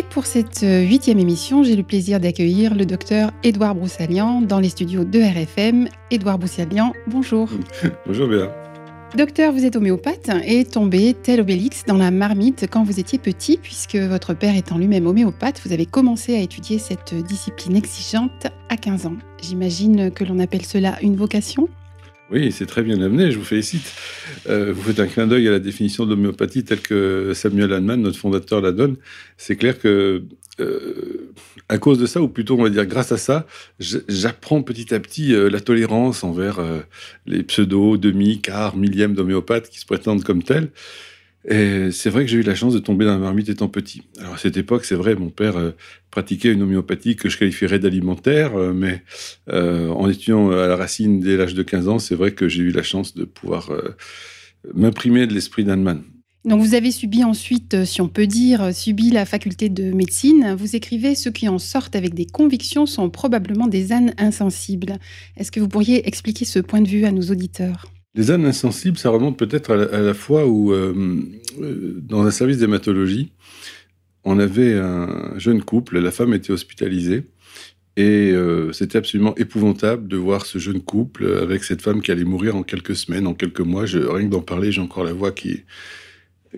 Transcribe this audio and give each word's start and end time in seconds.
Et 0.00 0.02
pour 0.02 0.24
cette 0.24 0.62
euh, 0.62 0.80
huitième 0.80 1.18
émission, 1.18 1.62
j'ai 1.62 1.76
le 1.76 1.82
plaisir 1.82 2.20
d'accueillir 2.20 2.74
le 2.74 2.86
docteur 2.86 3.32
Édouard 3.42 3.74
Broussalian 3.74 4.40
dans 4.40 4.58
les 4.58 4.70
studios 4.70 5.04
de 5.04 5.20
RFM. 5.20 5.88
Édouard 6.10 6.38
Broussalian, 6.38 6.94
bonjour. 7.06 7.50
bonjour 8.06 8.26
Béa. 8.26 8.50
Docteur, 9.14 9.52
vous 9.52 9.66
êtes 9.66 9.76
homéopathe 9.76 10.30
et 10.46 10.64
tombé 10.64 11.12
tel 11.22 11.42
Obélix 11.42 11.84
dans 11.84 11.98
la 11.98 12.10
marmite 12.10 12.66
quand 12.70 12.82
vous 12.82 12.98
étiez 12.98 13.18
petit, 13.18 13.58
puisque 13.58 13.96
votre 13.96 14.32
père 14.32 14.56
étant 14.56 14.78
lui-même 14.78 15.06
homéopathe, 15.06 15.60
vous 15.66 15.74
avez 15.74 15.84
commencé 15.84 16.34
à 16.34 16.40
étudier 16.40 16.78
cette 16.78 17.14
discipline 17.14 17.76
exigeante 17.76 18.46
à 18.70 18.78
15 18.78 19.04
ans. 19.04 19.16
J'imagine 19.42 20.10
que 20.10 20.24
l'on 20.24 20.38
appelle 20.38 20.64
cela 20.64 20.96
une 21.02 21.16
vocation? 21.16 21.68
Oui, 22.30 22.52
c'est 22.52 22.66
très 22.66 22.82
bien 22.82 23.00
amené, 23.00 23.30
je 23.32 23.38
vous 23.38 23.44
félicite. 23.44 23.92
Euh, 24.48 24.72
vous 24.72 24.82
faites 24.82 25.00
un 25.00 25.06
clin 25.06 25.26
d'œil 25.26 25.48
à 25.48 25.50
la 25.50 25.58
définition 25.58 26.06
de 26.06 26.10
l'homéopathie 26.10 26.62
telle 26.64 26.80
que 26.80 27.32
Samuel 27.34 27.72
Hahnemann, 27.72 28.00
notre 28.00 28.18
fondateur, 28.18 28.60
la 28.60 28.70
donne. 28.70 28.96
C'est 29.36 29.56
clair 29.56 29.78
que, 29.78 30.22
euh, 30.60 31.32
à 31.68 31.78
cause 31.78 31.98
de 31.98 32.06
ça, 32.06 32.22
ou 32.22 32.28
plutôt 32.28 32.56
on 32.58 32.62
va 32.62 32.70
dire 32.70 32.86
grâce 32.86 33.10
à 33.10 33.16
ça, 33.16 33.46
j'apprends 33.78 34.62
petit 34.62 34.94
à 34.94 35.00
petit 35.00 35.34
euh, 35.34 35.50
la 35.50 35.60
tolérance 35.60 36.22
envers 36.22 36.60
les 37.26 37.42
pseudo, 37.42 37.96
demi, 37.96 38.40
quart, 38.40 38.76
millième 38.76 39.14
d'homéopathes 39.14 39.68
qui 39.68 39.80
se 39.80 39.86
prétendent 39.86 40.22
comme 40.22 40.42
tels. 40.42 40.70
Et 41.48 41.90
c'est 41.90 42.10
vrai 42.10 42.24
que 42.24 42.30
j'ai 42.30 42.38
eu 42.38 42.42
la 42.42 42.54
chance 42.54 42.74
de 42.74 42.78
tomber 42.78 43.06
dans 43.06 43.12
la 43.12 43.18
marmite 43.18 43.48
étant 43.48 43.68
petit. 43.68 44.02
Alors 44.18 44.34
à 44.34 44.38
cette 44.38 44.58
époque, 44.58 44.84
c'est 44.84 44.94
vrai, 44.94 45.14
mon 45.14 45.30
père 45.30 45.56
euh, 45.56 45.70
pratiquait 46.10 46.52
une 46.52 46.62
homéopathie 46.62 47.16
que 47.16 47.30
je 47.30 47.38
qualifierais 47.38 47.78
d'alimentaire, 47.78 48.56
euh, 48.56 48.74
mais 48.74 49.02
euh, 49.48 49.88
en 49.88 50.08
étudiant 50.08 50.50
à 50.50 50.66
la 50.66 50.76
racine 50.76 51.20
dès 51.20 51.38
l'âge 51.38 51.54
de 51.54 51.62
15 51.62 51.88
ans, 51.88 51.98
c'est 51.98 52.14
vrai 52.14 52.32
que 52.32 52.48
j'ai 52.48 52.62
eu 52.62 52.72
la 52.72 52.82
chance 52.82 53.14
de 53.14 53.24
pouvoir 53.24 53.72
m'imprimer 54.74 55.26
de 55.26 55.32
l'esprit 55.32 55.64
d'Annemann. 55.64 56.02
Donc 56.44 56.60
vous 56.60 56.74
avez 56.74 56.90
subi 56.90 57.24
ensuite, 57.24 57.84
si 57.84 58.00
on 58.00 58.08
peut 58.08 58.26
dire, 58.26 58.74
subi 58.74 59.10
la 59.10 59.26
faculté 59.26 59.68
de 59.68 59.92
médecine. 59.92 60.54
Vous 60.58 60.74
écrivez 60.74 61.14
ceux 61.14 61.30
qui 61.30 61.48
en 61.48 61.58
sortent 61.58 61.96
avec 61.96 62.14
des 62.14 62.26
convictions 62.26 62.86
sont 62.86 63.10
probablement 63.10 63.66
des 63.66 63.92
ânes 63.92 64.14
insensibles. 64.18 64.98
Est-ce 65.36 65.50
que 65.50 65.60
vous 65.60 65.68
pourriez 65.68 66.06
expliquer 66.08 66.46
ce 66.46 66.58
point 66.58 66.80
de 66.80 66.88
vue 66.88 67.04
à 67.04 67.12
nos 67.12 67.30
auditeurs? 67.30 67.86
Les 68.14 68.30
ânes 68.30 68.44
insensibles, 68.44 68.98
ça 68.98 69.10
remonte 69.10 69.38
peut-être 69.38 69.72
à, 69.72 70.00
la 70.00 70.14
fois 70.14 70.46
où, 70.46 70.72
euh, 70.72 70.94
euh, 71.60 72.00
dans 72.02 72.26
un 72.26 72.30
service 72.30 72.58
d'hématologie, 72.58 73.32
on 74.24 74.38
avait 74.38 74.74
un 74.74 75.38
jeune 75.38 75.62
couple, 75.62 75.98
la 75.98 76.10
femme 76.10 76.34
était 76.34 76.50
hospitalisée, 76.50 77.24
et 77.96 78.30
euh, 78.32 78.72
c'était 78.72 78.98
absolument 78.98 79.34
épouvantable 79.36 80.08
de 80.08 80.16
voir 80.16 80.46
ce 80.46 80.58
jeune 80.58 80.80
couple 80.80 81.38
avec 81.40 81.64
cette 81.64 81.82
femme 81.82 82.02
qui 82.02 82.10
allait 82.10 82.24
mourir 82.24 82.56
en 82.56 82.62
quelques 82.62 82.96
semaines, 82.96 83.26
en 83.26 83.34
quelques 83.34 83.60
mois. 83.60 83.84
Rien 83.84 84.26
que 84.26 84.30
d'en 84.30 84.42
parler, 84.42 84.72
j'ai 84.72 84.80
encore 84.80 85.04
la 85.04 85.12
voix 85.12 85.32
qui, 85.32 85.64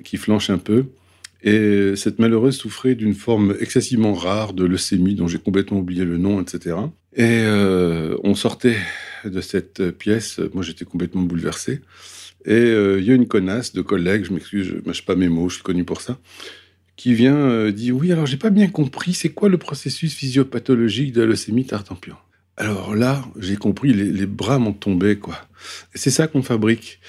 qui 0.04 0.16
flanche 0.16 0.50
un 0.50 0.58
peu. 0.58 0.86
Et 1.42 1.96
cette 1.96 2.18
malheureuse 2.18 2.56
souffrait 2.56 2.94
d'une 2.94 3.14
forme 3.14 3.54
excessivement 3.58 4.14
rare 4.14 4.52
de 4.52 4.64
leucémie, 4.64 5.14
dont 5.14 5.26
j'ai 5.26 5.38
complètement 5.38 5.78
oublié 5.78 6.04
le 6.04 6.16
nom, 6.16 6.40
etc. 6.40 6.76
Et 7.16 7.44
on 8.22 8.34
sortait 8.34 8.76
de 9.24 9.40
cette 9.40 9.90
pièce, 9.90 10.40
moi 10.54 10.62
j'étais 10.62 10.84
complètement 10.84 11.22
bouleversé. 11.22 11.80
Et 12.44 12.52
euh, 12.52 12.98
il 13.00 13.06
y 13.06 13.10
a 13.10 13.14
une 13.14 13.28
connasse 13.28 13.72
de 13.72 13.82
collègues, 13.82 14.24
je 14.24 14.32
m'excuse, 14.32 14.66
je 14.66 14.88
mâche 14.88 15.04
pas 15.04 15.14
mes 15.14 15.28
mots, 15.28 15.48
je 15.48 15.56
suis 15.56 15.62
connu 15.62 15.84
pour 15.84 16.00
ça, 16.00 16.18
qui 16.96 17.14
vient 17.14 17.36
euh, 17.36 17.72
dire 17.72 17.96
Oui, 17.96 18.10
alors 18.10 18.26
j'ai 18.26 18.36
pas 18.36 18.50
bien 18.50 18.68
compris, 18.68 19.14
c'est 19.14 19.28
quoi 19.28 19.48
le 19.48 19.58
processus 19.58 20.14
physiopathologique 20.14 21.12
de 21.12 21.20
la 21.20 21.28
leucémie 21.28 21.64
tartampion? 21.64 22.16
Alors 22.56 22.94
là, 22.94 23.24
j'ai 23.38 23.56
compris, 23.56 23.94
les, 23.94 24.26
bras 24.26 24.58
m'ont 24.58 24.74
tombé, 24.74 25.16
quoi. 25.16 25.38
C'est 25.94 26.10
ça 26.10 26.26
qu'on 26.26 26.42
fabrique. 26.42 27.00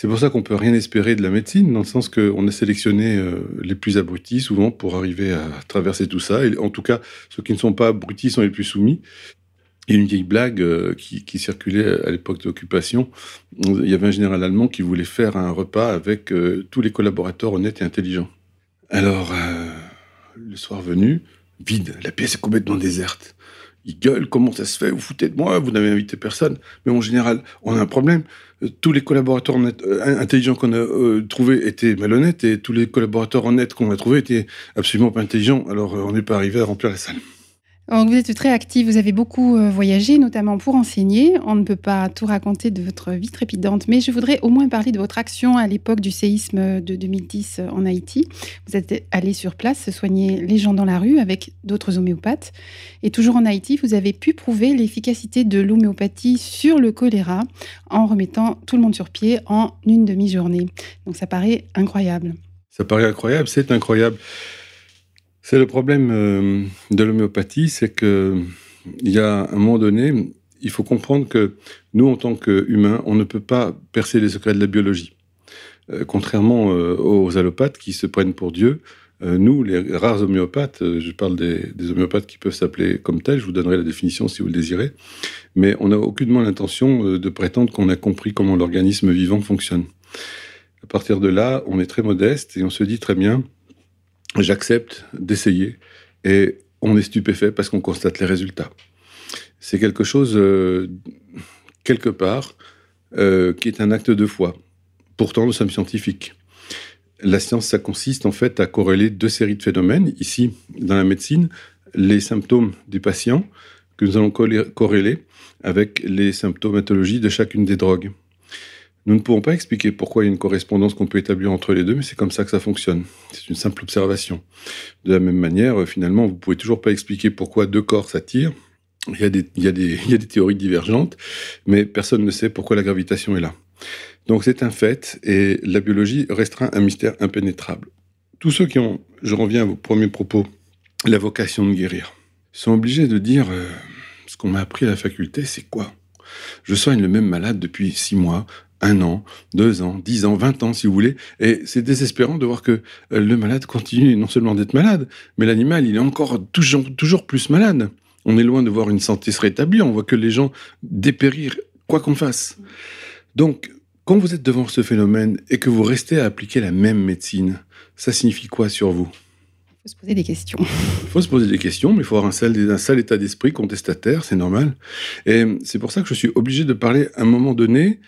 C'est 0.00 0.08
pour 0.08 0.18
ça 0.18 0.30
qu'on 0.30 0.42
peut 0.42 0.54
rien 0.54 0.72
espérer 0.72 1.14
de 1.14 1.22
la 1.22 1.28
médecine, 1.28 1.74
dans 1.74 1.80
le 1.80 1.84
sens 1.84 2.08
qu'on 2.08 2.48
a 2.48 2.50
sélectionné 2.50 3.18
euh, 3.18 3.40
les 3.62 3.74
plus 3.74 3.98
abrutis 3.98 4.40
souvent 4.40 4.70
pour 4.70 4.96
arriver 4.96 5.34
à 5.34 5.46
traverser 5.68 6.06
tout 6.06 6.20
ça. 6.20 6.42
Et 6.42 6.56
en 6.56 6.70
tout 6.70 6.80
cas, 6.80 7.02
ceux 7.28 7.42
qui 7.42 7.52
ne 7.52 7.58
sont 7.58 7.74
pas 7.74 7.88
abrutis 7.88 8.30
sont 8.30 8.40
les 8.40 8.48
plus 8.48 8.64
soumis. 8.64 9.02
Il 9.88 9.94
y 9.94 9.98
a 9.98 10.00
une 10.00 10.06
vieille 10.06 10.22
blague 10.22 10.62
euh, 10.62 10.94
qui, 10.94 11.38
circulait 11.38 12.02
à 12.02 12.10
l'époque 12.10 12.38
de 12.38 12.44
l'occupation. 12.44 13.10
Il 13.58 13.90
y 13.90 13.92
avait 13.92 14.06
un 14.06 14.10
général 14.10 14.42
allemand 14.42 14.68
qui 14.68 14.80
voulait 14.80 15.04
faire 15.04 15.36
un 15.36 15.50
repas 15.50 15.92
avec 15.92 16.32
euh, 16.32 16.66
tous 16.70 16.80
les 16.80 16.92
collaborateurs 16.92 17.52
honnêtes 17.52 17.82
et 17.82 17.84
intelligents. 17.84 18.30
Alors, 18.88 19.34
le 20.34 20.56
soir 20.56 20.80
venu, 20.80 21.20
vide, 21.66 21.96
la 22.02 22.10
pièce 22.10 22.36
est 22.36 22.40
complètement 22.40 22.76
déserte. 22.76 23.36
Il 23.84 23.98
gueule, 23.98 24.28
comment 24.28 24.52
ça 24.52 24.64
se 24.64 24.78
fait 24.78 24.90
Vous 24.90 25.00
foutez 25.00 25.28
de 25.28 25.36
moi, 25.36 25.58
vous 25.58 25.70
n'avez 25.70 25.88
invité 25.88 26.16
personne. 26.16 26.58
Mais 26.84 26.92
mon 26.92 27.00
général, 27.00 27.42
on 27.62 27.74
a 27.74 27.80
un 27.80 27.86
problème. 27.86 28.22
Tous 28.82 28.92
les 28.92 29.00
collaborateurs 29.00 29.56
intelligents 29.56 30.54
qu'on 30.54 30.72
a 30.74 31.22
trouvés 31.28 31.66
étaient 31.66 31.96
malhonnêtes 31.96 32.44
et 32.44 32.58
tous 32.58 32.74
les 32.74 32.88
collaborateurs 32.88 33.46
honnêtes 33.46 33.72
qu'on 33.72 33.90
a 33.90 33.96
trouvés 33.96 34.18
étaient 34.18 34.46
absolument 34.76 35.10
pas 35.10 35.22
intelligents. 35.22 35.64
Alors, 35.70 35.94
on 35.94 36.12
n'est 36.12 36.20
pas 36.20 36.36
arrivé 36.36 36.60
à 36.60 36.64
remplir 36.64 36.90
la 36.90 36.98
salle 36.98 37.16
vous 37.90 38.14
êtes 38.14 38.34
très 38.34 38.50
actif, 38.50 38.86
vous 38.86 38.96
avez 38.96 39.10
beaucoup 39.10 39.56
euh, 39.56 39.68
voyagé, 39.68 40.18
notamment 40.18 40.58
pour 40.58 40.76
enseigner. 40.76 41.36
On 41.44 41.56
ne 41.56 41.64
peut 41.64 41.74
pas 41.74 42.08
tout 42.08 42.24
raconter 42.24 42.70
de 42.70 42.82
votre 42.82 43.10
vie 43.12 43.30
trépidante, 43.30 43.88
mais 43.88 44.00
je 44.00 44.12
voudrais 44.12 44.38
au 44.42 44.48
moins 44.48 44.68
parler 44.68 44.92
de 44.92 44.98
votre 44.98 45.18
action 45.18 45.56
à 45.56 45.66
l'époque 45.66 46.00
du 46.00 46.12
séisme 46.12 46.80
de 46.80 46.94
2010 46.94 47.56
euh, 47.58 47.68
en 47.70 47.84
Haïti. 47.84 48.28
Vous 48.68 48.76
êtes 48.76 49.04
allé 49.10 49.32
sur 49.32 49.56
place 49.56 49.90
soigner 49.90 50.40
les 50.40 50.56
gens 50.56 50.72
dans 50.72 50.84
la 50.84 51.00
rue 51.00 51.18
avec 51.18 51.52
d'autres 51.64 51.98
homéopathes. 51.98 52.52
Et 53.02 53.10
toujours 53.10 53.34
en 53.34 53.44
Haïti, 53.44 53.76
vous 53.82 53.92
avez 53.92 54.12
pu 54.12 54.34
prouver 54.34 54.72
l'efficacité 54.72 55.42
de 55.42 55.58
l'homéopathie 55.58 56.38
sur 56.38 56.78
le 56.78 56.92
choléra 56.92 57.42
en 57.90 58.06
remettant 58.06 58.56
tout 58.66 58.76
le 58.76 58.82
monde 58.82 58.94
sur 58.94 59.10
pied 59.10 59.40
en 59.46 59.72
une 59.84 60.04
demi-journée. 60.04 60.66
Donc 61.06 61.16
ça 61.16 61.26
paraît 61.26 61.64
incroyable. 61.74 62.34
Ça 62.70 62.84
paraît 62.84 63.06
incroyable, 63.06 63.48
c'est 63.48 63.72
incroyable. 63.72 64.16
C'est 65.50 65.58
le 65.58 65.66
problème 65.66 66.12
euh, 66.12 66.64
de 66.92 67.02
l'homéopathie, 67.02 67.70
c'est 67.70 67.88
que 67.88 68.40
il 69.02 69.10
y 69.10 69.18
a 69.18 69.50
un 69.50 69.56
moment 69.56 69.78
donné, 69.78 70.30
il 70.62 70.70
faut 70.70 70.84
comprendre 70.84 71.28
que 71.28 71.54
nous, 71.92 72.06
en 72.06 72.14
tant 72.14 72.36
qu'humains, 72.36 73.02
on 73.04 73.16
ne 73.16 73.24
peut 73.24 73.40
pas 73.40 73.76
percer 73.90 74.20
les 74.20 74.28
secrets 74.28 74.54
de 74.54 74.60
la 74.60 74.68
biologie. 74.68 75.16
Euh, 75.90 76.04
contrairement 76.04 76.72
euh, 76.72 76.94
aux 76.96 77.36
allopathes 77.36 77.78
qui 77.78 77.92
se 77.92 78.06
prennent 78.06 78.32
pour 78.32 78.52
Dieu, 78.52 78.80
nous, 79.22 79.64
les 79.64 79.80
rares 79.96 80.22
homéopathes, 80.22 80.82
je 80.82 81.10
parle 81.10 81.34
des, 81.34 81.72
des 81.74 81.90
homéopathes 81.90 82.26
qui 82.26 82.38
peuvent 82.38 82.54
s'appeler 82.54 82.98
comme 83.00 83.20
tels, 83.20 83.40
je 83.40 83.44
vous 83.44 83.52
donnerai 83.52 83.76
la 83.76 83.82
définition 83.82 84.28
si 84.28 84.42
vous 84.42 84.46
le 84.46 84.54
désirez, 84.54 84.92
mais 85.56 85.74
on 85.80 85.88
n'a 85.88 85.98
aucunement 85.98 86.40
l'intention 86.40 87.18
de 87.18 87.28
prétendre 87.28 87.72
qu'on 87.72 87.88
a 87.88 87.96
compris 87.96 88.32
comment 88.32 88.54
l'organisme 88.54 89.10
vivant 89.10 89.40
fonctionne. 89.40 89.84
À 90.82 90.86
partir 90.86 91.20
de 91.20 91.28
là, 91.28 91.62
on 91.66 91.80
est 91.80 91.86
très 91.86 92.02
modeste 92.02 92.56
et 92.56 92.62
on 92.62 92.70
se 92.70 92.82
dit 92.82 92.98
très 92.98 93.14
bien, 93.14 93.44
j'accepte 94.38 95.04
d'essayer 95.12 95.76
et 96.24 96.58
on 96.82 96.96
est 96.96 97.02
stupéfait 97.02 97.52
parce 97.52 97.68
qu'on 97.68 97.80
constate 97.80 98.18
les 98.18 98.26
résultats. 98.26 98.70
C'est 99.58 99.78
quelque 99.78 100.04
chose, 100.04 100.32
euh, 100.36 100.88
quelque 101.84 102.08
part, 102.08 102.54
euh, 103.16 103.52
qui 103.52 103.68
est 103.68 103.80
un 103.80 103.90
acte 103.90 104.10
de 104.10 104.26
foi. 104.26 104.56
Pourtant, 105.16 105.46
nous 105.46 105.52
sommes 105.52 105.70
scientifiques. 105.70 106.34
La 107.22 107.40
science, 107.40 107.66
ça 107.66 107.78
consiste 107.78 108.24
en 108.24 108.32
fait 108.32 108.60
à 108.60 108.66
corréler 108.66 109.10
deux 109.10 109.28
séries 109.28 109.56
de 109.56 109.62
phénomènes. 109.62 110.14
Ici, 110.18 110.54
dans 110.78 110.96
la 110.96 111.04
médecine, 111.04 111.50
les 111.94 112.20
symptômes 112.20 112.72
du 112.88 113.00
patient 113.00 113.46
que 113.98 114.06
nous 114.06 114.16
allons 114.16 114.30
corréler 114.30 115.18
avec 115.62 116.00
les 116.04 116.32
symptomatologies 116.32 117.20
de 117.20 117.28
chacune 117.28 117.66
des 117.66 117.76
drogues. 117.76 118.12
Nous 119.10 119.16
ne 119.16 119.22
pouvons 119.22 119.40
pas 119.40 119.54
expliquer 119.54 119.90
pourquoi 119.90 120.22
il 120.22 120.28
y 120.28 120.30
a 120.30 120.32
une 120.32 120.38
correspondance 120.38 120.94
qu'on 120.94 121.08
peut 121.08 121.18
établir 121.18 121.50
entre 121.50 121.74
les 121.74 121.82
deux, 121.82 121.96
mais 121.96 122.02
c'est 122.02 122.14
comme 122.14 122.30
ça 122.30 122.44
que 122.44 122.50
ça 122.52 122.60
fonctionne. 122.60 123.02
C'est 123.32 123.48
une 123.48 123.56
simple 123.56 123.82
observation. 123.82 124.40
De 125.04 125.10
la 125.12 125.18
même 125.18 125.36
manière, 125.36 125.80
euh, 125.80 125.84
finalement, 125.84 126.28
vous 126.28 126.36
pouvez 126.36 126.54
toujours 126.54 126.80
pas 126.80 126.92
expliquer 126.92 127.28
pourquoi 127.28 127.66
deux 127.66 127.82
corps 127.82 128.08
s'attirent. 128.08 128.52
Il 129.08 129.18
y, 129.18 129.24
a 129.66 129.72
des, 129.72 130.28
théories 130.28 130.54
divergentes, 130.54 131.16
mais 131.66 131.86
personne 131.86 132.24
ne 132.24 132.30
sait 132.30 132.50
pourquoi 132.50 132.76
la 132.76 132.84
gravitation 132.84 133.36
est 133.36 133.40
là. 133.40 133.52
Donc 134.28 134.44
c'est 134.44 134.62
un 134.62 134.70
fait, 134.70 135.18
et 135.24 135.58
la 135.64 135.80
biologie 135.80 136.26
restera 136.30 136.70
un 136.72 136.80
mystère 136.80 137.14
impénétrable. 137.18 137.88
Tous 138.38 138.52
ceux 138.52 138.66
qui 138.66 138.78
ont, 138.78 139.00
je 139.24 139.34
reviens 139.34 139.62
à 139.62 139.64
vos 139.64 139.74
premiers 139.74 140.06
propos, 140.06 140.46
la 141.04 141.18
vocation 141.18 141.66
de 141.66 141.74
guérir, 141.74 142.12
sont 142.52 142.74
obligés 142.74 143.08
de 143.08 143.18
dire 143.18 143.48
euh, 143.50 143.66
ce 144.28 144.36
qu'on 144.36 144.50
m'a 144.50 144.60
appris 144.60 144.86
à 144.86 144.90
la 144.90 144.96
faculté, 144.96 145.44
c'est 145.44 145.68
quoi? 145.68 145.92
Je 146.62 146.76
soigne 146.76 147.02
le 147.02 147.08
même 147.08 147.26
malade 147.26 147.58
depuis 147.58 147.90
six 147.90 148.14
mois, 148.14 148.46
un 148.80 149.00
an, 149.02 149.24
deux 149.54 149.82
ans, 149.82 150.00
dix 150.02 150.24
ans, 150.24 150.34
vingt 150.34 150.62
ans, 150.62 150.72
si 150.72 150.86
vous 150.86 150.92
voulez. 150.92 151.16
Et 151.38 151.62
c'est 151.64 151.82
désespérant 151.82 152.38
de 152.38 152.46
voir 152.46 152.62
que 152.62 152.82
euh, 153.12 153.20
le 153.20 153.36
malade 153.36 153.66
continue 153.66 154.16
non 154.16 154.28
seulement 154.28 154.54
d'être 154.54 154.74
malade, 154.74 155.08
mais 155.38 155.46
l'animal, 155.46 155.86
il 155.86 155.96
est 155.96 156.00
encore 156.00 156.40
toujours, 156.52 156.84
toujours 156.96 157.26
plus 157.26 157.50
malade. 157.50 157.90
On 158.24 158.38
est 158.38 158.42
loin 158.42 158.62
de 158.62 158.70
voir 158.70 158.90
une 158.90 159.00
santé 159.00 159.32
se 159.32 159.40
rétablir, 159.40 159.86
on 159.86 159.92
voit 159.92 160.04
que 160.04 160.16
les 160.16 160.30
gens 160.30 160.52
dépérir, 160.82 161.56
quoi 161.86 162.00
qu'on 162.00 162.14
fasse. 162.14 162.58
Donc, 163.36 163.70
quand 164.04 164.18
vous 164.18 164.34
êtes 164.34 164.42
devant 164.42 164.66
ce 164.66 164.82
phénomène 164.82 165.38
et 165.50 165.58
que 165.58 165.70
vous 165.70 165.82
restez 165.82 166.20
à 166.20 166.24
appliquer 166.24 166.60
la 166.60 166.72
même 166.72 167.02
médecine, 167.02 167.60
ça 167.96 168.12
signifie 168.12 168.48
quoi 168.48 168.68
sur 168.68 168.90
vous? 168.90 169.08
Il 169.84 169.88
faut 169.88 169.88
se 169.88 169.96
poser 169.96 170.14
des 170.14 170.24
questions. 170.24 170.58
Il 170.60 170.66
faut 171.08 171.22
se 171.22 171.28
poser 171.28 171.46
des 171.46 171.58
questions, 171.58 171.92
mais 171.92 172.00
il 172.00 172.04
faut 172.04 172.16
avoir 172.16 172.28
un 172.28 172.32
sale, 172.32 172.70
un 172.70 172.78
sale 172.78 172.98
état 172.98 173.16
d'esprit 173.16 173.52
contestataire, 173.52 174.24
c'est 174.24 174.36
normal. 174.36 174.74
Et 175.24 175.44
c'est 175.64 175.78
pour 175.78 175.92
ça 175.92 176.02
que 176.02 176.08
je 176.08 176.14
suis 176.14 176.30
obligé 176.34 176.64
de 176.64 176.72
parler 176.74 177.08
à 177.14 177.22
un 177.22 177.24
moment 177.24 177.54
donné 177.54 178.00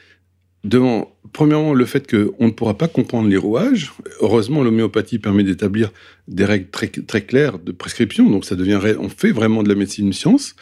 devant, 0.64 1.16
premièrement, 1.32 1.74
le 1.74 1.84
fait 1.84 2.08
qu'on 2.08 2.46
ne 2.46 2.50
pourra 2.50 2.78
pas 2.78 2.88
comprendre 2.88 3.28
les 3.28 3.36
rouages. 3.36 3.92
Heureusement, 4.20 4.62
l'homéopathie 4.62 5.18
permet 5.18 5.42
d'établir 5.42 5.90
des 6.28 6.44
règles 6.44 6.68
très, 6.70 6.88
claires 7.22 7.58
de 7.58 7.72
prescription. 7.72 8.30
Donc, 8.30 8.44
ça 8.44 8.54
devient, 8.54 8.78
on 9.00 9.08
fait 9.08 9.32
vraiment 9.32 9.64
de 9.64 9.68
la 9.68 9.74
médecine 9.74 10.06
une 10.06 10.12
science. 10.12 10.54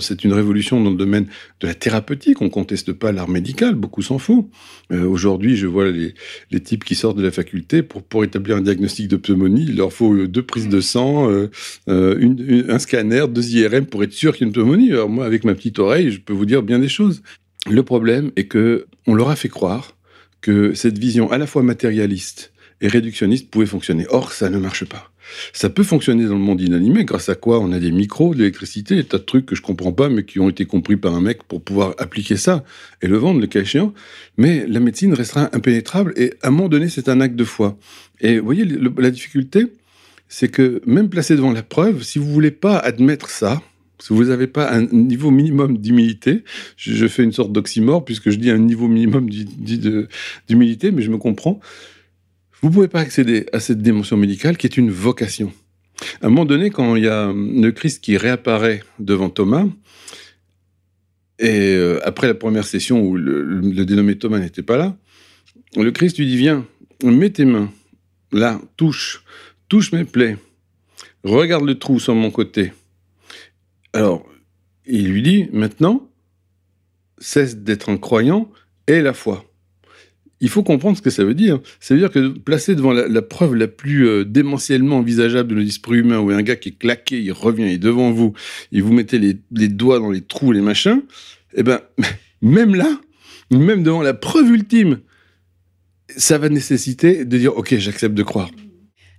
C'est 0.00 0.24
une 0.24 0.32
révolution 0.32 0.82
dans 0.82 0.90
le 0.90 0.96
domaine 0.96 1.28
de 1.60 1.66
la 1.66 1.74
thérapeutique. 1.74 2.42
On 2.42 2.50
conteste 2.50 2.92
pas 2.92 3.10
l'art 3.12 3.28
médical. 3.28 3.74
Beaucoup 3.74 4.02
s'en 4.02 4.18
font. 4.18 4.50
Euh, 4.90 5.06
Aujourd'hui, 5.06 5.56
je 5.56 5.66
vois 5.66 5.88
les, 5.90 6.60
types 6.60 6.84
qui 6.84 6.94
sortent 6.94 7.16
de 7.16 7.22
la 7.22 7.30
faculté 7.30 7.82
pour, 7.82 8.02
pour 8.02 8.24
établir 8.24 8.56
un 8.56 8.60
diagnostic 8.60 9.08
de 9.08 9.16
pneumonie. 9.16 9.66
Il 9.68 9.76
leur 9.76 9.92
faut 9.92 10.26
deux 10.26 10.42
prises 10.42 10.68
de 10.68 10.80
sang, 10.80 11.30
euh, 11.30 11.48
euh 11.88 12.64
un 12.68 12.78
scanner, 12.78 13.26
deux 13.28 13.54
IRM 13.54 13.86
pour 13.86 14.02
être 14.02 14.12
sûr 14.12 14.36
qu'il 14.36 14.42
y 14.42 14.44
a 14.44 14.48
une 14.48 14.52
pneumonie. 14.52 14.90
Alors, 14.92 15.08
moi, 15.08 15.24
avec 15.24 15.44
ma 15.44 15.54
petite 15.54 15.78
oreille, 15.78 16.10
je 16.10 16.20
peux 16.20 16.32
vous 16.34 16.46
dire 16.46 16.62
bien 16.62 16.78
des 16.78 16.88
choses. 16.88 17.22
Le 17.70 17.82
problème 17.82 18.32
est 18.36 18.44
que 18.44 18.86
on 19.06 19.14
leur 19.14 19.30
a 19.30 19.36
fait 19.36 19.48
croire 19.48 19.96
que 20.40 20.74
cette 20.74 20.98
vision 20.98 21.30
à 21.30 21.38
la 21.38 21.46
fois 21.46 21.62
matérialiste 21.62 22.52
et 22.80 22.88
réductionniste 22.88 23.48
pouvait 23.50 23.66
fonctionner. 23.66 24.06
Or, 24.10 24.32
ça 24.32 24.50
ne 24.50 24.58
marche 24.58 24.84
pas. 24.84 25.12
Ça 25.52 25.70
peut 25.70 25.84
fonctionner 25.84 26.24
dans 26.24 26.34
le 26.34 26.40
monde 26.40 26.60
inanimé, 26.60 27.04
grâce 27.04 27.28
à 27.28 27.36
quoi 27.36 27.60
on 27.60 27.70
a 27.72 27.78
des 27.78 27.92
micros, 27.92 28.34
de 28.34 28.40
l'électricité, 28.40 28.96
des 28.96 29.04
tas 29.04 29.18
de 29.18 29.22
trucs 29.22 29.46
que 29.46 29.54
je 29.54 29.62
comprends 29.62 29.92
pas, 29.92 30.08
mais 30.08 30.24
qui 30.24 30.40
ont 30.40 30.48
été 30.48 30.64
compris 30.64 30.96
par 30.96 31.14
un 31.14 31.20
mec 31.20 31.44
pour 31.44 31.62
pouvoir 31.62 31.94
appliquer 31.98 32.36
ça 32.36 32.64
et 33.00 33.06
le 33.06 33.16
vendre, 33.16 33.40
le 33.40 33.46
cas 33.46 33.60
échéant. 33.60 33.94
Mais 34.36 34.66
la 34.66 34.80
médecine 34.80 35.14
restera 35.14 35.48
impénétrable 35.54 36.12
et 36.16 36.34
à 36.42 36.48
un 36.48 36.50
moment 36.50 36.68
donné, 36.68 36.88
c'est 36.88 37.08
un 37.08 37.20
acte 37.20 37.36
de 37.36 37.44
foi. 37.44 37.78
Et 38.20 38.40
vous 38.40 38.44
voyez, 38.44 38.64
la 38.64 39.10
difficulté, 39.10 39.66
c'est 40.28 40.48
que 40.48 40.82
même 40.84 41.08
placé 41.08 41.36
devant 41.36 41.52
la 41.52 41.62
preuve, 41.62 42.02
si 42.02 42.18
vous 42.18 42.30
voulez 42.32 42.50
pas 42.50 42.78
admettre 42.78 43.30
ça, 43.30 43.62
si 44.02 44.12
vous 44.12 44.24
n'avez 44.24 44.48
pas 44.48 44.68
un 44.72 44.82
niveau 44.86 45.30
minimum 45.30 45.78
d'humilité, 45.78 46.42
je, 46.76 47.06
fais 47.06 47.22
une 47.22 47.30
sorte 47.30 47.52
d'oxymore 47.52 48.04
puisque 48.04 48.30
je 48.30 48.36
dis 48.36 48.50
un 48.50 48.58
niveau 48.58 48.88
minimum 48.88 49.30
d'humilité, 50.48 50.90
mais 50.90 51.02
je 51.02 51.10
me 51.10 51.18
comprends, 51.18 51.60
vous 52.60 52.68
ne 52.68 52.74
pouvez 52.74 52.88
pas 52.88 52.98
accéder 52.98 53.46
à 53.52 53.60
cette 53.60 53.80
dimension 53.80 54.16
médicale 54.16 54.56
qui 54.56 54.66
est 54.66 54.76
une 54.76 54.90
vocation. 54.90 55.52
À 56.20 56.26
un 56.26 56.30
moment 56.30 56.44
donné, 56.44 56.70
quand 56.70 56.96
il 56.96 57.04
y 57.04 57.08
a 57.08 57.32
le 57.32 57.70
Christ 57.70 58.02
qui 58.02 58.16
réapparaît 58.16 58.82
devant 58.98 59.30
Thomas, 59.30 59.66
et 61.38 61.76
euh, 61.76 62.00
après 62.04 62.26
la 62.26 62.34
première 62.34 62.66
session 62.66 63.00
où 63.02 63.16
le 63.16 63.84
dénommé 63.84 64.18
Thomas 64.18 64.40
n'était 64.40 64.62
pas 64.62 64.76
là, 64.76 64.96
le 65.76 65.92
Christ 65.92 66.18
lui 66.18 66.26
dit, 66.26 66.36
viens, 66.36 66.66
mets 67.04 67.30
tes 67.30 67.44
mains, 67.44 67.70
là, 68.32 68.60
touche, 68.76 69.22
touche 69.68 69.92
mes 69.92 70.04
plaies, 70.04 70.38
regarde 71.22 71.64
le 71.64 71.78
trou 71.78 72.00
sur 72.00 72.16
mon 72.16 72.32
côté, 72.32 72.72
alors, 73.92 74.26
il 74.86 75.10
lui 75.10 75.22
dit, 75.22 75.48
maintenant, 75.52 76.10
cesse 77.18 77.56
d'être 77.56 77.88
un 77.88 77.96
croyant 77.96 78.50
et 78.86 79.00
la 79.00 79.12
foi. 79.12 79.44
Il 80.40 80.48
faut 80.48 80.64
comprendre 80.64 80.96
ce 80.96 81.02
que 81.02 81.10
ça 81.10 81.24
veut 81.24 81.34
dire. 81.34 81.60
Ça 81.78 81.94
veut 81.94 82.00
dire 82.00 82.10
que 82.10 82.36
placé 82.38 82.74
devant 82.74 82.92
la, 82.92 83.22
preuve 83.22 83.54
la 83.54 83.68
plus 83.68 84.08
euh, 84.08 84.24
démentiellement 84.24 84.98
envisageable 84.98 85.54
de 85.54 85.60
l'esprit 85.60 85.98
humain, 85.98 86.18
où 86.18 86.30
un 86.30 86.42
gars 86.42 86.56
qui 86.56 86.70
est 86.70 86.78
claqué, 86.78 87.20
il 87.20 87.30
revient, 87.30 87.62
il 87.62 87.72
est 87.72 87.78
devant 87.78 88.10
vous, 88.10 88.32
il 88.72 88.82
vous 88.82 88.92
mettez 88.92 89.20
les, 89.20 89.36
les 89.52 89.68
doigts 89.68 90.00
dans 90.00 90.10
les 90.10 90.22
trous, 90.22 90.50
les 90.50 90.60
machins, 90.60 91.02
eh 91.54 91.62
ben, 91.62 91.80
même 92.42 92.74
là, 92.74 93.00
même 93.52 93.84
devant 93.84 94.02
la 94.02 94.14
preuve 94.14 94.50
ultime, 94.50 94.98
ça 96.16 96.38
va 96.38 96.48
nécessiter 96.48 97.24
de 97.24 97.38
dire, 97.38 97.56
ok, 97.56 97.76
j'accepte 97.76 98.14
de 98.14 98.22
croire. 98.24 98.50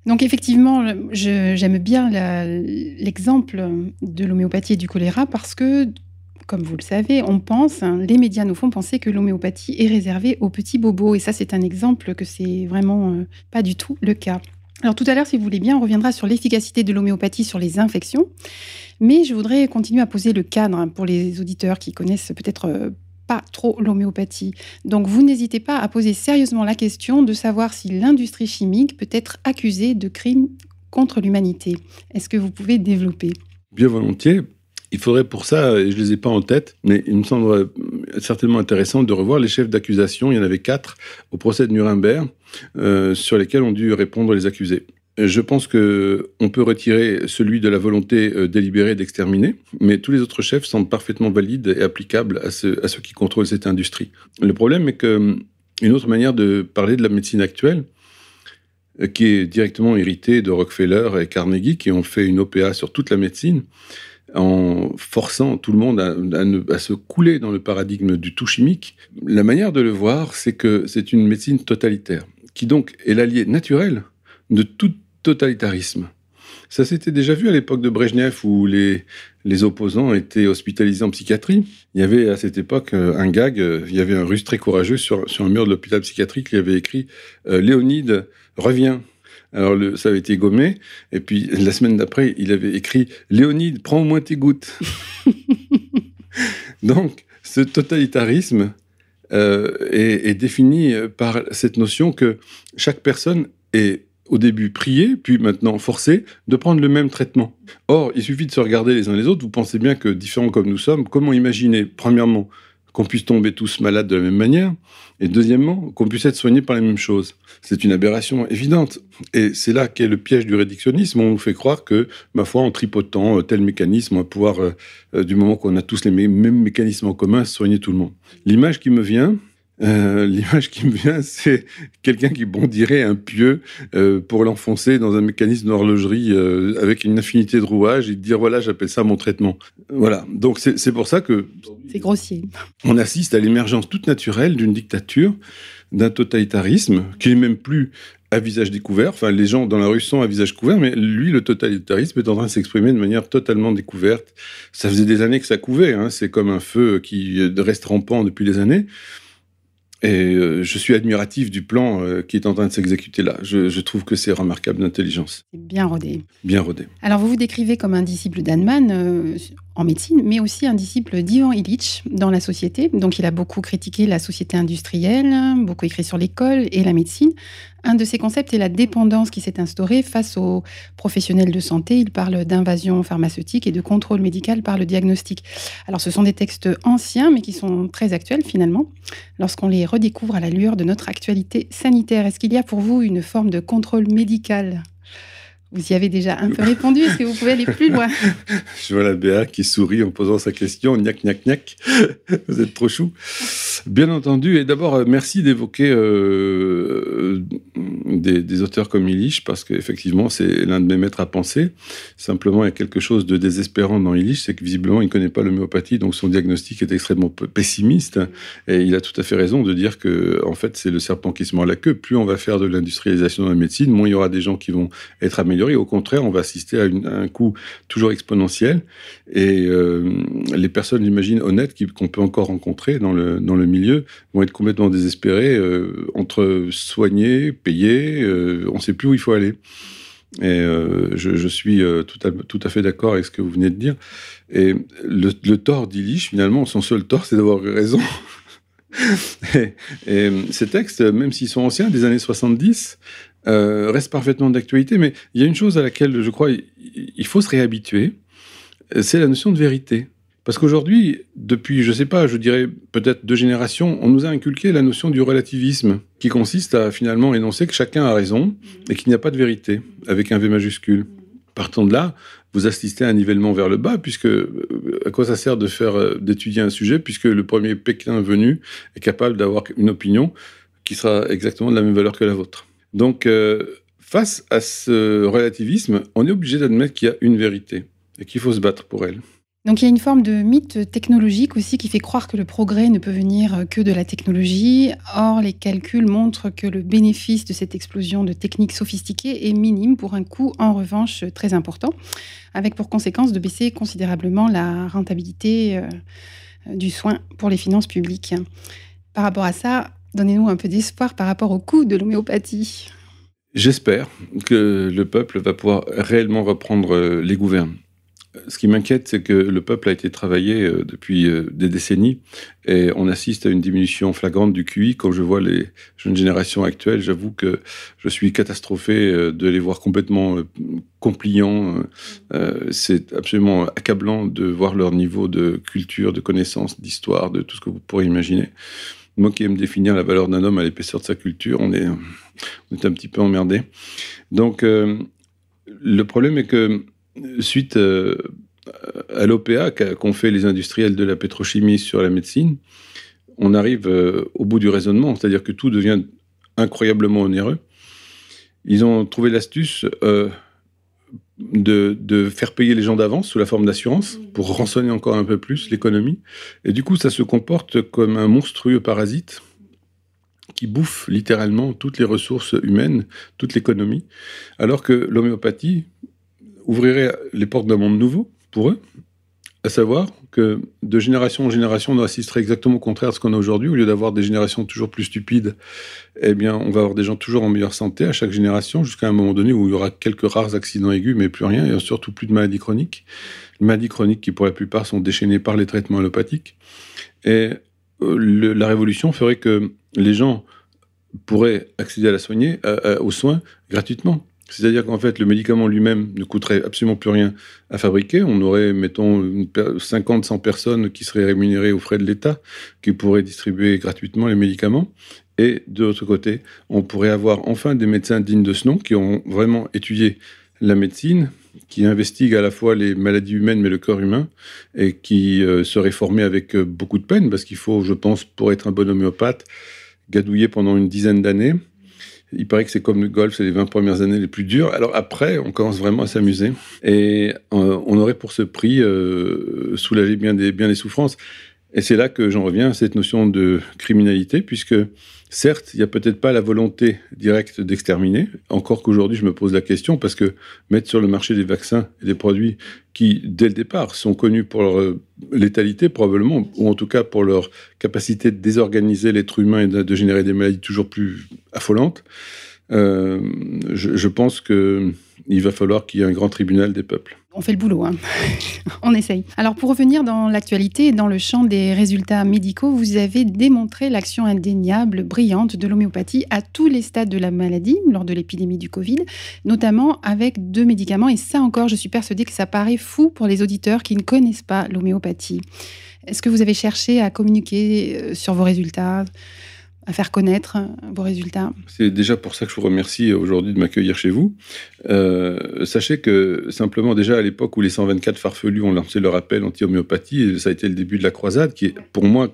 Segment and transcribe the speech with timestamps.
[0.06, 3.70] Donc effectivement, j'aime bien l'exemple
[4.02, 5.88] de l'homéopathie et du choléra parce que,
[6.46, 9.88] comme vous le savez, on pense, hein, les médias nous font penser que l'homéopathie est
[9.88, 11.16] réservée aux petits bobos.
[11.16, 14.42] Et ça, c'est un exemple que c'est vraiment euh, pas du tout le cas.
[14.82, 17.60] Alors tout à l'heure, si vous voulez bien, on reviendra sur l'efficacité de l'homéopathie sur
[17.60, 18.28] les infections.
[19.00, 22.90] Mais je voudrais continuer à poser le cadre pour les auditeurs qui connaissent peut-être euh,
[23.52, 24.54] trop l'homéopathie.
[24.86, 29.10] Donc vous n'hésitez pas à poser sérieusement la question de savoir si l'industrie chimique peut
[29.12, 30.50] être accusée de crimes
[30.90, 31.78] contre l'humanité.
[32.14, 33.32] Est-ce que vous pouvez développer?
[33.72, 34.42] Bien volontiers.
[34.92, 37.24] Il faudrait pour ça, et je ne les ai pas en tête, mais il me
[37.24, 37.72] semble
[38.20, 40.32] certainement intéressant de revoir les chefs d'accusation.
[40.32, 40.98] Il y en avait quatre
[41.32, 42.28] au procès de Nuremberg,
[42.78, 44.86] euh, sur lesquels ont dû répondre les accusés.
[45.18, 50.12] Je pense que on peut retirer celui de la volonté euh, délibérée d'exterminer, mais tous
[50.12, 54.12] les autres chefs semblent parfaitement valides et applicables à, ceux qui contrôlent cette industrie.
[54.42, 55.44] Le problème est que hum,
[55.84, 57.84] une autre manière de parler de la médecine actuelle,
[59.02, 62.92] euh, qui est directement héritée de Rockefeller et Carnegie, qui ont fait une OPA sur
[62.92, 63.64] toute la médecine,
[64.34, 68.98] en forçant tout le monde à, se couler dans le paradigme du tout chimique.
[69.24, 73.46] La manière de le voir, c'est que c'est une médecine totalitaire, qui donc est l'allié
[73.46, 74.04] naturel
[74.50, 76.10] de toute totalitarisme.
[76.70, 79.06] Ça s'était déjà vu à l'époque de Brejnev où les,
[79.46, 81.66] les opposants étaient hospitalisés en psychiatrie.
[81.94, 84.44] Il y avait à cette époque euh, un gag, euh, il y avait un russe
[84.44, 87.08] très courageux sur, sur un mur de l'hôpital psychiatrique qui avait écrit
[87.48, 88.28] euh, Léonide,
[88.58, 89.02] reviens.
[89.52, 90.80] Alors ça avait été gommé,
[91.12, 94.80] et puis la semaine d'après, il avait écrit Léonide, prends au moins tes gouttes.
[96.82, 98.74] Donc, ce totalitarisme
[99.30, 102.40] est défini par cette notion que
[102.78, 107.56] chaque personne est au début prié, puis maintenant forcé, de prendre le même traitement.
[107.88, 110.50] Or, il suffit de se regarder les uns les autres, vous pensez bien que, différents
[110.50, 112.50] comme nous sommes, comment imaginer, premièrement,
[112.94, 114.74] qu'on puisse tomber tous malades de la même manière,
[115.20, 117.36] et deuxièmement, qu'on puisse être soigné par les mêmes choses.
[117.62, 119.00] C'est une aberration évidente.
[119.34, 121.20] Et c'est là qu'est le piège du réductionnisme.
[121.22, 124.60] On nous fait croire que, ma foi, en tripotant euh, tel mécanisme, on va pouvoir,
[124.60, 124.72] euh,
[125.16, 128.12] euh, du moment qu'on a tous les mêmes mécanismes en commun, soigner tout le monde.
[128.46, 129.38] L'image qui me vient,
[129.82, 131.66] euh, l'image qui me vient, c'est
[132.04, 133.62] quelqu'un qui bondirait un pieu
[133.96, 138.38] euh, pour l'enfoncer dans un mécanisme d'horlogerie euh, avec une infinité de rouages et dire
[138.38, 139.58] voilà, j'appelle ça mon traitement.
[139.90, 140.26] Voilà.
[140.32, 141.48] Donc c'est pour ça que
[141.92, 142.44] c'est grossier.
[142.84, 145.36] On assiste à l'émergence toute naturelle d'une dictature,
[145.92, 147.92] d'un totalitarisme qui n'est même plus
[148.30, 149.10] à visage découvert.
[149.10, 152.28] Enfin, les gens dans la rue sont à visage couvert, mais lui, le totalitarisme est
[152.28, 154.34] en train de s'exprimer de manière totalement découverte.
[154.72, 155.94] Ça faisait des années que ça couvait.
[155.94, 156.10] Hein.
[156.10, 158.88] C'est comme un feu qui reste rampant depuis des années.
[160.04, 163.38] Et euh, je suis admiratif du plan euh, qui est en train de s'exécuter là.
[163.42, 165.46] Je, trouve que c'est remarquable d'intelligence.
[165.54, 166.24] Bien rodé.
[166.44, 166.88] Bien rodé.
[167.02, 169.38] Alors vous vous décrivez comme un disciple d'Annemann euh,
[169.76, 172.90] en médecine, mais aussi un disciple d'Ivan Illich dans la société.
[172.94, 175.34] Donc il a beaucoup critiqué la société industrielle,
[175.66, 177.32] beaucoup écrit sur l'école et la médecine.
[177.84, 180.64] Un de ses concepts est la dépendance qui s'est instaurée face aux
[180.96, 182.00] professionnels de santé.
[182.00, 185.44] Il parle d'invasion pharmaceutique et de contrôle médical par le diagnostic.
[185.88, 188.86] Alors ce sont des textes anciens, mais qui sont très actuels finalement,
[189.40, 192.26] lorsqu'on les redécouvre à la lueur de notre actualité sanitaire.
[192.26, 194.84] Est-ce qu'il y a pour vous une forme de contrôle médical?
[195.74, 197.02] Vous y avez déjà un peu répondu.
[197.02, 198.08] Est-ce que vous pouvez aller plus loin
[198.88, 200.96] Je vois la BA qui sourit en posant sa question.
[200.96, 201.76] Gnac, gnac, gnac.
[202.48, 203.12] Vous êtes trop chou.
[203.88, 204.58] Bien entendu.
[204.58, 207.42] Et d'abord, euh, merci d'évoquer euh,
[208.06, 211.72] des, auteurs comme Illich, parce qu'effectivement, c'est l'un de mes maîtres à penser.
[212.18, 215.10] Simplement, il y a quelque chose de désespérant dans Illich, c'est que visiblement, il ne
[215.10, 218.20] connaît pas l'homéopathie, donc son diagnostic est extrêmement pessimiste.
[218.68, 221.32] Et il a tout à fait raison de dire que, en fait, c'est le serpent
[221.32, 221.96] qui se mord la queue.
[221.96, 224.56] Plus on va faire de l'industrialisation dans la médecine, moins il y aura des gens
[224.56, 224.90] qui vont
[225.22, 227.54] être améliorés au contraire, on va assister à, un coût
[227.88, 228.82] toujours exponentiel.
[229.32, 230.12] Et euh,
[230.56, 234.52] les personnes, j'imagine, honnêtes qu'on peut encore rencontrer dans le, dans le milieu vont être
[234.52, 239.54] complètement désespérées euh, entre soigner, payer, euh, on ne sait plus où il faut aller.
[240.42, 240.66] Et
[241.14, 243.96] je, suis tout à, tout à fait d'accord avec ce que vous venez de dire.
[244.52, 248.00] Et le, tort d'Illich, finalement, son seul tort, c'est d'avoir raison.
[250.08, 252.98] et, ces textes, même s'ils sont anciens, des années 70,
[253.48, 257.28] euh, reste parfaitement d'actualité, mais il y a une chose à laquelle je crois il
[257.28, 258.14] faut se réhabituer,
[259.02, 260.08] c'est la notion de vérité.
[260.44, 264.30] Parce qu'aujourd'hui, depuis, je ne sais pas, je dirais peut-être deux générations, on nous a
[264.30, 268.54] inculqué la notion du relativisme, qui consiste à finalement énoncer que chacun a raison
[268.90, 271.06] et qu'il n'y a pas de vérité, avec un V majuscule.
[271.56, 272.16] Partant de là,
[272.52, 276.18] vous assistez à un nivellement vers le bas, puisque euh, à quoi ça sert euh,
[276.20, 278.60] d'étudier un sujet, puisque le premier Pékin venu
[278.98, 280.34] est capable d'avoir une opinion
[280.84, 282.68] qui sera exactement de la même valeur que la vôtre?
[282.94, 287.86] Donc, euh, face à ce relativisme, on est obligé d'admettre qu'il y a une vérité
[288.20, 289.20] et qu'il faut se battre pour elle.
[289.66, 292.44] Donc il y a une forme de mythe technologique aussi qui fait croire que le
[292.44, 294.92] progrès ne peut venir que de la technologie.
[295.16, 299.96] Or, les calculs montrent que le bénéfice de cette explosion de techniques sophistiquées est minime
[299.96, 301.94] pour un coût en revanche très important,
[302.54, 305.88] avec pour conséquence de baisser considérablement la rentabilité euh,
[306.76, 308.36] du soin pour les finances publiques.
[309.14, 312.90] Par rapport à ça, Donnez-nous un peu d'espoir par rapport au coût de l'homéopathie.
[313.54, 314.08] J'espère
[314.46, 317.76] que le peuple va pouvoir réellement reprendre euh, les gouvernes.
[318.48, 322.20] Ce qui m'inquiète, c'est que le peuple a été travaillé euh, depuis euh, des décennies
[322.66, 324.96] et on assiste à une diminution flagrante du QI.
[324.96, 325.68] Quand je vois les
[325.98, 327.60] jeunes générations actuelles, j'avoue que
[328.00, 330.38] je suis catastrophé de les voir complètement
[331.00, 331.84] compliants.
[332.72, 337.62] C'est absolument accablant de voir leur niveau de culture, de connaissance, d'histoire, de tout ce
[337.62, 338.50] que vous pourrez imaginer.
[339.18, 341.86] Moi qui aime définir la valeur d'un homme à l'épaisseur de sa culture, on est,
[341.86, 343.62] un petit peu emmerdé.
[344.32, 344.98] Donc, euh,
[345.68, 346.84] le problème est que,
[347.40, 348.18] suite euh,
[349.14, 352.58] à l'OPA qu'ont fait les industriels de la pétrochimie sur la médecine,
[353.38, 356.04] on arrive euh, au bout du raisonnement, c'est-à-dire que tout devient
[356.58, 357.60] incroyablement onéreux.
[358.66, 359.86] Ils ont trouvé l'astuce
[361.40, 365.38] de, faire payer les gens d'avance sous la forme d'assurance pour rançonner encore un peu
[365.38, 366.20] plus l'économie.
[366.64, 369.42] Et du coup, ça se comporte comme un monstrueux parasite
[370.56, 373.06] qui bouffe littéralement toutes les ressources humaines,
[373.38, 374.06] toute l'économie,
[374.60, 375.86] alors que l'homéopathie
[376.66, 378.80] ouvrirait les portes d'un monde nouveau pour eux,
[379.66, 383.32] à savoir que de génération en génération, on assisterait exactement au contraire de ce qu'on
[383.32, 383.70] a aujourd'hui.
[383.70, 385.56] Au lieu d'avoir des générations toujours plus stupides,
[386.22, 389.08] eh bien, on va avoir des gens toujours en meilleure santé à chaque génération, jusqu'à
[389.08, 391.80] un moment donné où il y aura quelques rares accidents aigus, mais plus rien, et
[391.80, 393.06] surtout plus de maladies chroniques.
[393.62, 396.58] Les maladies chroniques qui, pour la plupart, sont déchaînées par les traitements allopathiques.
[397.24, 397.52] Et
[398.02, 400.44] euh, la révolution ferait que les gens
[401.26, 402.60] pourraient accéder à la soigner,
[403.00, 404.26] aux soins gratuitement.
[404.50, 407.34] C'est-à-dire qu'en fait, le médicament lui-même ne coûterait absolument plus rien
[407.70, 408.24] à fabriquer.
[408.24, 409.48] On aurait, mettons,
[409.80, 412.40] 50, 100 personnes qui seraient rémunérées aux frais de l'État,
[412.82, 414.92] qui pourraient distribuer gratuitement les médicaments.
[415.38, 418.96] Et de l'autre côté, on pourrait avoir enfin des médecins dignes de ce nom qui
[418.96, 420.20] ont vraiment étudié
[420.62, 421.32] la médecine,
[421.70, 424.28] qui investiguent à la fois les maladies humaines mais le corps humain,
[424.76, 428.24] et qui euh, seraient formés avec euh, beaucoup de peine, parce qu'il faut, je pense,
[428.24, 429.46] pour être un bon homéopathe,
[430.12, 431.56] gadouiller pendant une dizaine d'années
[432.38, 434.74] il paraît que c'est comme le golf, c'est les 20 premières années les plus dures.
[434.74, 436.54] Alors après, on commence vraiment à s'amuser.
[436.84, 441.18] Et euh, on aurait pour ce prix euh, soulagé bien des, bien des souffrances.
[441.74, 444.76] Et c'est là que j'en reviens à cette notion de criminalité, puisque
[445.34, 449.54] certes, il n'y a peut-être pas la volonté directe d'exterminer, encore qu'aujourd'hui je me pose
[449.54, 450.36] la question, parce que
[450.70, 452.58] mettre sur le marché des vaccins et des produits
[452.94, 457.04] qui, dès le départ, sont connus pour leur euh, létalité probablement, ou en tout cas
[457.04, 457.50] pour leur
[457.80, 462.04] capacité de désorganiser l'être humain et de, générer des maladies toujours plus affolantes,
[462.72, 463.20] euh,
[463.74, 464.94] je, je pense qu'il
[465.28, 467.18] va falloir qu'il y ait un grand tribunal des peuples.
[467.36, 467.96] On fait le boulot, hein.
[468.84, 469.26] on essaye.
[469.38, 474.26] Alors pour revenir dans l'actualité, dans le champ des résultats médicaux, vous avez démontré l'action
[474.26, 478.70] indéniable, brillante de l'homéopathie à tous les stades de la maladie lors de l'épidémie du
[478.70, 478.98] Covid,
[479.46, 481.10] notamment avec deux médicaments.
[481.10, 484.04] Et ça encore, je suis persuadée que ça paraît fou pour les auditeurs qui ne
[484.04, 485.42] connaissent pas l'homéopathie.
[486.06, 489.06] Est-ce que vous avez cherché à communiquer euh, sur vos résultats?
[489.86, 490.58] À faire connaître
[490.94, 491.52] vos résultats.
[491.68, 494.34] C'est déjà pour ça que je vous remercie aujourd'hui de m'accueillir chez vous.
[494.90, 499.44] Euh, sachez que simplement déjà à l'époque où les 124 farfelus ont lancé leur appel
[499.44, 502.30] anti-homéopathie, ça a été le début de la croisade, qui pour moi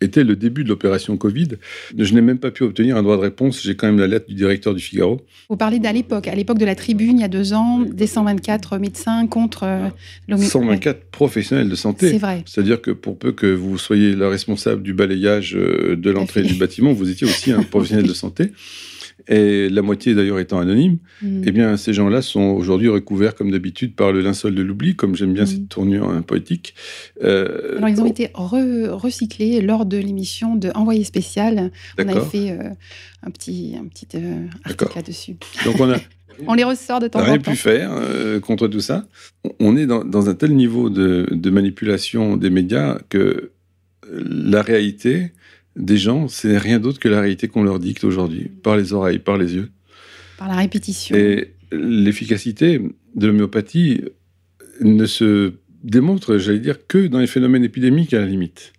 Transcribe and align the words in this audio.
était 0.00 0.24
le 0.24 0.36
début 0.36 0.64
de 0.64 0.68
l'opération 0.68 1.16
Covid. 1.16 1.48
Je 1.96 2.14
n'ai 2.14 2.20
même 2.20 2.38
pas 2.38 2.50
pu 2.50 2.64
obtenir 2.64 2.96
un 2.96 3.02
droit 3.02 3.16
de 3.16 3.22
réponse. 3.22 3.62
J'ai 3.62 3.76
quand 3.76 3.86
même 3.86 3.98
la 3.98 4.06
lettre 4.06 4.26
du 4.26 4.34
directeur 4.34 4.74
du 4.74 4.80
Figaro. 4.80 5.20
Vous 5.48 5.56
parlez 5.56 5.78
d'à 5.78 5.92
l'époque, 5.92 6.28
à 6.28 6.34
l'époque 6.34 6.58
de 6.58 6.64
la 6.64 6.74
tribune, 6.74 7.18
il 7.18 7.22
y 7.22 7.24
a 7.24 7.28
deux 7.28 7.52
ans, 7.52 7.80
des 7.80 8.06
124 8.06 8.78
médecins 8.78 9.26
contre 9.26 9.64
euh, 9.64 9.88
l'homéopathie. 10.28 10.50
124 10.50 11.04
professionnels 11.10 11.68
de 11.68 11.74
santé. 11.74 12.10
C'est 12.10 12.18
vrai. 12.18 12.42
C'est-à-dire 12.46 12.80
que 12.80 12.90
pour 12.90 13.18
peu 13.18 13.32
que 13.32 13.46
vous 13.46 13.78
soyez 13.78 14.14
la 14.14 14.28
responsable 14.28 14.82
du 14.82 14.92
balayage 14.92 15.56
euh, 15.56 15.96
de 15.96 16.10
l'entrée 16.10 16.42
du 16.42 16.54
bâtiment, 16.54 16.91
vous 16.92 17.10
étiez 17.10 17.26
aussi 17.26 17.52
un 17.52 17.62
professionnel 17.62 18.06
de 18.06 18.14
santé, 18.14 18.52
et 19.28 19.68
la 19.68 19.82
moitié 19.82 20.14
d'ailleurs 20.14 20.38
étant 20.38 20.58
anonyme, 20.58 20.98
mm. 21.22 21.42
eh 21.46 21.52
bien 21.52 21.76
ces 21.76 21.92
gens-là 21.92 22.22
sont 22.22 22.40
aujourd'hui 22.40 22.88
recouverts 22.88 23.34
comme 23.34 23.50
d'habitude 23.50 23.94
par 23.94 24.12
le 24.12 24.20
linceul 24.20 24.54
de 24.54 24.62
l'oubli, 24.62 24.96
comme 24.96 25.14
j'aime 25.14 25.32
bien 25.32 25.44
mm. 25.44 25.46
cette 25.46 25.68
tournure 25.68 26.08
hein, 26.08 26.22
poétique. 26.22 26.74
Euh, 27.22 27.76
Alors 27.76 27.88
ils 27.88 28.00
ont 28.00 28.06
été 28.06 28.30
recyclés 28.34 29.60
lors 29.60 29.86
de 29.86 29.96
l'émission 29.96 30.56
de 30.56 30.70
Envoyé 30.74 31.04
spécial. 31.04 31.70
On 31.98 32.08
avait 32.08 32.20
fait 32.20 32.50
euh, 32.50 32.70
un 33.22 33.30
petit, 33.30 33.74
un 33.78 33.86
petit 33.86 34.08
euh, 34.14 34.46
article 34.64 34.92
là-dessus. 34.96 35.36
Donc 35.64 35.78
on 35.80 35.90
a 35.90 35.96
On 36.46 36.54
les 36.54 36.64
ressort 36.64 36.98
de 36.98 37.08
temps 37.08 37.18
en 37.18 37.24
temps. 37.24 37.28
Rien 37.28 37.38
pu 37.38 37.54
faire 37.54 37.92
contre 38.40 38.66
tout 38.66 38.80
ça. 38.80 39.06
On 39.60 39.76
est 39.76 39.84
dans, 39.84 40.02
dans 40.02 40.30
un 40.30 40.34
tel 40.34 40.56
niveau 40.56 40.88
de, 40.88 41.28
de, 41.30 41.50
manipulation 41.50 42.38
des 42.38 42.48
médias 42.48 42.98
que 43.10 43.52
la 44.10 44.62
réalité, 44.62 45.32
des 45.76 45.96
gens, 45.96 46.28
c'est 46.28 46.58
rien 46.58 46.78
d'autre 46.78 47.00
que 47.00 47.08
la 47.08 47.20
réalité 47.20 47.48
qu'on 47.48 47.62
leur 47.62 47.78
dicte 47.78 48.04
aujourd'hui, 48.04 48.50
par 48.62 48.76
les 48.76 48.92
oreilles, 48.92 49.18
par 49.18 49.38
les 49.38 49.54
yeux. 49.54 49.70
Par 50.38 50.48
la 50.48 50.56
répétition. 50.56 51.16
Et 51.16 51.54
l'efficacité 51.70 52.80
de 53.14 53.26
l'homéopathie 53.26 54.02
ne 54.80 55.06
se 55.06 55.54
démontre, 55.82 56.38
j'allais 56.38 56.60
dire, 56.60 56.86
que 56.86 57.06
dans 57.06 57.18
les 57.18 57.26
phénomènes 57.26 57.64
épidémiques 57.64 58.14
à 58.14 58.20
la 58.20 58.26
limite, 58.26 58.72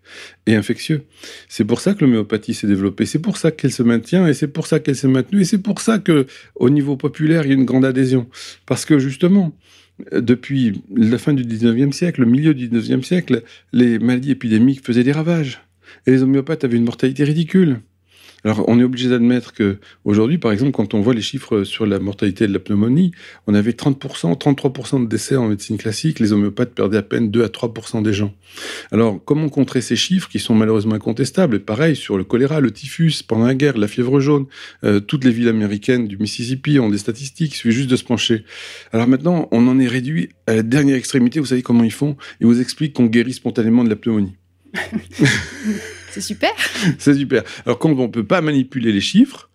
et 0.48 0.56
infectieux. 0.56 1.04
C'est 1.50 1.66
pour 1.66 1.82
ça 1.82 1.94
que 1.94 2.06
l'homéopathie 2.06 2.54
s'est 2.54 2.68
développée, 2.68 3.06
c'est 3.06 3.20
pour 3.20 3.38
ça 3.38 3.52
qu'elle 3.52 3.72
se 3.72 3.84
maintient, 3.84 4.28
et 4.28 4.34
c'est 4.34 4.48
pour 4.48 4.68
ça 4.68 4.80
qu'elle 4.80 4.96
s'est 4.96 5.08
maintenue, 5.08 5.42
et 5.42 5.46
c'est 5.46 5.58
pour 5.58 5.82
ça 5.82 6.00
que, 6.00 6.28
au 6.56 6.70
niveau 6.70 6.96
populaire, 6.96 7.46
il 7.46 7.50
y 7.50 7.52
a 7.52 7.56
une 7.56 7.66
grande 7.66 7.86
adhésion. 7.86 8.28
Parce 8.66 8.86
que 8.86 9.00
justement, 9.00 9.54
depuis 10.12 10.82
la 10.96 11.18
fin 11.18 11.34
du 11.34 11.44
19e 11.44 11.92
siècle, 11.92 12.22
le 12.22 12.28
milieu 12.28 12.54
du 12.54 12.70
19e 12.70 13.04
siècle, 13.04 13.44
les 13.74 14.00
maladies 14.00 14.32
épidémiques 14.32 14.84
faisaient 14.84 15.04
des 15.04 15.12
ravages. 15.12 15.62
Et 16.08 16.12
les 16.12 16.24
homéopathes 16.24 16.64
avaient 16.64 16.78
une 16.78 16.86
mortalité 16.86 17.24
ridicule. 17.24 17.82
Alors, 18.46 18.66
on 18.68 18.78
est 18.78 18.84
obligé 18.84 19.10
d'admettre 19.10 19.54
que 19.54 19.78
aujourd'hui, 20.04 20.38
par 20.38 20.52
exemple, 20.52 20.72
quand 20.72 20.94
on 20.94 21.00
voit 21.00 21.14
les 21.14 21.22
chiffres 21.22 21.64
sur 21.64 21.86
la 21.86 22.00
mortalité 22.00 22.46
de 22.46 22.52
la 22.52 22.60
pneumonie, 22.60 23.14
on 23.48 23.54
avait 23.54 23.72
30%, 23.72 24.38
33% 24.38 25.04
de 25.04 25.08
décès 25.08 25.38
en 25.38 25.48
médecine 25.48 25.78
classique. 25.78 26.20
Les 26.20 26.34
homéopathes 26.34 26.74
perdaient 26.74 26.98
à 26.98 27.04
peine 27.04 27.32
2 27.32 27.44
à 27.44 27.48
3% 27.48 28.04
des 28.04 28.12
gens. 28.12 28.34
Alors, 28.92 29.22
comment 29.24 29.48
contrer 29.48 29.80
ces 29.80 29.96
chiffres 29.96 30.28
qui 30.28 30.40
sont 30.40 30.56
malheureusement 30.56 30.96
incontestables? 30.96 31.56
Et 31.56 31.60
pareil, 31.60 31.96
sur 31.96 32.18
le 32.18 32.26
choléra, 32.26 32.60
le 32.60 32.72
typhus, 32.72 33.24
pendant 33.26 33.46
la 33.46 33.56
guerre, 33.56 33.78
la 33.78 33.88
fièvre 33.88 34.20
jaune, 34.20 34.48
euh, 34.84 35.00
toutes 35.00 35.24
les 35.24 35.32
villes 35.32 35.48
américaines 35.48 36.08
du 36.10 36.18
Mississippi 36.18 36.80
ont 36.80 36.90
des 36.90 36.98
statistiques, 36.98 37.54
il 37.54 37.58
suffit 37.58 37.74
juste 37.74 37.90
de 37.90 37.96
se 37.96 38.04
pencher. 38.04 38.44
Alors 38.92 39.08
maintenant, 39.08 39.48
on 39.52 39.68
en 39.70 39.80
est 39.80 39.88
réduit 39.88 40.30
à 40.48 40.56
la 40.56 40.64
dernière 40.64 40.98
extrémité. 40.98 41.40
Vous 41.40 41.46
savez 41.46 41.62
comment 41.62 41.86
ils 41.86 41.92
font? 41.92 42.18
Ils 42.42 42.48
vous 42.48 42.60
expliquent 42.60 42.94
qu'on 42.94 43.06
guérit 43.06 43.34
spontanément 43.34 43.86
de 43.86 43.90
la 43.90 43.96
pneumonie. 43.96 44.34
C'est 46.12 46.22
super. 46.22 46.52
C'est 47.00 47.16
super. 47.16 47.44
Alors, 47.66 47.80
quand 47.80 47.90
on 47.90 48.04
ne 48.04 48.08
peut 48.08 48.26
pas 48.26 48.42
manipuler 48.42 48.92
les 48.92 49.02
chiffres, 49.02 49.50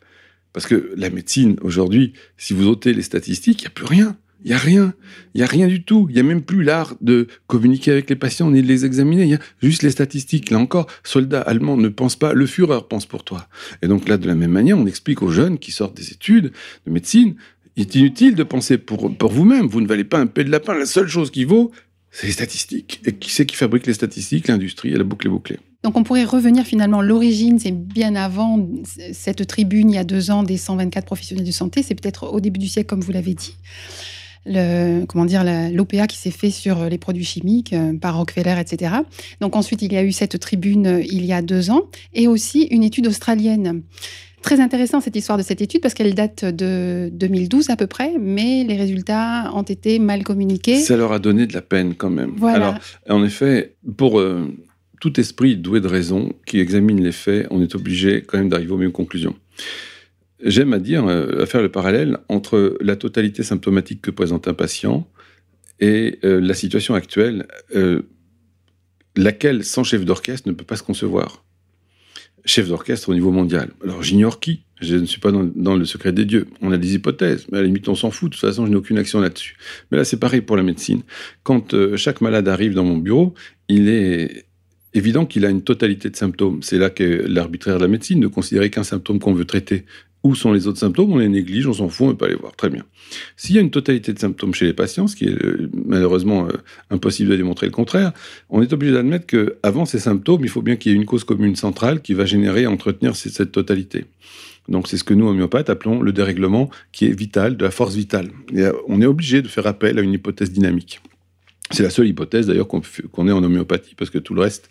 parce 0.52 0.66
que 0.66 0.92
la 0.96 1.11
médecine, 1.11 1.57
aujourd'hui, 1.62 2.14
si 2.37 2.52
vous 2.52 2.66
ôtez 2.66 2.92
les 2.92 3.02
statistiques, 3.02 3.62
il 3.62 3.64
n'y 3.64 3.68
a 3.68 3.70
plus 3.70 3.87
rien. 3.87 4.16
Il 4.44 4.48
n'y 4.48 4.54
a 4.54 4.59
rien. 4.59 4.94
Il 5.35 5.38
n'y 5.38 5.44
a 5.44 5.46
rien 5.46 5.66
du 5.66 5.83
tout. 5.83 6.07
Il 6.09 6.14
n'y 6.14 6.20
a 6.20 6.24
même 6.24 6.42
plus 6.42 6.62
l'art 6.62 6.94
de 7.00 7.26
communiquer 7.46 7.90
avec 7.90 8.09
les 8.09 8.16
patients 8.16 8.50
ni 8.50 8.62
de 8.62 8.66
les 8.66 8.85
examiner. 8.85 9.24
Il 9.24 9.31
y 9.31 9.35
a 9.35 9.40
juste 9.62 9.83
les 9.83 9.90
statistiques. 9.90 10.50
Là 10.50 10.59
encore, 10.59 10.87
soldats 11.02 11.42
allemands 11.42 11.76
ne 11.76 11.88
pensent 11.88 12.16
pas, 12.16 12.33
le 12.33 12.46
Führer 12.46 12.87
pense 12.88 13.07
pour 13.07 13.24
toi. 13.24 13.48
Et 13.83 13.88
donc 13.88 14.09
là, 14.09 14.16
de 14.16 14.26
la 14.26 14.35
même 14.35 14.52
manière, 14.52 14.78
on 14.78 14.87
explique 14.87 15.22
aux 15.22 15.31
jeunes 15.31 15.59
qui 15.59 15.72
sortent 15.72 15.96
des 15.96 16.12
études 16.12 16.52
de 16.87 16.90
médecine, 16.90 17.35
il 17.76 17.83
est 17.83 17.94
inutile 17.94 18.35
de 18.35 18.42
penser 18.42 18.78
pour, 18.78 19.16
pour 19.16 19.31
vous-même. 19.31 19.68
Vous 19.68 19.81
ne 19.81 19.87
valez 19.87 20.02
pas 20.02 20.18
un 20.18 20.26
peu 20.26 20.42
de 20.42 20.50
lapin. 20.50 20.74
La 20.74 20.87
seule 20.87 21.07
chose 21.07 21.31
qui 21.31 21.44
vaut, 21.44 21.70
c'est 22.11 22.27
les 22.27 22.33
statistiques. 22.33 23.01
Et 23.05 23.12
qui 23.12 23.31
c'est 23.31 23.47
qui 23.47 23.57
fabrique 23.57 23.87
les 23.87 23.94
statistiques? 23.94 24.49
L'industrie, 24.49 24.92
elle 24.92 25.01
a 25.01 25.05
boucle 25.05 25.27
est 25.27 25.31
bouclée. 25.31 25.59
Donc 25.85 25.97
on 25.97 26.03
pourrait 26.03 26.25
revenir 26.25 26.64
finalement, 26.64 27.01
l'origine, 27.01 27.59
c'est 27.59 27.73
bien 27.73 28.16
avant 28.16 28.68
cette 29.12 29.47
tribune, 29.47 29.90
il 29.90 29.94
y 29.94 29.99
a 29.99 30.05
deux 30.05 30.31
ans, 30.31 30.42
des 30.42 30.57
124 30.57 31.05
professionnels 31.05 31.47
de 31.47 31.53
santé, 31.53 31.85
c'est 31.85 31.94
peut-être 31.94 32.33
au 32.33 32.40
début 32.40 32.59
du 32.59 32.66
siècle, 32.66 32.88
comme 32.88 33.01
vous 33.01 33.12
l'avez 33.12 33.35
dit. 33.35 33.55
Comment 35.09 35.25
dire, 35.27 35.44
l'OPA 35.44 36.07
qui 36.07 36.16
s'est 36.16 36.31
fait 36.31 36.51
sur 36.51 36.88
les 36.88 36.99
produits 36.99 37.25
chimiques 37.25 37.75
euh, 37.75 37.97
par 37.99 38.16
Rockefeller, 38.16 38.57
etc. 38.59 38.94
Donc 39.40 39.57
ensuite, 39.57 39.83
il 39.83 39.92
y 39.92 39.97
a 39.97 40.03
eu 40.03 40.12
cette 40.12 40.40
tribune 40.40 40.87
euh, 40.87 41.03
il 41.03 41.27
y 41.27 41.35
a 41.35 41.42
deux 41.42 41.71
ans, 41.71 41.83
et 42.14 42.29
aussi 42.29 42.62
une 42.62 42.83
étude 42.83 43.07
australienne 43.09 43.83
Très 44.42 44.61
intéressant 44.61 45.01
cette 45.01 45.16
histoire 45.16 45.37
de 45.37 45.42
cette 45.42 45.61
étude 45.61 45.81
parce 45.81 45.94
qu'elle 45.94 46.14
date 46.14 46.44
de 46.44 47.11
2012 47.12 47.70
à 47.70 47.77
peu 47.77 47.87
près, 47.87 48.14
mais 48.18 48.64
les 48.64 48.77
résultats 48.77 49.53
ont 49.55 49.62
été 49.62 49.98
mal 49.98 50.22
communiqués. 50.22 50.77
Ça 50.77 50.96
leur 50.96 51.12
a 51.12 51.18
donné 51.18 51.46
de 51.46 51.55
la 51.55 51.62
peine 51.62 51.94
quand 51.94 52.11
même. 52.11 52.35
Alors, 52.44 52.74
en 53.09 53.24
effet, 53.24 53.74
pour 53.96 54.20
euh, 54.20 54.46
tout 55.01 55.18
esprit 55.18 55.57
doué 55.57 55.81
de 55.81 55.88
raison 55.88 56.33
qui 56.46 56.61
examine 56.61 57.03
les 57.03 57.12
faits, 57.12 57.46
on 57.51 57.61
est 57.62 57.74
obligé 57.74 58.22
quand 58.22 58.38
même 58.38 58.48
d'arriver 58.48 58.72
aux 58.72 58.79
mêmes 58.79 58.92
conclusions. 58.92 59.35
J'aime 60.42 60.72
à 60.72 60.79
dire, 60.79 61.07
euh, 61.07 61.42
à 61.42 61.46
faire 61.46 61.62
le 61.62 61.70
parallèle 61.70 62.18
entre 62.29 62.79
la 62.81 62.94
totalité 62.94 63.42
symptomatique 63.42 64.03
que 64.03 64.12
présente 64.12 64.46
un 64.46 64.55
patient 64.55 65.09
et 65.81 66.20
euh, 66.24 66.40
la 66.40 66.55
situation 66.55 66.94
actuelle, 66.94 67.46
laquelle, 69.16 69.64
sans 69.64 69.83
chef 69.83 70.05
d'orchestre, 70.05 70.48
ne 70.48 70.55
peut 70.55 70.64
pas 70.64 70.77
se 70.77 70.85
concevoir 70.85 71.44
chef 72.44 72.68
d'orchestre 72.68 73.09
au 73.09 73.14
niveau 73.14 73.31
mondial. 73.31 73.70
Alors 73.83 74.03
j'ignore 74.03 74.40
qui, 74.40 74.62
je 74.81 74.96
ne 74.96 75.07
suis 75.07 75.20
pas 75.20 75.33
dans, 75.33 75.77
le 75.77 75.85
secret 75.85 76.12
des 76.12 76.24
dieux. 76.24 76.46
On 76.62 76.72
a 76.72 76.79
des 76.79 76.94
hypothèses, 76.94 77.46
mais 77.51 77.59
à 77.59 77.61
la 77.61 77.66
limite 77.66 77.88
on 77.88 77.94
s'en 77.94 78.11
fout. 78.11 78.31
De 78.31 78.37
toute 78.37 78.40
façon, 78.40 78.64
je 78.66 78.70
n'ai 78.70 78.77
aucune 78.77 78.98
action 78.98 79.20
là-dessus. 79.20 79.57
Mais 79.90 79.98
là, 79.98 80.05
c'est 80.05 80.18
pareil 80.18 80.40
pour 80.40 80.57
la 80.57 80.62
médecine. 80.62 81.03
Quand 81.42 81.74
euh, 81.74 81.96
chaque 81.96 82.20
malade 82.20 82.48
arrive 82.48 82.74
dans 82.74 82.85
mon 82.85 82.96
bureau, 82.96 83.35
il 83.68 83.88
est 83.88 84.46
évident 84.94 85.27
qu'il 85.27 85.44
a 85.44 85.51
une 85.51 85.62
totalité 85.62 86.11
de 86.11 86.16
symptômes. 86.16 86.62
C'est 86.62 86.79
là 86.79 86.90
que 86.90 87.24
l'arbitraire 87.29 87.77
de 87.77 87.83
la 87.83 87.88
médecine, 87.88 88.20
de 88.20 88.27
considérer 88.29 88.70
qu'un 88.70 88.85
symptôme 88.85 89.18
qu'on 89.18 89.35
veut 89.35 89.44
traiter 89.44 89.85
où 90.22 90.35
sont 90.35 90.52
les 90.52 90.66
autres 90.66 90.78
symptômes? 90.78 91.12
On 91.12 91.18
les 91.18 91.28
néglige, 91.28 91.66
on 91.66 91.72
s'en 91.72 91.88
fout, 91.88 92.07
on 92.07 92.09
ne 92.09 92.12
peut 92.12 92.26
pas 92.26 92.28
les 92.28 92.35
voir. 92.35 92.54
Très 92.57 92.70
bien. 92.70 92.85
S'il 93.37 93.54
y 93.54 93.59
a 93.59 93.62
une 93.62 93.70
totalité 93.70 94.12
de 94.12 94.18
symptômes 94.18 94.54
chez 94.54 94.66
les 94.66 94.72
patients, 94.72 95.07
ce 95.07 95.16
qui 95.16 95.24
est 95.26 95.44
euh, 95.44 95.70
malheureusement 95.87 96.46
euh, 96.46 96.52
impossible 96.90 97.31
de 97.31 97.37
démontrer 97.37 97.66
le 97.66 97.72
contraire, 97.72 98.12
on 98.50 98.62
est 98.62 98.72
obligé 98.72 98.92
d'admettre 98.92 99.26
qu'avant 99.26 99.85
ces 99.85 99.98
symptômes, 99.98 100.40
il 100.42 100.50
faut 100.50 100.62
bien 100.62 100.76
qu'il 100.76 100.92
y 100.92 100.94
ait 100.94 100.98
une 100.98 101.07
cause 101.07 101.24
commune 101.24 101.57
centrale 101.57 102.02
qui 102.02 102.14
va 102.14 102.24
générer 102.24 102.62
et 102.62 102.66
entretenir 102.66 103.16
cette 103.16 103.52
totalité. 103.52 104.07
Donc 104.68 104.87
c'est 104.87 104.98
ce 104.98 105.04
que 105.04 105.14
nous, 105.14 105.26
homéopathes, 105.26 105.70
appelons 105.70 106.02
le 106.02 106.12
dérèglement 106.12 106.68
qui 106.92 107.07
est 107.07 107.18
vital, 107.18 107.57
de 107.57 107.64
la 107.64 107.70
force 107.70 107.94
vitale. 107.94 108.31
Euh, 108.54 108.72
on 108.87 109.00
est 109.00 109.07
obligé 109.07 109.40
de 109.42 109.48
faire 109.48 109.66
appel 109.66 109.98
à 109.98 110.02
une 110.02 110.12
hypothèse 110.12 110.52
dynamique. 110.52 111.00
C'est 111.70 111.83
la 111.83 111.90
seule 111.90 112.09
hypothèse 112.09 112.46
d'ailleurs 112.46 112.68
qu'on 112.68 113.28
ait 113.28 113.33
en 113.33 113.42
homéopathie, 113.42 113.94
parce 113.94 114.11
que 114.11 114.18
tout 114.18 114.33
le 114.33 114.40
reste, 114.40 114.70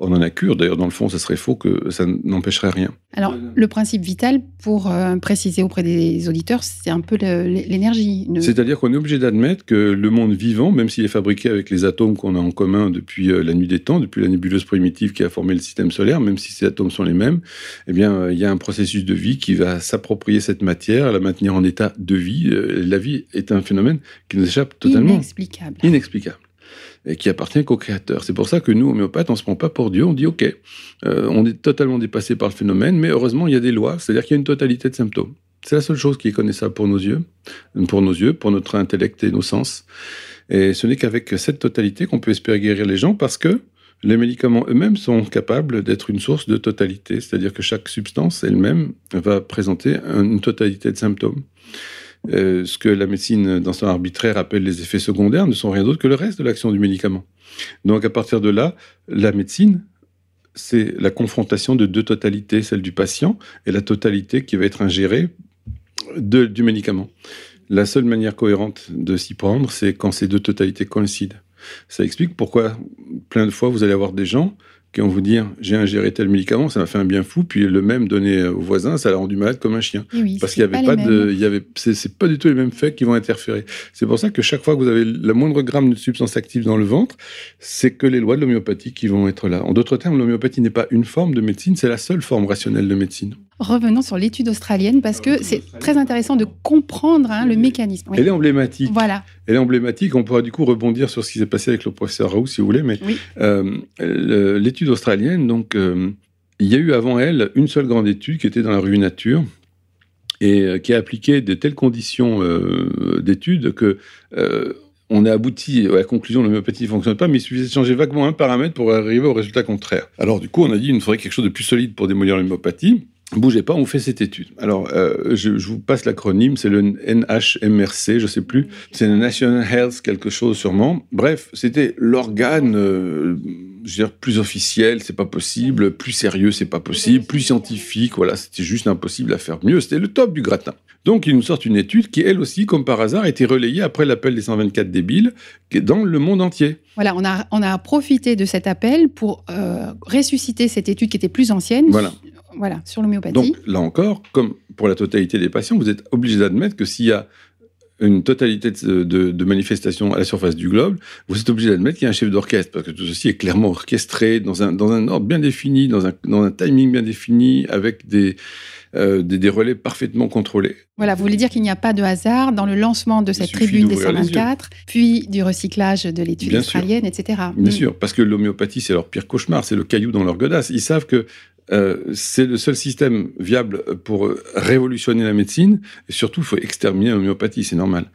on 0.00 0.12
en 0.12 0.20
a 0.20 0.30
cure. 0.30 0.56
D'ailleurs, 0.56 0.76
dans 0.76 0.86
le 0.86 0.90
fond, 0.90 1.08
ça 1.08 1.18
serait 1.18 1.36
faux 1.36 1.54
que 1.54 1.90
ça 1.90 2.06
n'empêcherait 2.24 2.70
rien. 2.70 2.90
Alors, 3.12 3.34
le 3.54 3.68
principe 3.68 4.02
vital, 4.02 4.40
pour 4.62 4.90
euh, 4.90 5.16
préciser 5.16 5.62
auprès 5.62 5.82
des 5.82 6.28
auditeurs, 6.28 6.62
c'est 6.62 6.90
un 6.90 7.00
peu 7.00 7.16
l'énergie. 7.16 8.26
C'est-à-dire 8.40 8.80
qu'on 8.80 8.92
est 8.92 8.96
obligé 8.96 9.18
d'admettre 9.18 9.64
que 9.64 9.74
le 9.74 10.10
monde 10.10 10.32
vivant, 10.32 10.72
même 10.72 10.88
s'il 10.88 11.04
est 11.04 11.08
fabriqué 11.08 11.50
avec 11.50 11.70
les 11.70 11.84
atomes 11.84 12.16
qu'on 12.16 12.34
a 12.34 12.38
en 12.38 12.50
commun 12.50 12.90
depuis 12.90 13.30
euh, 13.30 13.42
la 13.42 13.52
nuit 13.52 13.68
des 13.68 13.80
temps, 13.80 14.00
depuis 14.00 14.22
la 14.22 14.28
nébuleuse 14.28 14.64
primitive 14.64 15.12
qui 15.12 15.22
a 15.22 15.28
formé 15.28 15.54
le 15.54 15.60
système 15.60 15.90
solaire, 15.90 16.20
même 16.20 16.38
si 16.38 16.52
ces 16.52 16.66
atomes 16.66 16.90
sont 16.90 17.04
les 17.04 17.14
mêmes, 17.14 17.40
eh 17.86 17.92
bien, 17.92 18.12
euh, 18.12 18.32
il 18.32 18.38
y 18.38 18.44
a 18.44 18.50
un 18.50 18.56
processus 18.56 19.04
de 19.04 19.14
vie 19.14 19.38
qui 19.38 19.54
va 19.54 19.80
s'approprier 19.80 20.40
cette 20.40 20.62
matière, 20.62 21.12
la 21.12 21.20
maintenir 21.20 21.54
en 21.54 21.64
état 21.64 21.92
de 21.98 22.14
vie. 22.14 22.48
la 22.50 22.98
vie 22.98 23.26
est 23.34 23.52
un 23.52 23.60
phénomène 23.60 23.98
qui 24.28 24.38
nous 24.38 24.44
échappe 24.44 24.78
totalement. 24.78 25.14
Inexplicable. 25.14 25.76
Inexplicable 25.82 26.38
et 27.06 27.16
qui 27.16 27.28
appartient 27.28 27.64
qu'au 27.64 27.76
créateur. 27.76 28.24
C'est 28.24 28.34
pour 28.34 28.48
ça 28.48 28.60
que 28.60 28.72
nous, 28.72 28.90
homéopathes, 28.90 29.30
on 29.30 29.34
ne 29.34 29.38
se 29.38 29.42
prend 29.42 29.56
pas 29.56 29.70
pour 29.70 29.90
Dieu, 29.90 30.04
on 30.04 30.12
dit 30.12 30.26
OK, 30.26 30.42
euh, 30.42 31.28
on 31.30 31.46
est 31.46 31.62
totalement 31.62 31.98
dépassé 31.98 32.36
par 32.36 32.48
le 32.48 32.54
phénomène, 32.54 32.98
mais 32.98 33.08
heureusement, 33.08 33.46
il 33.46 33.54
y 33.54 33.56
a 33.56 33.60
des 33.60 33.72
lois, 33.72 33.98
c'est-à-dire 33.98 34.24
qu'il 34.24 34.34
y 34.34 34.36
a 34.36 34.38
une 34.38 34.44
totalité 34.44 34.90
de 34.90 34.94
symptômes. 34.94 35.34
C'est 35.62 35.76
la 35.76 35.82
seule 35.82 35.96
chose 35.96 36.16
qui 36.16 36.28
est 36.28 36.32
connaissable 36.32 36.74
pour 36.74 36.88
nos 36.88 36.98
yeux, 36.98 37.22
pour 37.88 38.02
nos 38.02 38.12
yeux, 38.12 38.32
pour 38.32 38.50
notre 38.50 38.76
intellect 38.76 39.22
et 39.24 39.30
nos 39.30 39.42
sens. 39.42 39.84
Et 40.48 40.74
ce 40.74 40.86
n'est 40.86 40.96
qu'avec 40.96 41.28
cette 41.36 41.58
totalité 41.58 42.06
qu'on 42.06 42.18
peut 42.18 42.30
espérer 42.30 42.60
guérir 42.60 42.86
les 42.86 42.96
gens 42.96 43.14
parce 43.14 43.36
que 43.36 43.60
les 44.02 44.16
médicaments 44.16 44.64
eux-mêmes 44.68 44.96
sont 44.96 45.24
capables 45.24 45.82
d'être 45.82 46.08
une 46.08 46.18
source 46.18 46.48
de 46.48 46.56
totalité, 46.56 47.20
c'est-à-dire 47.20 47.52
que 47.52 47.62
chaque 47.62 47.88
substance 47.88 48.42
elle-même 48.42 48.92
va 49.12 49.42
présenter 49.42 49.96
une 50.06 50.40
totalité 50.40 50.90
de 50.90 50.96
symptômes. 50.96 51.42
Euh, 52.28 52.64
ce 52.66 52.76
que 52.76 52.88
la 52.88 53.06
médecine, 53.06 53.60
dans 53.60 53.72
son 53.72 53.86
arbitraire, 53.86 54.36
appelle 54.36 54.62
les 54.62 54.82
effets 54.82 54.98
secondaires, 54.98 55.46
ne 55.46 55.54
sont 55.54 55.70
rien 55.70 55.84
d'autre 55.84 55.98
que 55.98 56.08
le 56.08 56.14
reste 56.14 56.38
de 56.38 56.44
l'action 56.44 56.70
du 56.70 56.78
médicament. 56.78 57.24
Donc 57.84 58.04
à 58.04 58.10
partir 58.10 58.40
de 58.40 58.50
là, 58.50 58.76
la 59.08 59.32
médecine, 59.32 59.84
c'est 60.54 60.94
la 60.98 61.10
confrontation 61.10 61.76
de 61.76 61.86
deux 61.86 62.02
totalités, 62.02 62.62
celle 62.62 62.82
du 62.82 62.92
patient 62.92 63.38
et 63.66 63.72
la 63.72 63.80
totalité 63.80 64.44
qui 64.44 64.56
va 64.56 64.64
être 64.64 64.82
ingérée 64.82 65.28
du 66.16 66.62
médicament. 66.62 67.08
La 67.68 67.86
seule 67.86 68.04
manière 68.04 68.34
cohérente 68.34 68.86
de 68.90 69.16
s'y 69.16 69.34
prendre, 69.34 69.70
c'est 69.70 69.94
quand 69.94 70.10
ces 70.10 70.26
deux 70.26 70.40
totalités 70.40 70.86
coïncident. 70.86 71.36
Ça 71.88 72.04
explique 72.04 72.36
pourquoi 72.36 72.76
plein 73.28 73.46
de 73.46 73.50
fois 73.50 73.68
vous 73.68 73.84
allez 73.84 73.92
avoir 73.92 74.12
des 74.12 74.26
gens 74.26 74.56
qui 74.92 75.00
vont 75.00 75.08
vous 75.08 75.20
dire 75.20 75.46
j'ai 75.60 75.76
ingéré 75.76 76.12
tel 76.12 76.28
médicament, 76.28 76.68
ça 76.68 76.80
m'a 76.80 76.86
fait 76.86 76.98
un 76.98 77.04
bien 77.04 77.22
fou, 77.22 77.44
puis 77.44 77.66
le 77.66 77.82
même 77.82 78.08
donné 78.08 78.44
au 78.44 78.60
voisin, 78.60 78.96
ça 78.96 79.10
l'a 79.10 79.16
rendu 79.16 79.36
malade 79.36 79.58
comme 79.58 79.74
un 79.74 79.80
chien. 79.80 80.04
Parce 80.40 80.54
qu'il 80.54 80.62
y 80.62 80.64
avait 80.64 80.84
pas, 80.84 80.96
de, 80.96 81.30
il 81.30 81.38
y 81.38 81.44
avait, 81.44 81.62
c'est 81.76 82.16
pas 82.16 82.28
du 82.28 82.38
tout 82.38 82.48
les 82.48 82.54
mêmes 82.54 82.72
faits 82.72 82.96
qui 82.96 83.04
vont 83.04 83.14
interférer. 83.14 83.64
C'est 83.92 84.06
pour 84.06 84.18
ça 84.18 84.30
que 84.30 84.42
chaque 84.42 84.62
fois 84.62 84.74
que 84.74 84.82
vous 84.82 84.88
avez 84.88 85.04
le 85.04 85.32
moindre 85.32 85.62
gramme 85.62 85.90
de 85.90 85.94
substance 85.96 86.36
active 86.36 86.64
dans 86.64 86.76
le 86.76 86.84
ventre, 86.84 87.16
c'est 87.58 87.92
que 87.92 88.06
les 88.06 88.20
lois 88.20 88.36
de 88.36 88.40
l'homéopathie 88.40 88.92
qui 88.92 89.06
vont 89.06 89.28
être 89.28 89.48
là. 89.48 89.64
En 89.64 89.72
d'autres 89.72 89.96
termes, 89.96 90.18
l'homéopathie 90.18 90.60
n'est 90.60 90.70
pas 90.70 90.86
une 90.90 91.04
forme 91.04 91.34
de 91.34 91.40
médecine, 91.40 91.76
c'est 91.76 91.88
la 91.88 91.98
seule 91.98 92.22
forme 92.22 92.46
rationnelle 92.46 92.88
de 92.88 92.94
médecine. 92.94 93.34
Revenons 93.60 94.00
sur 94.00 94.16
l'étude 94.16 94.48
australienne 94.48 95.02
parce 95.02 95.20
que 95.20 95.42
c'est 95.42 95.62
très 95.80 95.98
intéressant 95.98 96.34
de 96.34 96.46
comprendre 96.62 97.30
hein, 97.30 97.44
le 97.44 97.56
mécanisme. 97.56 98.10
Elle 98.16 98.26
est 98.26 98.30
emblématique. 98.30 98.88
Voilà. 98.90 99.22
Elle 99.46 99.56
est 99.56 99.58
emblématique. 99.58 100.14
On 100.14 100.24
pourra 100.24 100.40
du 100.40 100.50
coup 100.50 100.64
rebondir 100.64 101.10
sur 101.10 101.22
ce 101.22 101.30
qui 101.30 101.38
s'est 101.38 101.46
passé 101.46 101.72
avec 101.72 101.84
le 101.84 101.90
professeur 101.90 102.32
Raoult 102.32 102.46
si 102.46 102.62
vous 102.62 102.66
voulez, 102.66 102.82
mais 102.82 102.98
euh, 103.38 103.76
l'étude 103.98 104.88
australienne, 104.88 105.46
donc, 105.46 105.74
euh, 105.74 106.10
il 106.58 106.68
y 106.68 106.74
a 106.74 106.78
eu 106.78 106.94
avant 106.94 107.18
elle 107.18 107.50
une 107.54 107.68
seule 107.68 107.86
grande 107.86 108.08
étude 108.08 108.38
qui 108.38 108.46
était 108.46 108.62
dans 108.62 108.70
la 108.70 108.78
revue 108.78 108.96
Nature 108.96 109.44
et 110.40 110.62
euh, 110.62 110.78
qui 110.78 110.94
a 110.94 110.96
appliqué 110.96 111.42
de 111.42 111.52
telles 111.52 111.74
conditions 111.74 112.40
d'étude 113.20 113.74
que 113.74 113.98
on 115.10 115.26
a 115.26 115.32
abouti 115.32 115.86
à 115.86 115.96
la 115.96 116.04
conclusion 116.04 116.40
que 116.40 116.46
l'homéopathie 116.46 116.84
ne 116.84 116.88
fonctionne 116.88 117.16
pas, 117.16 117.28
mais 117.28 117.38
il 117.38 117.40
suffisait 117.42 117.66
de 117.66 117.72
changer 117.72 117.94
vaguement 117.94 118.26
un 118.26 118.32
paramètre 118.32 118.74
pour 118.74 118.94
arriver 118.94 119.26
au 119.26 119.34
résultat 119.34 119.64
contraire. 119.64 120.06
Alors 120.18 120.40
du 120.40 120.48
coup, 120.48 120.64
on 120.64 120.72
a 120.72 120.78
dit 120.78 120.86
qu'il 120.86 120.94
nous 120.94 121.00
faudrait 121.00 121.18
quelque 121.18 121.32
chose 121.32 121.44
de 121.44 121.50
plus 121.50 121.64
solide 121.64 121.94
pour 121.94 122.08
démolir 122.08 122.38
l'homéopathie. 122.38 123.06
Bougez 123.36 123.62
pas, 123.62 123.74
on 123.74 123.86
fait 123.86 124.00
cette 124.00 124.20
étude. 124.20 124.48
Alors, 124.58 124.88
euh, 124.92 125.36
je, 125.36 125.50
vous 125.50 125.78
passe 125.78 126.04
l'acronyme, 126.04 126.56
c'est 126.56 126.68
le 126.68 126.82
NHMRC, 126.82 128.18
je 128.18 128.26
sais 128.26 128.40
plus. 128.40 128.68
C'est 128.90 129.06
le 129.06 129.16
National 129.16 129.64
Health 129.70 130.00
quelque 130.00 130.30
chose 130.30 130.56
sûrement. 130.56 131.06
Bref, 131.12 131.48
c'était 131.52 131.94
l'organe, 131.96 132.74
euh, 132.74 133.36
je 133.84 133.90
veux 133.90 134.06
dire, 134.06 134.10
plus 134.10 134.40
officiel, 134.40 135.00
c'est 135.02 135.14
pas 135.14 135.26
possible, 135.26 135.92
plus 135.92 136.10
sérieux, 136.10 136.50
c'est 136.50 136.64
pas 136.64 136.80
possible, 136.80 137.24
plus 137.24 137.40
scientifique, 137.40 138.16
voilà, 138.16 138.34
c'était 138.34 138.64
juste 138.64 138.88
impossible 138.88 139.32
à 139.32 139.38
faire 139.38 139.58
mieux. 139.62 139.80
C'était 139.80 140.00
le 140.00 140.08
top 140.08 140.34
du 140.34 140.42
gratin. 140.42 140.74
Donc, 141.04 141.26
ils 141.26 141.34
nous 141.34 141.42
sortent 141.42 141.64
une 141.64 141.76
étude 141.76 142.10
qui, 142.10 142.20
elle 142.20 142.40
aussi, 142.40 142.66
comme 142.66 142.84
par 142.84 143.00
hasard, 143.00 143.22
a 143.22 143.28
été 143.28 143.46
relayée 143.46 143.80
après 143.80 144.04
l'appel 144.04 144.34
des 144.34 144.42
124 144.42 144.90
débiles 144.90 145.32
dans 145.72 146.04
le 146.04 146.18
monde 146.18 146.42
entier. 146.42 146.78
Voilà, 146.96 147.14
on 147.16 147.24
a, 147.24 147.46
on 147.52 147.62
a 147.62 147.78
profité 147.78 148.36
de 148.36 148.44
cet 148.44 148.66
appel 148.66 149.08
pour 149.08 149.44
euh, 149.48 149.92
ressusciter 150.02 150.68
cette 150.68 150.88
étude 150.88 151.08
qui 151.08 151.16
était 151.16 151.30
plus 151.30 151.52
ancienne. 151.52 151.86
Voilà 151.88 152.12
voilà, 152.56 152.80
sur 152.84 153.02
l'homéopathie. 153.02 153.34
Donc 153.34 153.56
là 153.66 153.80
encore, 153.80 154.22
comme 154.32 154.54
pour 154.76 154.88
la 154.88 154.94
totalité 154.94 155.38
des 155.38 155.48
patients, 155.48 155.76
vous 155.76 155.88
êtes 155.88 156.04
obligé 156.10 156.38
d'admettre 156.38 156.76
que 156.76 156.84
s'il 156.84 157.06
y 157.06 157.12
a 157.12 157.26
une 158.00 158.22
totalité 158.22 158.70
de, 158.70 159.44
manifestations 159.44 160.14
à 160.14 160.18
la 160.18 160.24
surface 160.24 160.56
du 160.56 160.68
globe, 160.68 160.96
vous 161.28 161.38
êtes 161.38 161.50
obligé 161.50 161.68
d'admettre 161.68 161.98
qu'il 161.98 162.06
y 162.06 162.08
a 162.08 162.10
un 162.10 162.14
chef 162.14 162.30
d'orchestre, 162.30 162.72
parce 162.72 162.86
que 162.86 162.90
tout 162.90 163.06
ceci 163.06 163.28
est 163.28 163.36
clairement 163.36 163.68
orchestré 163.68 164.40
dans 164.40 164.62
un, 164.62 164.72
dans 164.72 164.90
un 164.90 165.06
ordre 165.08 165.26
bien 165.26 165.38
défini, 165.38 165.86
dans 165.86 166.06
un, 166.06 166.12
dans 166.24 166.42
un 166.42 166.50
timing 166.50 166.92
bien 166.92 167.02
défini, 167.02 167.66
avec 167.68 168.08
des, 168.08 168.36
euh, 168.96 169.22
des, 169.22 169.48
relais 169.50 169.74
parfaitement 169.74 170.28
contrôlés. 170.28 170.76
Voilà, 170.96 171.14
vous 171.14 171.22
voulez 171.22 171.36
dire 171.36 171.50
qu'il 171.50 171.62
n'y 171.62 171.70
a 171.70 171.76
pas 171.76 171.92
de 171.92 172.02
hasard 172.02 172.52
dans 172.52 172.66
le 172.66 172.74
lancement 172.74 173.22
de 173.22 173.32
cette 173.32 173.52
tribune 173.52 173.86
des 173.86 173.96
124, 173.96 174.70
puis 174.86 175.26
du 175.28 175.42
recyclage 175.42 176.04
de 176.04 176.22
l'étude 176.22 176.54
australienne, 176.54 177.04
etc. 177.04 177.40
Bien 177.56 177.70
mm. 177.70 177.70
sûr, 177.70 177.94
parce 177.96 178.14
que 178.14 178.22
l'homéopathie, 178.22 178.80
c'est 178.80 178.94
leur 178.94 179.08
pire 179.08 179.26
cauchemar, 179.26 179.64
c'est 179.64 179.76
le 179.76 179.84
caillou 179.84 180.10
dans 180.10 180.24
leur 180.24 180.36
godasse. 180.36 180.70
Ils 180.70 180.80
savent 180.80 181.06
que 181.06 181.26
euh, 181.72 181.98
c'est 182.14 182.46
le 182.46 182.56
seul 182.56 182.76
système 182.76 183.30
viable 183.38 183.84
pour 184.04 184.32
révolutionner 184.54 185.24
la 185.24 185.32
médecine. 185.32 185.80
Et 186.08 186.12
surtout, 186.12 186.40
il 186.40 186.46
faut 186.46 186.56
exterminer 186.56 187.10
l'homéopathie, 187.10 187.64
c'est 187.64 187.76
normal. 187.76 188.06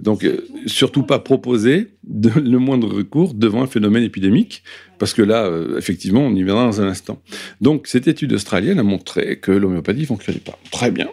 Donc, 0.00 0.24
euh, 0.24 0.46
surtout 0.66 1.02
pas 1.04 1.18
proposer 1.18 1.88
le 2.08 2.58
moindre 2.58 2.88
recours 2.92 3.34
devant 3.34 3.62
un 3.62 3.66
phénomène 3.66 4.02
épidémique, 4.02 4.62
parce 4.98 5.14
que 5.14 5.22
là, 5.22 5.46
euh, 5.46 5.78
effectivement, 5.78 6.22
on 6.22 6.34
y 6.34 6.42
viendra 6.42 6.64
dans 6.64 6.80
un 6.80 6.88
instant. 6.88 7.22
Donc, 7.60 7.86
cette 7.86 8.08
étude 8.08 8.32
australienne 8.32 8.78
a 8.78 8.84
montré 8.84 9.38
que 9.38 9.52
l'homéopathie 9.52 10.02
ne 10.02 10.06
fonctionnait 10.06 10.40
pas. 10.40 10.58
Très 10.70 10.90
bien. 10.90 11.08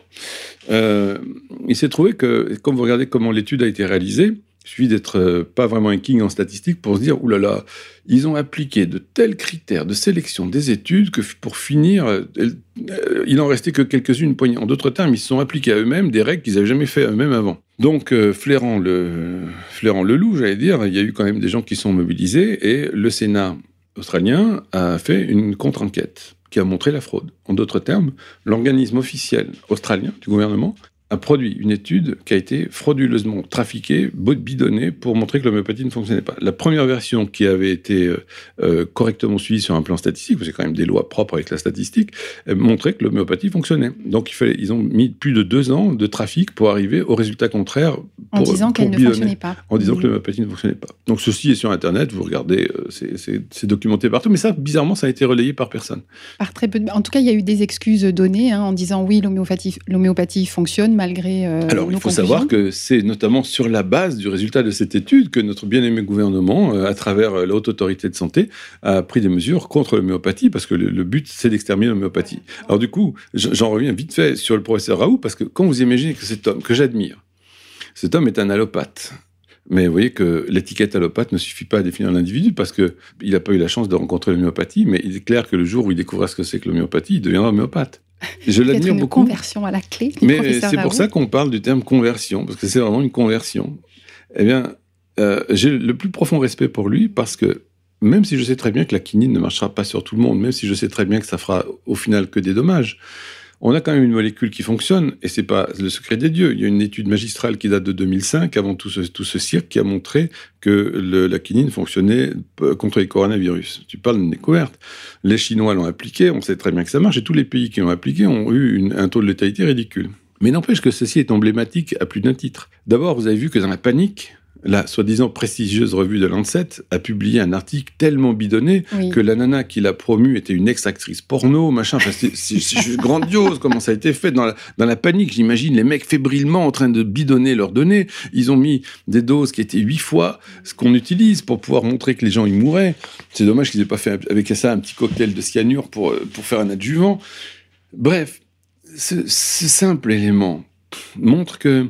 il 0.70 1.76
s'est 1.76 1.90
trouvé 1.90 2.14
que, 2.14 2.56
comme 2.62 2.76
vous 2.76 2.84
regardez 2.84 3.08
comment 3.08 3.32
l'étude 3.32 3.64
a 3.64 3.68
été 3.68 3.86
réalisée, 3.86 4.34
il 4.64 4.70
suffit 4.70 4.88
d'être 4.88 5.18
euh, 5.18 5.44
pas 5.44 5.66
vraiment 5.66 5.90
un 5.90 5.98
king 5.98 6.22
en 6.22 6.30
statistique 6.30 6.82
pour 6.82 6.98
se 6.98 7.02
dire, 7.02 7.24
oulala, 7.24 7.48
là 7.48 7.56
là, 7.56 7.66
ils 8.06 8.28
ont 8.28 8.36
appliqué 8.36 8.86
de 8.86 9.00
tels 9.00 9.36
critères 9.36 9.88
de 9.88 9.94
sélection 9.94 10.46
des 10.46 10.70
études 10.70 11.10
que 11.10 11.22
pour 11.40 11.58
finir, 11.58 12.06
euh, 12.06 12.22
euh, 12.38 13.24
il 13.26 13.38
n'en 13.38 13.48
restait 13.48 13.72
que 13.72 13.82
quelques-unes 13.82 14.36
poignées. 14.36 14.58
En 14.58 14.68
d'autres 14.68 14.92
termes, 14.92 15.16
ils 15.16 15.18
se 15.18 15.28
sont 15.28 15.40
appliqués 15.40 15.72
à 15.72 15.78
eux-mêmes 15.78 16.12
des 16.12 16.22
règles 16.22 16.44
qu'ils 16.44 16.56
n'avaient 16.56 16.68
jamais 16.68 16.86
fait 16.86 17.06
eux-mêmes 17.06 17.34
avant. 17.34 17.60
Donc, 17.80 18.14
flairant, 18.34 18.78
le, 18.78 19.40
flairant 19.72 20.04
le 20.04 20.16
loup, 20.16 20.38
j'allais 20.38 20.56
dire, 20.56 20.86
il 20.86 20.94
y 20.94 21.00
a 21.00 21.02
eu 21.02 21.14
quand 21.14 21.24
même 21.24 21.40
des 21.40 21.50
gens 21.50 21.64
qui 21.64 21.76
sont 21.76 21.92
mobilisés 21.92 22.70
et 22.70 22.90
le 22.94 23.10
Sénat 23.10 23.58
australien 23.98 24.62
a 24.72 25.00
fait 25.00 25.24
une 25.24 25.56
contre-enquête 25.56 26.36
qui 26.52 26.60
a 26.60 26.64
montré 26.64 26.92
la 26.92 27.02
fraude. 27.02 27.32
En 27.46 27.56
d'autres 27.56 27.80
termes, 27.80 28.12
l'organisme 28.46 28.98
officiel 28.98 29.50
australien 29.70 30.14
du 30.22 30.30
gouvernement 30.30 30.76
a 31.12 31.18
produit 31.18 31.52
une 31.52 31.72
étude 31.72 32.18
qui 32.24 32.34
a 32.34 32.38
été 32.38 32.68
frauduleusement 32.72 33.44
trafiquée, 33.44 34.10
bidonnée, 34.14 34.92
pour 34.92 35.16
montrer 35.16 35.42
que 35.42 35.46
l'homéopathie 35.46 35.84
ne 35.84 35.90
fonctionnait 35.90 36.22
pas. 36.22 36.36
La 36.40 36.54
première 36.54 36.86
version 36.86 37.26
qui 37.26 37.46
avait 37.46 37.72
été 37.72 38.08
euh, 38.08 38.26
euh, 38.62 38.86
correctement 38.92 39.38
suivie 39.38 39.62
sur 39.62 39.76
un 39.76 39.82
plan 39.82 39.98
statistique, 39.98 40.38
parce 40.38 40.48
que 40.48 40.54
c'est 40.54 40.58
quand 40.58 40.64
même 40.64 40.76
des 40.76 40.86
lois 40.86 41.10
propres 41.10 41.34
avec 41.34 41.50
la 41.50 41.58
statistique, 41.58 42.12
montrait 42.48 42.94
que 42.94 43.04
l'homéopathie 43.04 43.50
fonctionnait. 43.50 43.92
Donc 44.06 44.32
il 44.32 44.34
fallait, 44.34 44.56
ils 44.58 44.72
ont 44.72 44.78
mis 44.78 45.10
plus 45.10 45.34
de 45.34 45.44
deux 45.44 45.72
ans 45.72 45.92
de 45.92 46.08
trafic 46.08 46.52
pour 46.52 46.70
arriver 46.70 47.02
au 47.02 47.16
résultat 47.16 47.50
contraire. 47.50 47.98
Pour, 47.98 48.40
en 48.40 48.44
disant 48.44 48.72
qu'elle 48.72 48.90
ne 48.90 48.98
fonctionnait 48.98 49.36
pas. 49.36 49.58
En 49.70 49.78
disant 49.78 49.96
que 49.98 50.04
l'homéopathie 50.04 50.42
ne 50.42 50.48
fonctionnait 50.48 50.76
pas. 50.76 50.88
Donc 51.08 51.20
ceci 51.20 51.52
est 51.52 51.56
sur 51.56 51.72
Internet, 51.72 52.14
vous 52.14 52.24
regardez, 52.24 52.70
euh, 52.74 52.88
c'est 52.90 53.68
documenté 53.68 54.10
partout, 54.10 54.30
mais 54.30 54.38
ça, 54.38 54.54
bizarrement, 54.54 54.96
ça 54.96 55.08
a 55.08 55.10
été 55.10 55.26
relayé 55.26 55.52
par 55.52 55.70
personne. 55.70 56.04
Par 56.40 56.54
très 56.54 56.70
peu 56.70 56.80
de... 56.80 56.90
En 56.90 57.02
tout 57.02 57.12
cas, 57.12 57.20
il 57.20 57.26
y 57.26 57.30
a 57.30 57.34
eu 57.34 57.44
des 57.44 57.64
excuses 57.64 58.04
données 58.04 58.54
hein, 58.54 58.62
en 58.62 58.72
disant 58.72 59.04
oui, 59.04 59.22
l'homéopathie 59.22 60.46
fonctionne 60.46 60.96
malgré. 61.02 61.48
Euh, 61.48 61.62
Alors, 61.70 61.92
il 61.92 62.00
faut 62.00 62.12
savoir 62.12 62.48
que 62.48 62.70
c'est 62.70 63.02
notamment 63.02 63.44
sur 63.44 63.68
la 63.68 63.82
base 63.82 64.18
du 64.18 64.28
résultat 64.28 64.62
de 64.62 64.70
cette 64.70 64.94
étude 64.94 65.32
que 65.32 65.40
notre 65.40 65.66
bien-aimé 65.66 66.04
gouvernement, 66.04 66.76
euh, 66.76 66.86
à 66.86 66.94
travers 66.94 67.34
euh, 67.34 67.46
la 67.48 67.56
haute 67.56 67.68
autorité 67.68 68.08
de 68.08 68.16
santé, 68.16 68.50
a 68.84 69.02
pris 69.02 69.20
des 69.20 69.30
mesures 69.30 69.68
contre 69.68 69.98
l'homéopathie, 69.98 70.50
parce 70.52 70.68
que 70.68 70.76
le, 70.76 71.04
but, 71.04 71.28
c'est 71.28 71.50
d'exterminer 71.50 71.90
l'homéopathie. 71.90 72.42
Alors, 72.68 72.78
du 72.78 72.88
coup, 72.88 73.16
j'en 73.34 73.72
reviens 73.72 73.94
vite 73.94 74.14
fait 74.14 74.36
sur 74.36 74.56
le 74.56 74.62
professeur 74.62 75.00
Raoult, 75.00 75.18
parce 75.18 75.36
que 75.36 75.44
quand 75.44 75.66
vous 75.66 75.82
imaginez 75.82 76.14
que 76.14 76.24
cet 76.24 76.48
homme, 76.48 76.62
que 76.62 76.76
j'admire, 76.76 77.18
cet 77.96 78.14
homme 78.14 78.28
est 78.28 78.38
un 78.38 78.50
allopathe, 78.52 79.14
mais 79.70 79.88
vous 79.88 79.94
voyez 79.94 80.12
que 80.12 80.46
l'étiquette 80.50 80.96
allopathe 80.96 81.32
ne 81.32 81.38
suffit 81.38 81.66
pas 81.66 81.80
à 81.80 81.82
définir 81.82 82.12
l'individu 82.12 82.52
parce 82.52 82.72
qu'il 82.72 82.94
n'a 83.22 83.40
pas 83.40 83.54
eu 83.54 83.58
la 83.58 83.68
chance 83.68 83.88
de 83.88 83.96
rencontrer 83.96 84.32
l'homéopathie, 84.32 84.86
mais 84.86 85.00
il 85.04 85.16
est 85.16 85.22
clair 85.22 85.48
que 85.48 85.56
le 85.56 85.66
jour 85.66 85.86
où 85.86 85.92
il 85.92 85.96
découvrira 85.96 86.28
ce 86.28 86.36
que 86.36 86.44
c'est 86.44 86.60
que 86.60 86.68
l'homéopathie, 86.68 87.16
il 87.16 87.22
deviendra 87.22 87.50
homéopathe. 87.50 88.02
Je 88.48 88.64
l'admire 88.64 88.96
beaucoup. 88.96 89.22
conversion 89.22 89.66
à 89.66 89.72
la 89.72 89.82
clé. 89.82 90.14
Mais 90.22 90.60
c'est 90.62 90.82
pour 90.82 90.94
ça 90.94 91.08
qu'on 91.08 91.28
parle 91.28 91.50
du 91.50 91.62
terme 91.62 91.84
conversion, 91.84 92.46
parce 92.46 92.58
que 92.58 92.68
c'est 92.68 92.80
vraiment 92.80 93.02
une 93.02 93.12
conversion. 93.12 93.78
Eh 94.36 94.44
bien, 94.46 94.76
euh, 95.20 95.44
j'ai 95.50 95.70
le 95.70 95.96
plus 95.96 96.10
profond 96.10 96.40
respect 96.40 96.70
pour 96.70 96.88
lui 96.88 97.10
parce 97.10 97.36
que 97.36 97.64
même 98.02 98.26
si 98.26 98.38
je 98.38 98.44
sais 98.44 98.56
très 98.56 98.72
bien 98.72 98.86
que 98.86 98.94
la 98.94 99.00
quinine 99.00 99.32
ne 99.32 99.40
marchera 99.40 99.74
pas 99.74 99.84
sur 99.84 100.04
tout 100.04 100.16
le 100.16 100.22
monde, 100.22 100.40
même 100.40 100.52
si 100.52 100.68
je 100.68 100.74
sais 100.74 100.88
très 100.88 101.06
bien 101.06 101.20
que 101.20 101.28
ça 101.28 101.38
fera 101.38 101.66
au 101.86 101.96
final 101.96 102.30
que 102.30 102.40
des 102.40 102.54
dommages, 102.54 102.98
on 103.62 103.74
a 103.76 103.82
quand 103.82 103.94
même 103.94 104.04
une 104.04 104.12
molécule 104.12 104.50
qui 104.50 104.64
fonctionne, 104.64 105.14
et 105.22 105.28
c'est 105.28 105.44
pas 105.44 105.70
le 105.80 105.90
secret 105.90 106.18
des 106.18 106.30
dieux. 106.30 106.54
Il 106.54 106.60
y 106.60 106.66
a 106.66 106.68
une 106.68 106.82
étude 106.82 107.08
magistrale 107.08 107.58
qui 107.58 107.70
date 107.70 107.84
de 107.84 107.92
2005, 107.92 108.58
avant 108.58 108.76
tout 108.76 108.90
ce, 108.90 109.02
tout 109.02 109.24
ce 109.24 109.38
cirque, 109.38 109.68
qui 109.70 109.80
a 109.80 109.84
montré 109.84 110.32
que 110.62 110.70
la 111.30 111.40
quinine 111.40 111.70
fonctionnait 111.70 112.32
contre 112.80 113.00
les 113.00 113.08
coronavirus. 113.08 113.84
Tu 113.88 113.98
parles 113.98 114.18
d'une 114.18 114.32
découverte. 114.32 114.80
Les 115.24 115.38
Chinois 115.38 115.76
l'ont 115.76 115.86
appliqué, 115.86 116.32
on 116.32 116.42
sait 116.42 116.58
très 116.58 116.72
bien 116.72 116.84
que 116.84 116.90
ça 116.90 117.00
marche, 117.00 117.18
et 117.18 117.24
tous 117.24 117.34
les 117.34 117.46
pays 117.46 117.70
qui 117.70 117.82
l'ont 117.82 117.90
appliqué 117.90 118.26
ont 118.26 118.52
eu 118.52 118.92
un 118.96 119.08
taux 119.08 119.22
de 119.22 119.28
létalité 119.28 119.64
ridicule. 119.64 120.10
Mais 120.42 120.50
n'empêche 120.50 120.82
que 120.82 120.90
ceci 120.90 121.20
est 121.20 121.30
emblématique 121.30 121.96
à 122.00 122.08
plus 122.08 122.20
d'un 122.20 122.34
titre. 122.34 122.70
D'abord, 122.88 123.16
vous 123.16 123.28
avez 123.28 123.36
vu 123.36 123.52
que 123.52 123.60
dans 123.60 123.68
la 123.68 123.78
panique, 123.78 124.36
la 124.64 124.86
soi-disant 124.88 125.30
prestigieuse 125.30 125.94
revue 125.94 126.20
de 126.20 126.28
Lancet 126.28 126.68
a 126.92 127.00
publié 127.00 127.40
un 127.40 127.54
article 127.54 127.94
tellement 127.98 128.34
bidonné 128.34 128.84
que 129.12 129.20
la 129.20 129.36
nana 129.36 129.64
qui 129.64 129.82
l'a 129.82 129.94
promu 129.94 130.38
était 130.38 130.54
une 130.54 130.68
ex-actrice 130.68 131.22
porno, 131.22 131.72
machin. 131.72 131.98
c'est 132.00 132.96
grandiose 132.98 133.60
comment 133.60 133.80
ça 133.80 133.92
a 133.92 133.96
été 133.96 134.14
fait. 134.14 134.32
Dans 134.32 134.54
la, 134.78 134.96
panique, 134.96 135.34
j'imagine 135.34 135.76
les 135.76 135.84
mecs 135.84 136.06
fébrilement 136.06 136.66
en 136.66 136.72
train 136.72 136.90
de 136.90 137.04
bidonner 137.04 137.56
leurs 137.56 137.72
données. 137.72 138.08
Ils 138.34 138.52
ont 138.52 138.58
mis 138.58 138.84
des 139.08 139.22
doses 139.22 139.52
qui 139.52 139.62
étaient 139.62 139.80
huit 139.80 139.98
fois 139.98 140.40
ce 140.64 140.74
qu'on 140.74 140.94
utilise 140.94 141.42
pour 141.42 141.60
pouvoir 141.60 141.84
montrer 141.84 142.16
que 142.16 142.26
les 142.26 142.32
gens 142.32 142.46
y 142.46 142.52
mouraient. 142.52 142.96
C'est 143.34 143.46
dommage 143.46 143.72
qu'ils 143.72 143.80
n'aient 143.80 143.88
pas 143.88 143.98
fait 143.98 144.20
avec 144.30 144.48
ça 144.50 144.72
un 144.72 144.80
petit 144.80 144.94
cocktail 144.94 145.34
de 145.34 145.42
cyanure 145.42 145.90
pour, 145.90 146.14
pour 146.34 146.46
faire 146.46 146.60
un 146.60 146.70
adjuvant. 146.70 147.20
Bref, 147.94 148.42
ce 148.96 149.28
simple 149.28 150.12
élément 150.12 150.64
montre 151.18 151.58
que 151.58 151.88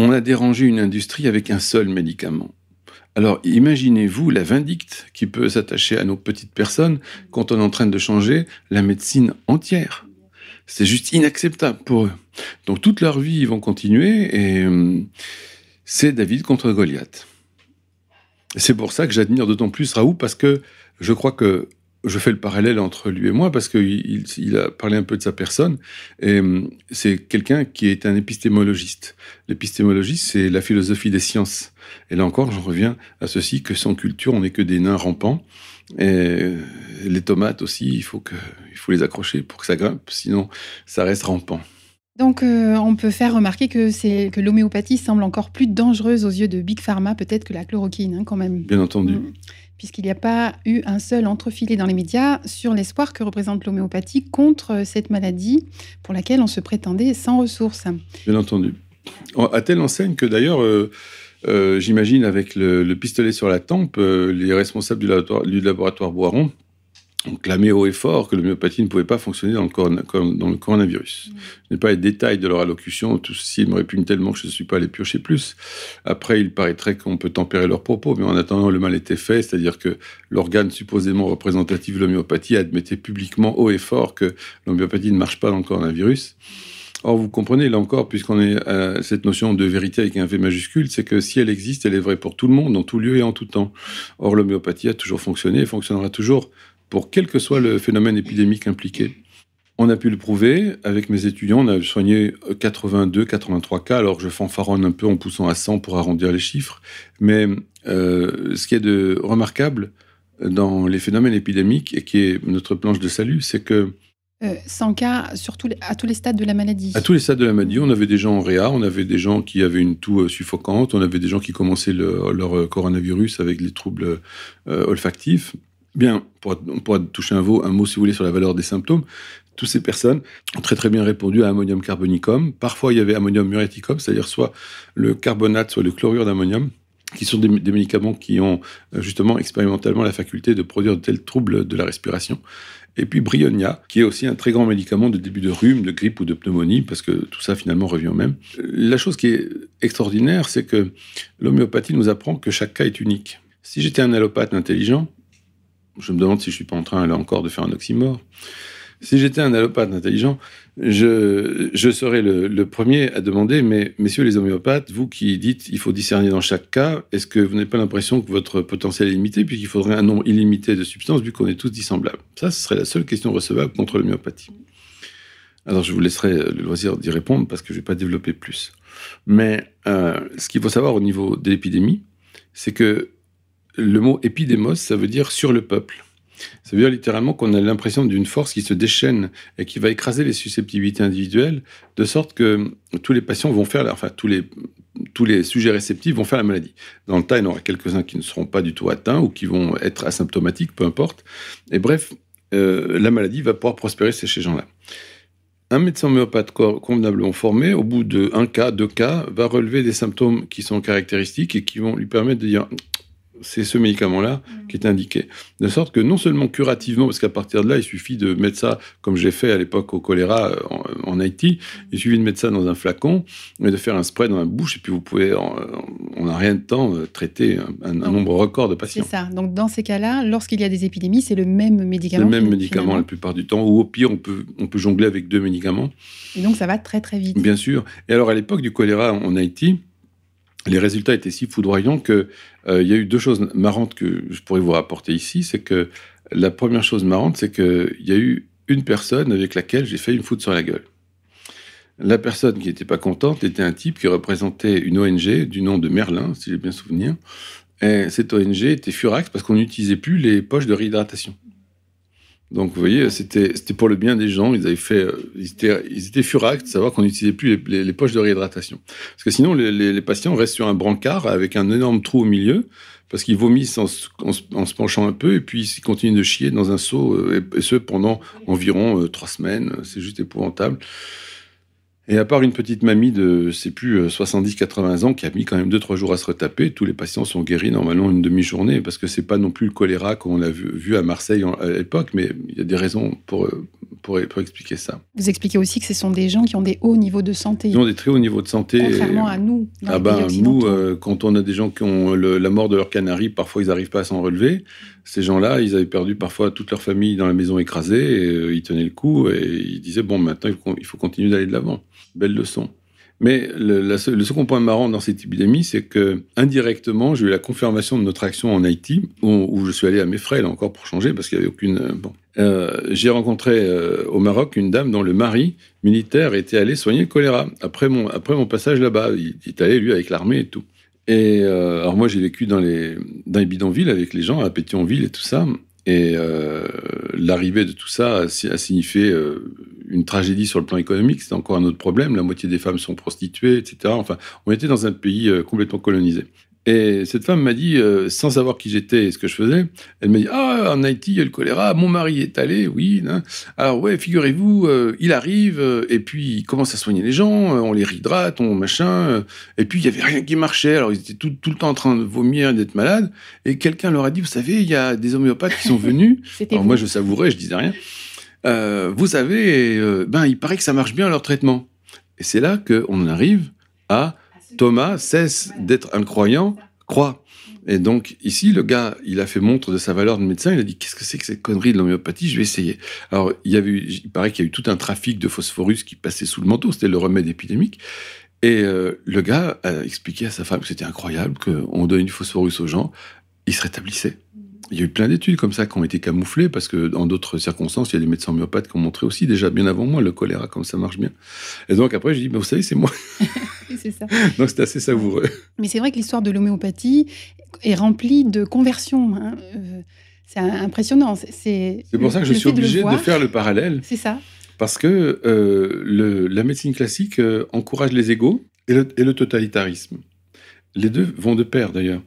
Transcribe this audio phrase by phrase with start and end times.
[0.00, 2.54] on a dérangé une industrie avec un seul médicament.
[3.16, 7.68] Alors imaginez-vous la vindicte qui peut s'attacher à nos petites personnes quand on est en
[7.68, 10.06] train de changer la médecine entière.
[10.66, 12.12] C'est juste inacceptable pour eux.
[12.66, 15.02] Donc toute leur vie, ils vont continuer et euh,
[15.84, 17.26] c'est David contre Goliath.
[18.56, 20.62] C'est pour ça que j'admire d'autant plus Raoult parce que
[21.00, 21.68] je crois que
[22.04, 25.16] je fais le parallèle entre lui et moi parce qu'il il a parlé un peu
[25.16, 25.78] de sa personne.
[26.20, 29.16] Et hum, c'est quelqu'un qui est un épistémologiste.
[29.48, 31.72] L'épistémologie, c'est la philosophie des sciences.
[32.10, 34.96] Et là encore, j'en reviens à ceci que sans culture, on n'est que des nains
[34.96, 35.42] rampants.
[35.98, 36.54] Et
[37.04, 38.36] les tomates aussi, il faut, que,
[38.70, 40.48] il faut les accrocher pour que ça grimpe, sinon
[40.86, 41.60] ça reste rampant.
[42.16, 46.30] Donc, euh, on peut faire remarquer que, c'est, que l'homéopathie semble encore plus dangereuse aux
[46.30, 48.64] yeux de Big Pharma, peut-être que la chloroquine, hein, quand même.
[48.64, 49.14] Bien entendu.
[49.14, 49.32] Mmh
[49.80, 53.64] puisqu'il n'y a pas eu un seul entrefilé dans les médias sur l'espoir que représente
[53.64, 55.64] l'homéopathie contre cette maladie
[56.02, 57.84] pour laquelle on se prétendait sans ressources.
[58.26, 58.74] Bien entendu.
[59.54, 60.90] À telle enseigne que d'ailleurs, euh,
[61.48, 66.12] euh, j'imagine avec le, pistolet sur la tempe, euh, les responsables du laboratoire, du laboratoire
[66.12, 66.52] Boiron
[67.26, 70.56] ont clamé haut et fort que l'homéopathie ne pouvait pas fonctionner dans le, dans le
[70.56, 71.30] coronavirus.
[71.30, 71.36] Mm.
[71.38, 74.46] Je n'ai pas les détails de leur allocution, tout ceci me répugne tellement que je
[74.46, 75.56] ne suis pas allé piocher plus.
[76.04, 79.42] Après, il paraîtrait qu'on peut tempérer leurs propos, mais en attendant, le mal était fait,
[79.42, 79.98] c'est-à-dire que
[80.30, 84.34] l'organe supposément représentatif de l'homéopathie admettait publiquement haut et fort que
[84.66, 86.36] l'homéopathie ne marche pas dans le coronavirus.
[87.02, 90.36] Or, vous comprenez, là encore, puisqu'on est à cette notion de vérité avec un V
[90.36, 92.98] majuscule, c'est que si elle existe, elle est vraie pour tout le monde, dans tout
[92.98, 93.72] lieu et en tout temps.
[94.18, 96.50] Or, l'homéopathie a toujours fonctionné et fonctionnera toujours
[96.90, 99.16] pour quel que soit le phénomène épidémique impliqué.
[99.78, 101.60] On a pu le prouver avec mes étudiants.
[101.60, 103.96] On a soigné 82, 83 cas.
[103.96, 106.82] Alors je fanfaronne un peu en poussant à 100 pour arrondir les chiffres.
[107.18, 107.46] Mais
[107.86, 109.92] euh, ce qui est de remarquable
[110.42, 113.94] dans les phénomènes épidémiques et qui est notre planche de salut, c'est que
[114.66, 115.32] 100 euh, cas
[115.80, 116.92] à tous les stades de la maladie.
[116.94, 119.04] À tous les stades de la maladie, on avait des gens en réa, on avait
[119.04, 122.68] des gens qui avaient une toux euh, suffocante, on avait des gens qui commençaient leur
[122.68, 124.20] coronavirus avec les troubles
[124.66, 125.54] olfactifs.
[125.94, 129.02] Bien, pour, pour, toucher un mot, si vous voulez, sur la valeur des symptômes,
[129.56, 130.22] toutes ces personnes
[130.56, 132.52] ont très très bien répondu à ammonium carbonicum.
[132.52, 134.52] Parfois, il y avait ammonium muriaticum, c'est-à-dire soit
[134.94, 136.70] le carbonate, soit le chlorure d'ammonium,
[137.14, 138.60] qui sont des, médicaments qui ont
[138.94, 142.38] euh, justement expérimentalement la faculté de produire de tels troubles de la respiration.
[142.96, 145.90] Et puis Brionia, qui est aussi un très grand médicament de début de rhume, de
[145.90, 148.36] grippe ou de pneumonie, parce que tout ça finalement revient au même.
[148.58, 149.48] La chose qui est
[149.80, 150.90] extraordinaire, c'est que
[151.38, 153.40] l'homéopathie nous apprend que chaque cas est unique.
[153.62, 155.08] Si j'étais un allopathe intelligent,
[156.00, 158.20] je me demande si je suis pas en train, là encore, de faire un oxymore.
[159.02, 160.38] Si j'étais un allopathe intelligent,
[160.76, 165.78] je, je serais le, premier à demander, mais messieurs les homéopathes, vous qui dites il
[165.78, 169.12] faut discerner dans chaque cas, est-ce que vous n'avez pas l'impression que votre potentiel est
[169.12, 172.18] limité, puisqu'il faudrait un nombre illimité de substances, vu qu'on est tous dissemblables?
[172.34, 174.50] Ça, ce serait la seule question recevable contre l'homéopathie.
[175.64, 178.34] Alors, je vous laisserai le loisir d'y répondre, parce que je ne vais pas développer
[178.34, 178.72] plus.
[179.26, 182.02] Mais euh, ce qu'il faut savoir au niveau de l'épidémie,
[182.52, 183.10] c'est que
[183.76, 186.04] le mot épidémos, ça veut dire sur le peuple.
[186.64, 189.90] Ça veut dire littéralement qu'on a l'impression d'une force qui se déchaîne et qui va
[189.90, 191.62] écraser les susceptibilités individuelles,
[191.96, 194.44] de sorte que tous les patients vont faire, enfin tous les,
[195.14, 196.74] tous les sujets réceptifs vont faire la maladie.
[197.06, 199.20] Dans le tas, il y en aura quelques-uns qui ne seront pas du tout atteints
[199.20, 201.24] ou qui vont être asymptomatiques, peu importe.
[201.70, 202.12] Et bref,
[202.54, 204.66] euh, la maladie va pouvoir prospérer chez ces gens-là.
[205.72, 209.92] Un médecin homéopathe convenablement formé, au bout de un cas, deux cas, va relever des
[209.92, 212.66] symptômes qui sont caractéristiques et qui vont lui permettre de dire
[213.42, 214.66] c'est ce médicament-là mm.
[214.68, 215.28] qui est indiqué.
[215.60, 218.58] De sorte que non seulement curativement, parce qu'à partir de là, il suffit de mettre
[218.58, 220.56] ça, comme j'ai fait à l'époque au choléra euh,
[221.04, 221.86] en, Haïti, mm.
[221.92, 223.24] il suffit de mettre ça dans un flacon
[223.64, 226.54] et de faire un spray dans la bouche, et puis vous pouvez, on n'a rien
[226.54, 229.04] de temps, euh, traiter un, nombre record de patients.
[229.04, 229.28] C'est ça.
[229.32, 232.24] Donc dans ces cas-là, lorsqu'il y a des épidémies, c'est le même médicament.
[232.24, 235.06] Le même médicament la plupart du temps, ou au pire, on peut, on peut jongler
[235.06, 235.90] avec deux médicaments.
[236.36, 237.38] Et donc ça va très très vite.
[237.38, 237.84] Bien sûr.
[238.08, 239.80] Et alors à l'époque du choléra en Haïti,
[240.66, 242.28] les résultats étaient si foudroyants qu'il
[242.68, 245.42] il y a eu deux choses marrantes que je pourrais vous rapporter ici.
[245.42, 245.88] C'est que
[246.32, 250.14] la première chose marrante, c'est qu'il y a eu une personne avec laquelle j'ai fait
[250.14, 250.84] une foutre sur la gueule.
[251.98, 255.76] La personne qui n'était pas contente était un type qui représentait une ONG du nom
[255.76, 257.16] de Merlin, si j'ai bien souvenir.
[257.82, 261.34] Et cette ONG était furax parce qu'on n'utilisait plus les poches de réhydratation.
[262.50, 264.54] Donc, vous voyez, c'était pour le bien des gens.
[264.54, 267.92] Ils avaient fait, euh, ils étaient, ils étaient furax de savoir qu'on n'utilisait plus les,
[267.92, 268.80] poches de réhydratation.
[268.86, 272.66] Parce que sinon, les, patients restent sur un brancard avec un énorme trou au milieu
[273.08, 276.70] parce qu'ils vomissent en, se penchant un peu et puis ils continuent de chier dans
[276.70, 279.72] un seau, euh, et, ce pendant environ euh, trois semaines.
[279.82, 280.78] C'est juste épouvantable.
[282.10, 285.44] Et à part une petite mamie de, c'est plus, 70-80 euh, ans qui a mis
[285.44, 288.80] quand même 2-3 jours à se retaper, tous les patients sont guéris normalement une demi-journée,
[288.80, 292.08] parce que c'est pas non plus le choléra qu'on a vu, à Marseille à l'époque,
[292.12, 293.48] mais il y a des raisons pour,
[294.02, 295.00] pour, pour, expliquer ça.
[295.14, 297.68] Vous expliquez aussi que ce sont des gens qui ont des hauts niveaux de santé.
[297.68, 298.80] Ils ont des très hauts niveaux de santé.
[298.82, 299.68] Contrairement à nous.
[299.86, 302.90] ah ben, nous, euh, quand on a des gens qui ont la mort de leur
[302.90, 304.64] canari, parfois ils n'arrivent pas à s'en relever.
[305.10, 308.54] Ces gens-là, ils avaient perdu parfois toute leur famille dans la maison écrasée, et, euh,
[308.54, 311.82] ils tenaient le coup et ils disaient, bon, maintenant il faut continuer d'aller de l'avant.
[312.14, 312.70] Belle leçon.
[313.18, 317.98] Mais le, second point marrant dans cette épidémie, c'est que indirectement, j'ai eu la confirmation
[317.98, 320.86] de notre action en Haïti, où, je suis allé à mes frais, là encore, pour
[320.86, 321.78] changer, parce qu'il n'y avait aucune...
[321.78, 322.12] Euh, bon.
[322.38, 323.68] Euh, j'ai rencontré
[324.06, 327.48] au Maroc une dame dont le mari militaire était allé soigner le choléra.
[327.62, 330.62] Après mon, après mon passage là-bas, il, est allé, lui, avec l'armée et tout.
[331.12, 332.96] Et alors moi, j'ai vécu dans les,
[333.26, 335.46] bidonvilles avec les gens, à Pétionville et tout ça.
[335.86, 336.14] Et
[337.14, 339.12] l'arrivée de tout ça a, signifié
[339.90, 342.16] une tragédie sur le plan économique, c'est encore un autre problème.
[342.16, 343.92] La moitié des femmes sont prostituées, etc.
[343.92, 346.24] Enfin, on était dans un pays euh, complètement colonisé.
[346.66, 349.66] Et cette femme m'a dit, euh, sans savoir qui j'étais et ce que je faisais,
[350.00, 352.66] elle m'a dit Ah, en Haïti, il y a le choléra, mon mari est allé,
[352.68, 353.02] oui.
[353.08, 353.22] Hein.
[353.56, 357.72] Alors, ouais, figurez-vous, euh, il arrive, et puis il commence à soigner les gens, on
[357.72, 359.24] les réhydrate, on machin,
[359.56, 361.70] et puis il n'y avait rien qui marchait, alors ils étaient tout, tout le temps
[361.70, 363.10] en train de vomir, d'être malades,
[363.44, 366.18] et quelqu'un leur a dit Vous savez, il y a des homéopathes qui sont venus.
[366.50, 367.72] alors, moi, je savourais, je disais rien.
[368.46, 371.68] Euh, vous savez, euh, ben, il paraît que ça marche bien leur traitement.
[372.18, 373.50] Et c'est là qu'on arrive
[373.88, 374.16] à
[374.60, 376.54] Thomas cesse d'être un croyant,
[376.86, 377.24] croit.
[377.66, 380.52] Et donc, ici, le gars, il a fait montre de sa valeur de médecin.
[380.52, 382.28] Il a dit Qu'est-ce que c'est que cette connerie de l'homéopathie?
[382.28, 382.78] Je vais essayer.
[383.10, 385.82] Alors, il, y avait, il paraît qu'il y a eu tout un trafic de phosphorus
[385.82, 386.72] qui passait sous le manteau.
[386.72, 387.78] C'était le remède épidémique.
[388.42, 392.12] Et euh, le gars a expliqué à sa femme que c'était incroyable qu'on donne du
[392.12, 392.92] phosphorus aux gens.
[393.46, 394.18] Il se rétablissait.
[394.70, 397.06] Il y a eu plein d'études comme ça qui ont été camouflées parce que dans
[397.06, 399.84] d'autres circonstances, il y a des médecins homéopathes qui ont montré aussi déjà bien avant
[399.84, 401.10] moi le choléra comme ça marche bien.
[401.68, 402.90] Et donc après, je dis, vous savez, c'est moi.
[403.76, 404.06] c'est ça.
[404.38, 405.28] donc c'est assez savoureux.
[405.58, 407.06] Mais c'est vrai que l'histoire de l'homéopathie
[407.62, 409.16] est remplie de conversions.
[409.16, 409.36] Hein.
[409.56, 409.80] Euh,
[410.26, 411.16] c'est impressionnant.
[411.16, 413.80] C'est pour ça que je suis obligé de, faire le parallèle.
[413.82, 414.20] C'est ça.
[414.58, 419.14] Parce que euh, le, la médecine classique euh, encourage les égaux et le, et le
[419.14, 419.98] totalitarisme.
[420.76, 422.02] Les deux vont de pair d'ailleurs.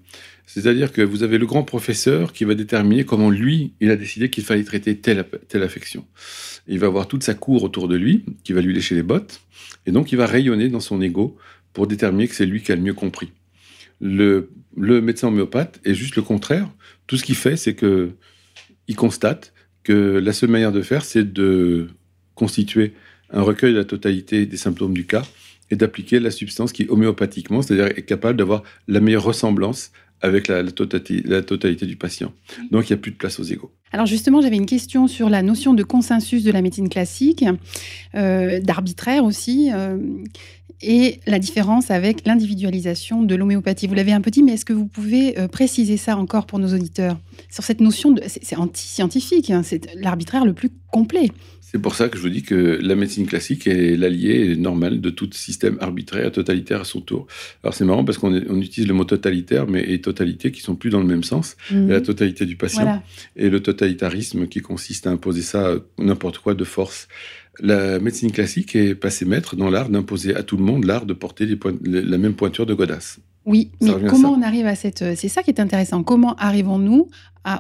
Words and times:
C'est-à-dire 0.54 0.92
que 0.92 1.02
vous 1.02 1.24
avez 1.24 1.40
le 1.40 1.48
grand 1.48 1.64
professeur 1.64 2.32
qui 2.32 2.44
va 2.44 2.54
déterminer 2.54 3.06
comment 3.06 3.32
lui, 3.32 3.74
il 3.80 3.90
a 3.90 3.96
décidé 3.96 4.30
qu'il 4.30 4.44
fallait 4.44 4.64
traiter 4.64 4.96
telle, 4.96 5.26
telle 5.48 5.64
affection. 5.64 6.06
Il 6.68 6.78
va 6.78 6.86
avoir 6.86 7.08
toute 7.08 7.24
sa 7.24 7.34
cour 7.34 7.64
autour 7.64 7.88
de 7.88 7.96
lui, 7.96 8.24
qui 8.44 8.54
va 8.54 8.62
lui 8.62 8.72
lécher 8.72 8.94
les 8.94 9.02
bottes, 9.02 9.42
et 9.88 9.92
donc 9.92 10.12
il 10.12 10.16
va 10.16 10.28
rayonner 10.28 10.70
dans 10.70 10.80
son 10.80 11.02
ego 11.02 11.36
pour 11.74 11.88
déterminer 11.88 12.28
que 12.28 12.36
c'est 12.36 12.46
lui 12.46 12.62
qui 12.62 12.72
a 12.72 12.76
le 12.76 12.84
mieux 12.84 12.94
compris. 12.94 13.32
Le, 14.00 14.52
médecin 14.78 15.30
homéopathe 15.30 15.82
est 15.86 15.96
juste 15.96 16.18
le 16.18 16.22
contraire. 16.22 16.70
Tout 17.08 17.18
ce 17.18 17.24
qu'il 17.24 17.36
fait, 17.36 17.58
c'est 17.58 17.74
que 17.74 18.12
il 18.88 18.96
constate 18.96 19.54
que 19.82 20.20
la 20.24 20.34
seule 20.34 20.52
manière 20.52 20.72
de 20.72 20.84
faire, 20.84 21.04
c'est 21.04 21.34
de 21.34 21.88
constituer 22.36 22.94
un 23.32 23.42
recueil 23.42 23.74
de 23.74 23.80
la 23.80 23.86
totalité 23.86 24.46
des 24.46 24.58
symptômes 24.58 24.94
du 24.94 25.08
cas 25.08 25.24
et 25.72 25.76
d'appliquer 25.76 26.20
la 26.20 26.30
substance 26.30 26.74
qui, 26.74 26.86
homéopathiquement, 26.90 27.64
c'est-à-dire 27.64 27.98
est 27.98 28.06
capable 28.06 28.38
d'avoir 28.38 28.62
la 28.88 29.00
meilleure 29.00 29.24
ressemblance 29.24 29.92
avec 30.24 30.48
la, 30.48 30.64
totalité, 30.72 31.86
du 31.86 31.98
patient. 31.98 32.32
Donc, 32.72 32.90
il 32.90 32.94
n'y 32.94 32.98
a 32.98 33.02
plus 33.02 33.12
de 33.12 33.18
place 33.18 33.40
aux 33.40 33.44
égaux. 33.44 33.72
Alors 33.92 34.06
justement, 34.08 34.42
j'avais 34.42 34.56
une 34.56 34.66
question 34.66 35.08
sur 35.08 35.30
la 35.30 35.44
notion 35.44 35.74
de 35.74 35.84
consensus 35.84 36.44
de 36.44 36.52
la 36.52 36.62
médecine 36.62 36.90
classique, 36.90 37.46
euh, 38.16 38.60
d'arbitraire 38.62 39.26
aussi, 39.26 39.70
euh, 39.72 39.98
et 40.82 41.20
la 41.28 41.40
différence 41.40 41.92
avec 41.92 42.26
l'individualisation 42.26 43.22
de 43.22 43.36
l'homéopathie. 43.36 43.86
Vous 43.88 43.94
l'avez 43.94 44.14
un 44.14 44.22
peu 44.22 44.32
dit, 44.32 44.44
mais 44.44 44.54
est-ce 44.54 44.66
que 44.66 44.74
vous 44.74 44.88
pouvez 44.88 45.38
euh, 45.38 45.48
préciser 45.48 45.98
ça 45.98 46.18
encore 46.18 46.46
pour 46.46 46.58
nos 46.58 46.74
auditeurs? 46.74 47.20
Sur 47.52 47.64
cette 47.64 47.82
notion 47.82 48.12
de... 48.12 48.22
C'est 48.26 48.56
anti-scientifique, 48.56 49.50
hein, 49.50 49.62
c'est 49.62 49.94
l'arbitraire 49.96 50.46
le 50.46 50.54
plus 50.54 50.72
complet. 50.92 51.30
C'est 51.74 51.82
pour 51.82 51.96
ça 51.96 52.08
que 52.08 52.18
je 52.18 52.22
vous 52.22 52.30
dis 52.30 52.44
que 52.44 52.80
la 52.84 52.94
médecine 52.94 53.26
classique 53.26 53.66
est 53.66 53.98
l'allié 53.98 54.56
normal 54.56 55.02
de 55.02 55.10
tout 55.10 55.28
système 55.34 55.78
arbitraire, 55.82 56.32
totalitaire 56.32 56.82
à 56.82 56.84
son 56.84 57.02
tour. 57.02 57.26
Alors 57.64 57.74
c'est 57.74 57.84
marrant 57.84 58.06
parce 58.06 58.20
qu'on 58.20 58.32
utilise 58.62 58.88
le 58.88 58.94
mot 58.94 59.06
totalitaire, 59.06 59.66
mais 59.68 59.84
et 59.92 60.00
totalité 60.00 60.52
qui 60.52 60.62
sont 60.62 60.76
plus 60.76 60.92
dans 60.92 61.00
le 61.00 61.08
même 61.08 61.24
sens. 61.24 61.56
Mhm. 61.72 61.90
La 61.90 62.02
totalité 62.02 62.46
du 62.46 62.58
patient 62.58 63.02
et 63.36 63.50
le 63.50 63.60
totalitarisme 63.60 64.48
qui 64.48 64.60
consiste 64.60 65.08
à 65.08 65.10
imposer 65.10 65.42
ça 65.42 65.74
n'importe 65.98 66.38
quoi 66.38 66.54
de 66.54 66.64
force. 66.64 67.08
La 67.60 68.00
médecine 68.00 68.32
classique 68.32 68.76
est 68.76 68.94
passée 68.94 69.26
maître 69.26 69.56
dans 69.56 69.72
l'art 69.72 69.90
d'imposer 69.90 70.36
à 70.36 70.44
tout 70.44 70.58
le 70.58 70.64
monde 70.64 70.86
l'art 70.86 71.08
de 71.08 71.14
porter 71.14 71.48
la 71.84 72.18
même 72.20 72.36
pointure 72.36 72.68
de 72.68 72.76
godasse. 72.76 73.20
Oui, 73.46 73.72
mais 73.82 73.92
comment 74.08 74.32
on 74.32 74.44
arrive 74.44 74.68
à 74.68 74.76
cette... 74.76 75.16
C'est 75.16 75.28
ça 75.28 75.42
qui 75.42 75.50
est 75.50 75.60
intéressant. 75.60 76.04
Comment 76.04 76.36
arrivons-nous 76.36 77.10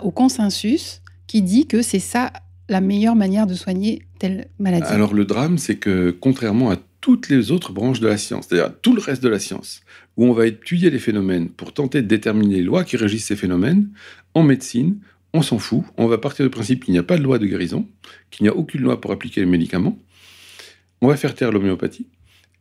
au 0.03 0.11
consensus 0.11 1.01
qui 1.25 1.41
dit 1.41 1.65
que 1.65 1.81
c'est 1.81 1.99
ça 1.99 2.31
la 2.69 2.81
meilleure 2.81 3.15
manière 3.15 3.47
de 3.47 3.53
soigner 3.53 4.03
telle 4.19 4.47
maladie 4.59 4.85
Alors 4.87 5.13
le 5.13 5.25
drame, 5.25 5.57
c'est 5.57 5.75
que 5.75 6.11
contrairement 6.11 6.71
à 6.71 6.77
toutes 7.01 7.27
les 7.27 7.51
autres 7.51 7.73
branches 7.73 7.99
de 7.99 8.07
la 8.07 8.17
science, 8.17 8.47
c'est-à-dire 8.47 8.73
tout 8.81 8.95
le 8.95 9.01
reste 9.01 9.21
de 9.21 9.29
la 9.29 9.39
science, 9.39 9.81
où 10.15 10.25
on 10.25 10.33
va 10.33 10.47
étudier 10.47 10.89
les 10.89 10.99
phénomènes 10.99 11.49
pour 11.49 11.73
tenter 11.73 12.01
de 12.01 12.07
déterminer 12.07 12.55
les 12.55 12.63
lois 12.63 12.83
qui 12.83 12.95
régissent 12.95 13.25
ces 13.25 13.35
phénomènes, 13.35 13.89
en 14.33 14.43
médecine, 14.43 14.99
on 15.33 15.41
s'en 15.41 15.59
fout. 15.59 15.83
On 15.97 16.07
va 16.07 16.17
partir 16.17 16.45
du 16.45 16.49
principe 16.49 16.85
qu'il 16.85 16.93
n'y 16.93 16.99
a 16.99 17.03
pas 17.03 17.17
de 17.17 17.23
loi 17.23 17.39
de 17.39 17.45
guérison, 17.45 17.87
qu'il 18.31 18.45
n'y 18.45 18.49
a 18.49 18.55
aucune 18.55 18.81
loi 18.81 19.01
pour 19.01 19.11
appliquer 19.11 19.41
les 19.41 19.47
médicaments. 19.47 19.97
On 21.01 21.07
va 21.07 21.17
faire 21.17 21.35
taire 21.35 21.51
l'homéopathie 21.51 22.07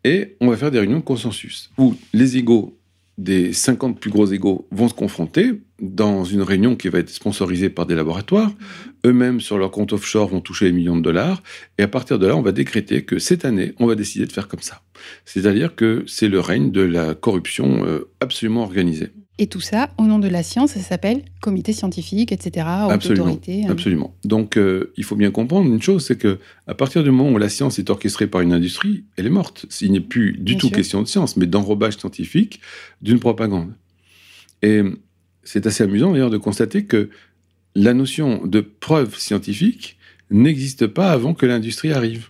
et 0.04 0.36
on 0.40 0.48
va 0.48 0.56
faire 0.56 0.70
des 0.70 0.80
réunions 0.80 0.98
de 0.98 1.04
consensus 1.04 1.70
où 1.78 1.94
les 2.12 2.36
égaux 2.36 2.76
des 3.18 3.52
50 3.52 4.00
plus 4.00 4.10
gros 4.10 4.26
égaux 4.26 4.66
vont 4.70 4.88
se 4.88 4.94
confronter 4.94 5.60
dans 5.80 6.24
une 6.24 6.42
réunion 6.42 6.76
qui 6.76 6.88
va 6.88 7.00
être 7.00 7.10
sponsorisée 7.10 7.68
par 7.68 7.86
des 7.86 7.94
laboratoires. 7.94 8.50
Mmh. 8.50 9.08
Eux-mêmes, 9.08 9.40
sur 9.40 9.58
leur 9.58 9.70
compte 9.70 9.92
offshore, 9.92 10.28
vont 10.28 10.40
toucher 10.40 10.66
les 10.66 10.72
millions 10.72 10.96
de 10.96 11.02
dollars. 11.02 11.42
Et 11.78 11.82
à 11.82 11.88
partir 11.88 12.18
de 12.18 12.26
là, 12.26 12.36
on 12.36 12.42
va 12.42 12.52
décréter 12.52 13.04
que 13.04 13.18
cette 13.18 13.44
année, 13.44 13.74
on 13.78 13.86
va 13.86 13.94
décider 13.94 14.26
de 14.26 14.32
faire 14.32 14.48
comme 14.48 14.60
ça. 14.60 14.82
C'est-à-dire 15.24 15.74
que 15.74 16.04
c'est 16.06 16.28
le 16.28 16.40
règne 16.40 16.70
de 16.70 16.82
la 16.82 17.14
corruption 17.14 17.84
euh, 17.84 18.08
absolument 18.20 18.62
organisée. 18.62 19.10
Et 19.42 19.48
tout 19.48 19.60
ça, 19.60 19.90
au 19.98 20.04
nom 20.04 20.20
de 20.20 20.28
la 20.28 20.44
science, 20.44 20.74
ça 20.74 20.80
s'appelle 20.80 21.22
comité 21.40 21.72
scientifique, 21.72 22.30
etc., 22.30 22.64
absolument, 22.64 23.24
autorité. 23.24 23.64
Hein. 23.64 23.70
Absolument. 23.72 24.14
Donc, 24.22 24.56
euh, 24.56 24.92
il 24.96 25.02
faut 25.02 25.16
bien 25.16 25.32
comprendre 25.32 25.68
une 25.68 25.82
chose, 25.82 26.06
c'est 26.06 26.16
que 26.16 26.38
à 26.68 26.74
partir 26.74 27.02
du 27.02 27.10
moment 27.10 27.32
où 27.32 27.38
la 27.38 27.48
science 27.48 27.80
est 27.80 27.90
orchestrée 27.90 28.28
par 28.28 28.40
une 28.40 28.52
industrie, 28.52 29.02
elle 29.16 29.26
est 29.26 29.30
morte. 29.30 29.66
Il 29.80 29.90
n'est 29.90 29.98
plus 29.98 30.36
du 30.38 30.56
tout 30.56 30.70
question 30.70 31.02
de 31.02 31.08
science, 31.08 31.36
mais 31.36 31.46
d'enrobage 31.46 31.96
scientifique 31.96 32.60
d'une 33.00 33.18
propagande. 33.18 33.72
Et 34.62 34.82
c'est 35.42 35.66
assez 35.66 35.82
amusant 35.82 36.12
d'ailleurs 36.12 36.30
de 36.30 36.38
constater 36.38 36.84
que 36.84 37.10
la 37.74 37.94
notion 37.94 38.46
de 38.46 38.60
preuve 38.60 39.18
scientifique 39.18 39.98
n'existe 40.30 40.86
pas 40.86 41.10
avant 41.10 41.34
que 41.34 41.46
l'industrie 41.46 41.90
arrive. 41.90 42.28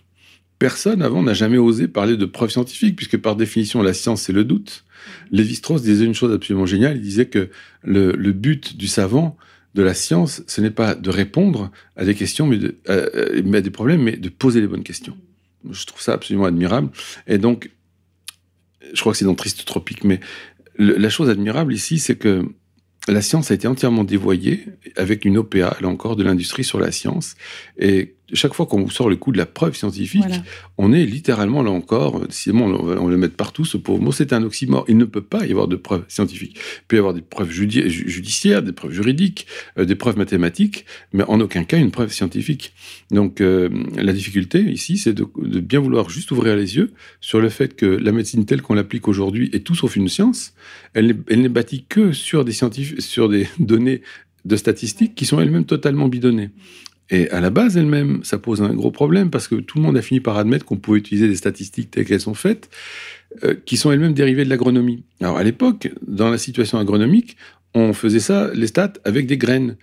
Personne 0.57 1.03
avant 1.03 1.21
n'a 1.21 1.35
jamais 1.35 1.59
osé 1.59 1.87
parler 1.87 2.17
de 2.17 2.25
preuve 2.25 2.49
scientifique, 2.49 2.95
puisque 2.95 3.17
par 3.17 3.35
définition, 3.35 3.83
la 3.83 3.93
science, 3.93 4.23
c'est 4.23 4.33
le 4.33 4.45
doute. 4.45 4.83
Lévi-Strauss 5.31 5.81
disait 5.81 6.05
une 6.05 6.13
chose 6.13 6.33
absolument 6.33 6.65
géniale. 6.65 6.97
Il 6.97 7.01
disait 7.01 7.25
que 7.25 7.49
le, 7.83 8.13
but 8.31 8.77
du 8.77 8.87
savant, 8.87 9.37
de 9.75 9.81
la 9.81 9.93
science, 9.93 10.43
ce 10.47 10.61
n'est 10.61 10.69
pas 10.69 10.93
de 10.93 11.09
répondre 11.09 11.71
à 11.95 12.05
des 12.05 12.13
questions, 12.13 12.45
mais, 12.45 12.59
à 12.87 13.61
des 13.61 13.69
problèmes, 13.71 14.03
mais 14.03 14.17
de 14.17 14.29
poser 14.29 14.61
les 14.61 14.67
bonnes 14.67 14.83
questions. 14.83 15.17
Je 15.69 15.85
trouve 15.85 16.01
ça 16.01 16.13
absolument 16.13 16.45
admirable. 16.45 16.89
Et 17.25 17.37
donc, 17.37 17.71
je 18.93 18.99
crois 18.99 19.13
que 19.13 19.17
c'est 19.17 19.25
dans 19.25 19.35
Triste 19.35 19.65
Tropique, 19.65 20.03
mais 20.03 20.19
la 20.77 21.09
chose 21.09 21.29
admirable 21.29 21.73
ici, 21.73 21.99
c'est 21.99 22.15
que 22.15 22.45
la 23.07 23.21
science 23.21 23.51
a 23.51 23.53
été 23.53 23.67
entièrement 23.67 24.03
dévoyée 24.03 24.65
avec 24.95 25.25
une 25.25 25.37
OPA, 25.37 25.77
là 25.81 25.87
encore, 25.87 26.15
de 26.15 26.23
l'industrie 26.23 26.63
sur 26.63 26.79
la 26.79 26.91
science. 26.91 27.35
Et 27.77 28.15
chaque 28.33 28.53
fois 28.53 28.65
qu'on 28.65 28.83
vous 28.83 28.89
sort 28.89 29.09
le 29.09 29.15
coup 29.15 29.31
de 29.31 29.37
la 29.37 29.45
preuve 29.45 29.75
scientifique, 29.75 30.23
on 30.77 30.93
est 30.93 31.05
littéralement, 31.05 31.63
là 31.63 31.71
encore, 31.71 32.27
décidément, 32.27 32.65
on 32.65 32.83
va, 32.83 33.01
on 33.01 33.05
va 33.05 33.11
le 33.11 33.17
mettre 33.17 33.35
partout, 33.35 33.65
ce 33.65 33.77
pauvre 33.77 34.01
mot, 34.01 34.11
c'est 34.11 34.33
un 34.33 34.43
oxymore. 34.43 34.85
Il 34.87 34.97
ne 34.97 35.05
peut 35.05 35.21
pas 35.21 35.45
y 35.45 35.51
avoir 35.51 35.67
de 35.67 35.75
preuves 35.75 36.05
scientifiques. 36.07 36.57
Il 36.57 36.87
peut 36.87 36.95
y 36.95 36.99
avoir 36.99 37.13
des 37.13 37.21
preuves 37.21 37.51
judiciaires, 37.51 38.61
des 38.63 38.71
preuves 38.71 38.91
juridiques, 38.91 39.47
euh, 39.77 39.85
des 39.85 39.95
preuves 39.95 40.17
mathématiques, 40.17 40.85
mais 41.13 41.23
en 41.27 41.39
aucun 41.39 41.63
cas 41.63 41.77
une 41.77 41.91
preuve 41.91 42.11
scientifique. 42.11 42.73
Donc, 43.11 43.41
euh, 43.41 43.69
la 43.95 44.13
difficulté 44.13 44.59
ici, 44.59 44.97
c'est 44.97 45.13
de, 45.13 45.25
bien 45.59 45.79
vouloir 45.79 46.09
juste 46.09 46.31
ouvrir 46.31 46.55
les 46.55 46.75
yeux 46.75 46.91
sur 47.21 47.39
le 47.39 47.49
fait 47.49 47.75
que 47.75 47.85
la 47.85 48.11
médecine 48.11 48.45
telle 48.45 48.61
qu'on 48.61 48.73
l'applique 48.73 49.07
aujourd'hui 49.07 49.49
est 49.53 49.63
tout 49.65 49.75
sauf 49.75 49.95
une 49.95 50.09
science. 50.09 50.53
Elle 50.93 51.17
n'est 51.29 51.49
bâtie 51.49 51.85
que 51.87 52.11
sur 52.11 52.45
des 52.45 52.53
sur 52.53 53.29
des 53.29 53.47
données 53.59 54.01
de 54.45 54.55
statistiques 54.55 55.15
qui 55.15 55.25
sont 55.25 55.39
elles-mêmes 55.39 55.65
totalement 55.65 56.07
bidonnées. 56.07 56.49
Et 57.13 57.29
à 57.29 57.41
la 57.41 57.51
base 57.51 57.77
elle-même, 57.77 58.21
ça 58.23 58.39
pose 58.39 58.63
un 58.63 58.73
gros 58.73 58.89
problème 58.89 59.29
parce 59.29 59.47
que 59.47 59.53
tout 59.53 59.77
le 59.77 59.83
monde 59.83 59.95
a 59.95 60.01
fini 60.01 60.19
par 60.19 60.35
admettre 60.35 60.65
qu'on 60.65 60.77
pouvait 60.77 60.97
utiliser 60.97 61.27
des 61.27 61.35
statistiques 61.35 61.91
telles 61.91 62.05
qu'elles 62.05 62.19
sont 62.19 62.33
faites, 62.33 62.71
euh, 63.43 63.53
qui 63.67 63.77
sont 63.77 63.91
elles-mêmes 63.91 64.15
dérivées 64.15 64.45
de 64.45 64.49
l'agronomie. 64.49 65.03
Alors 65.21 65.37
à 65.37 65.43
l'époque, 65.43 65.91
dans 66.07 66.31
la 66.31 66.39
situation 66.39 66.79
agronomique, 66.79 67.37
on 67.75 67.93
faisait 67.93 68.19
ça, 68.19 68.49
les 68.55 68.65
stats, 68.65 68.93
avec 69.05 69.27
des 69.27 69.37
graines. 69.37 69.77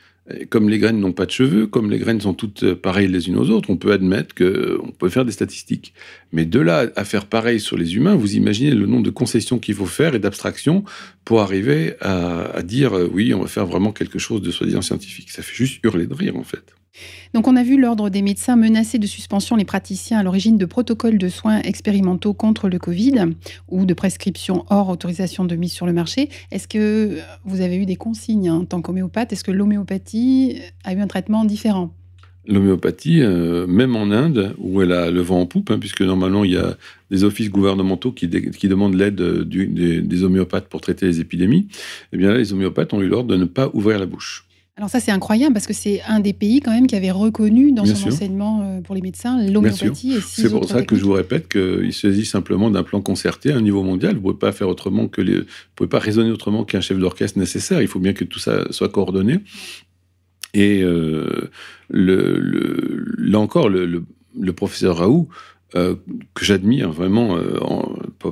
comme 0.49 0.69
les 0.69 0.79
graines 0.79 0.99
n'ont 0.99 1.13
pas 1.13 1.25
de 1.25 1.31
cheveux, 1.31 1.69
comme 1.69 1.89
les 1.89 1.99
graines 1.99 2.21
sont 2.21 2.35
toutes 2.35 2.65
euh, 2.65 2.75
pareilles 2.75 3.07
les 3.07 3.29
unes 3.29 3.37
aux 3.37 3.51
autres, 3.51 3.71
on 3.71 3.77
peut 3.77 3.93
admettre 3.93 4.35
qu'on 4.35 4.45
euh, 4.45 4.79
peut 4.99 5.09
faire 5.09 5.25
des 5.25 5.31
statistiques. 5.33 5.95
Mais 6.33 6.45
de 6.45 6.59
là 6.59 6.89
à 6.97 7.05
faire 7.05 7.27
pareil 7.27 7.61
sur 7.61 7.77
les 7.77 7.95
humains, 7.95 8.17
vous 8.17 8.35
imaginez 8.35 8.73
le 8.73 8.87
nombre 8.87 9.05
de 9.05 9.11
concessions 9.11 9.61
qu'il 9.61 9.77
faut 9.77 9.87
faire 9.87 10.17
et 10.17 10.19
d'abstractions 10.19 10.83
pour 11.25 11.43
arriver 11.43 11.95
à, 12.01 12.57
à 12.57 12.63
dire 12.63 12.93
oui, 13.13 13.35
on 13.35 13.43
va 13.43 13.47
faire 13.47 13.67
vraiment 13.67 13.93
quelque 13.93 14.19
chose 14.19 14.43
de 14.43 14.51
soi-disant 14.51 14.83
scientifique. 14.83 15.31
Ça 15.31 15.43
fait 15.43 15.55
juste 15.55 15.79
hurler 15.85 16.07
de 16.09 16.15
rire 16.15 16.37
en 16.37 16.45
fait. 16.45 16.75
Donc 17.35 17.47
on 17.47 17.57
a 17.57 17.63
vu 17.63 17.81
l'Ordre 17.81 18.11
des 18.11 18.23
médecins 18.23 18.57
menacer 18.57 18.99
de 18.99 19.07
suspension 19.07 19.57
les 19.57 19.65
praticiens 19.65 20.19
à 20.19 20.23
l'origine 20.23 20.59
de 20.59 20.65
protocoles 20.65 21.19
de 21.19 21.29
soins 21.29 21.61
expérimentaux 21.61 22.35
contre 22.35 22.69
le 22.69 22.79
Covid 22.79 23.27
ou 23.69 23.85
de 23.85 23.95
prescriptions 23.95 24.65
hors 24.71 24.89
autorisation 24.89 25.45
de 25.45 25.55
mise 25.57 25.73
sur 25.73 25.87
le 25.87 25.93
marché. 25.93 26.29
Est-ce 26.51 26.67
que 26.67 27.19
vous 27.45 27.61
avez 27.61 27.77
eu 27.77 27.87
des 27.87 27.97
consignes 27.97 28.51
en 28.51 28.65
tant 28.65 28.83
qu'homéopathe? 28.83 29.33
Est-ce 29.33 29.45
que 29.45 29.53
l'homéopathie 29.53 30.61
a 30.85 30.95
eu 30.95 31.01
un 31.01 31.07
traitement 31.07 31.45
différent? 31.45 31.95
L'homéopathie, 32.47 33.21
euh, 33.21 33.67
même 33.67 33.95
en 33.95 34.11
Inde, 34.11 34.57
où 34.59 34.81
elle 34.81 34.93
a 34.93 35.11
le 35.11 35.21
vent 35.21 35.41
en 35.41 35.47
poupe, 35.47 35.71
hein, 35.71 35.79
puisque 35.79 36.01
normalement 36.01 36.43
il 36.43 36.53
y 36.53 36.57
a 36.57 36.77
des 37.11 37.23
offices 37.23 37.51
gouvernementaux 37.51 38.13
qui, 38.13 38.27
demandent 38.29 38.95
l'aide 38.95 39.21
des, 39.21 40.01
des, 40.01 40.25
homéopathes 40.25 40.69
pour 40.69 40.81
traiter 40.81 41.07
les 41.07 41.21
épidémies, 41.21 41.69
eh 42.13 42.17
bien 42.17 42.31
là, 42.33 42.39
les 42.39 42.53
homéopathes 42.53 42.95
ont 42.95 43.03
eu 43.03 43.09
l'ordre 43.09 43.29
de 43.29 43.37
ne 43.37 43.45
pas 43.45 43.71
ouvrir 43.75 43.99
la 43.99 44.07
bouche. 44.07 44.47
Alors 44.81 44.89
ça, 44.89 44.99
c'est 44.99 45.11
incroyable 45.11 45.53
parce 45.53 45.67
que 45.67 45.75
c'est 45.75 46.01
un 46.09 46.21
des 46.21 46.33
pays 46.33 46.61
quand 46.61 46.71
même 46.71 46.87
qui 46.87 46.97
avait 46.97 47.11
reconnu 47.11 47.71
dans 47.71 47.85
son 47.85 48.09
enseignement 48.09 48.63
euh, 48.63 48.81
pour 48.81 48.95
les 48.95 49.03
médecins 49.03 49.37
l'homéopathie. 49.47 50.17
C'est 50.27 50.49
pour 50.49 50.65
ça 50.65 50.81
que 50.81 50.97
je 50.97 51.05
vous 51.05 51.13
répète 51.13 51.51
qu'il 51.51 51.93
s'agit 51.93 52.25
simplement 52.25 52.71
d'un 52.71 52.83
plan 52.83 53.03
concerté 53.03 53.53
à 53.53 53.59
un 53.59 53.61
niveau 53.61 53.83
mondial. 53.83 54.13
Vous 54.13 54.21
ne 54.21 54.23
pouvez 54.23 54.39
pas 54.39 54.53
faire 54.53 54.69
autrement 54.69 55.07
que 55.07 55.21
les... 55.21 55.41
vous 55.41 55.45
pouvez 55.75 55.91
pas 55.91 55.99
raisonner 55.99 56.31
autrement 56.31 56.65
qu'un 56.65 56.81
chef 56.81 56.99
d'orchestre 56.99 57.39
nécessaire. 57.39 57.83
Il 57.83 57.89
faut 57.89 57.99
bien 57.99 58.15
que 58.15 58.25
tout 58.25 58.39
ça 58.39 58.73
soit 58.73 58.89
coordonné. 58.89 59.41
Et 60.55 60.81
euh, 60.83 61.51
le, 61.91 63.05
là 63.19 63.39
encore, 63.39 63.69
le, 63.69 64.03
professeur 64.57 64.97
Raoult, 64.97 65.29
euh, 65.75 65.95
que 66.33 66.47
j'admire 66.47 66.91
vraiment 66.91 67.39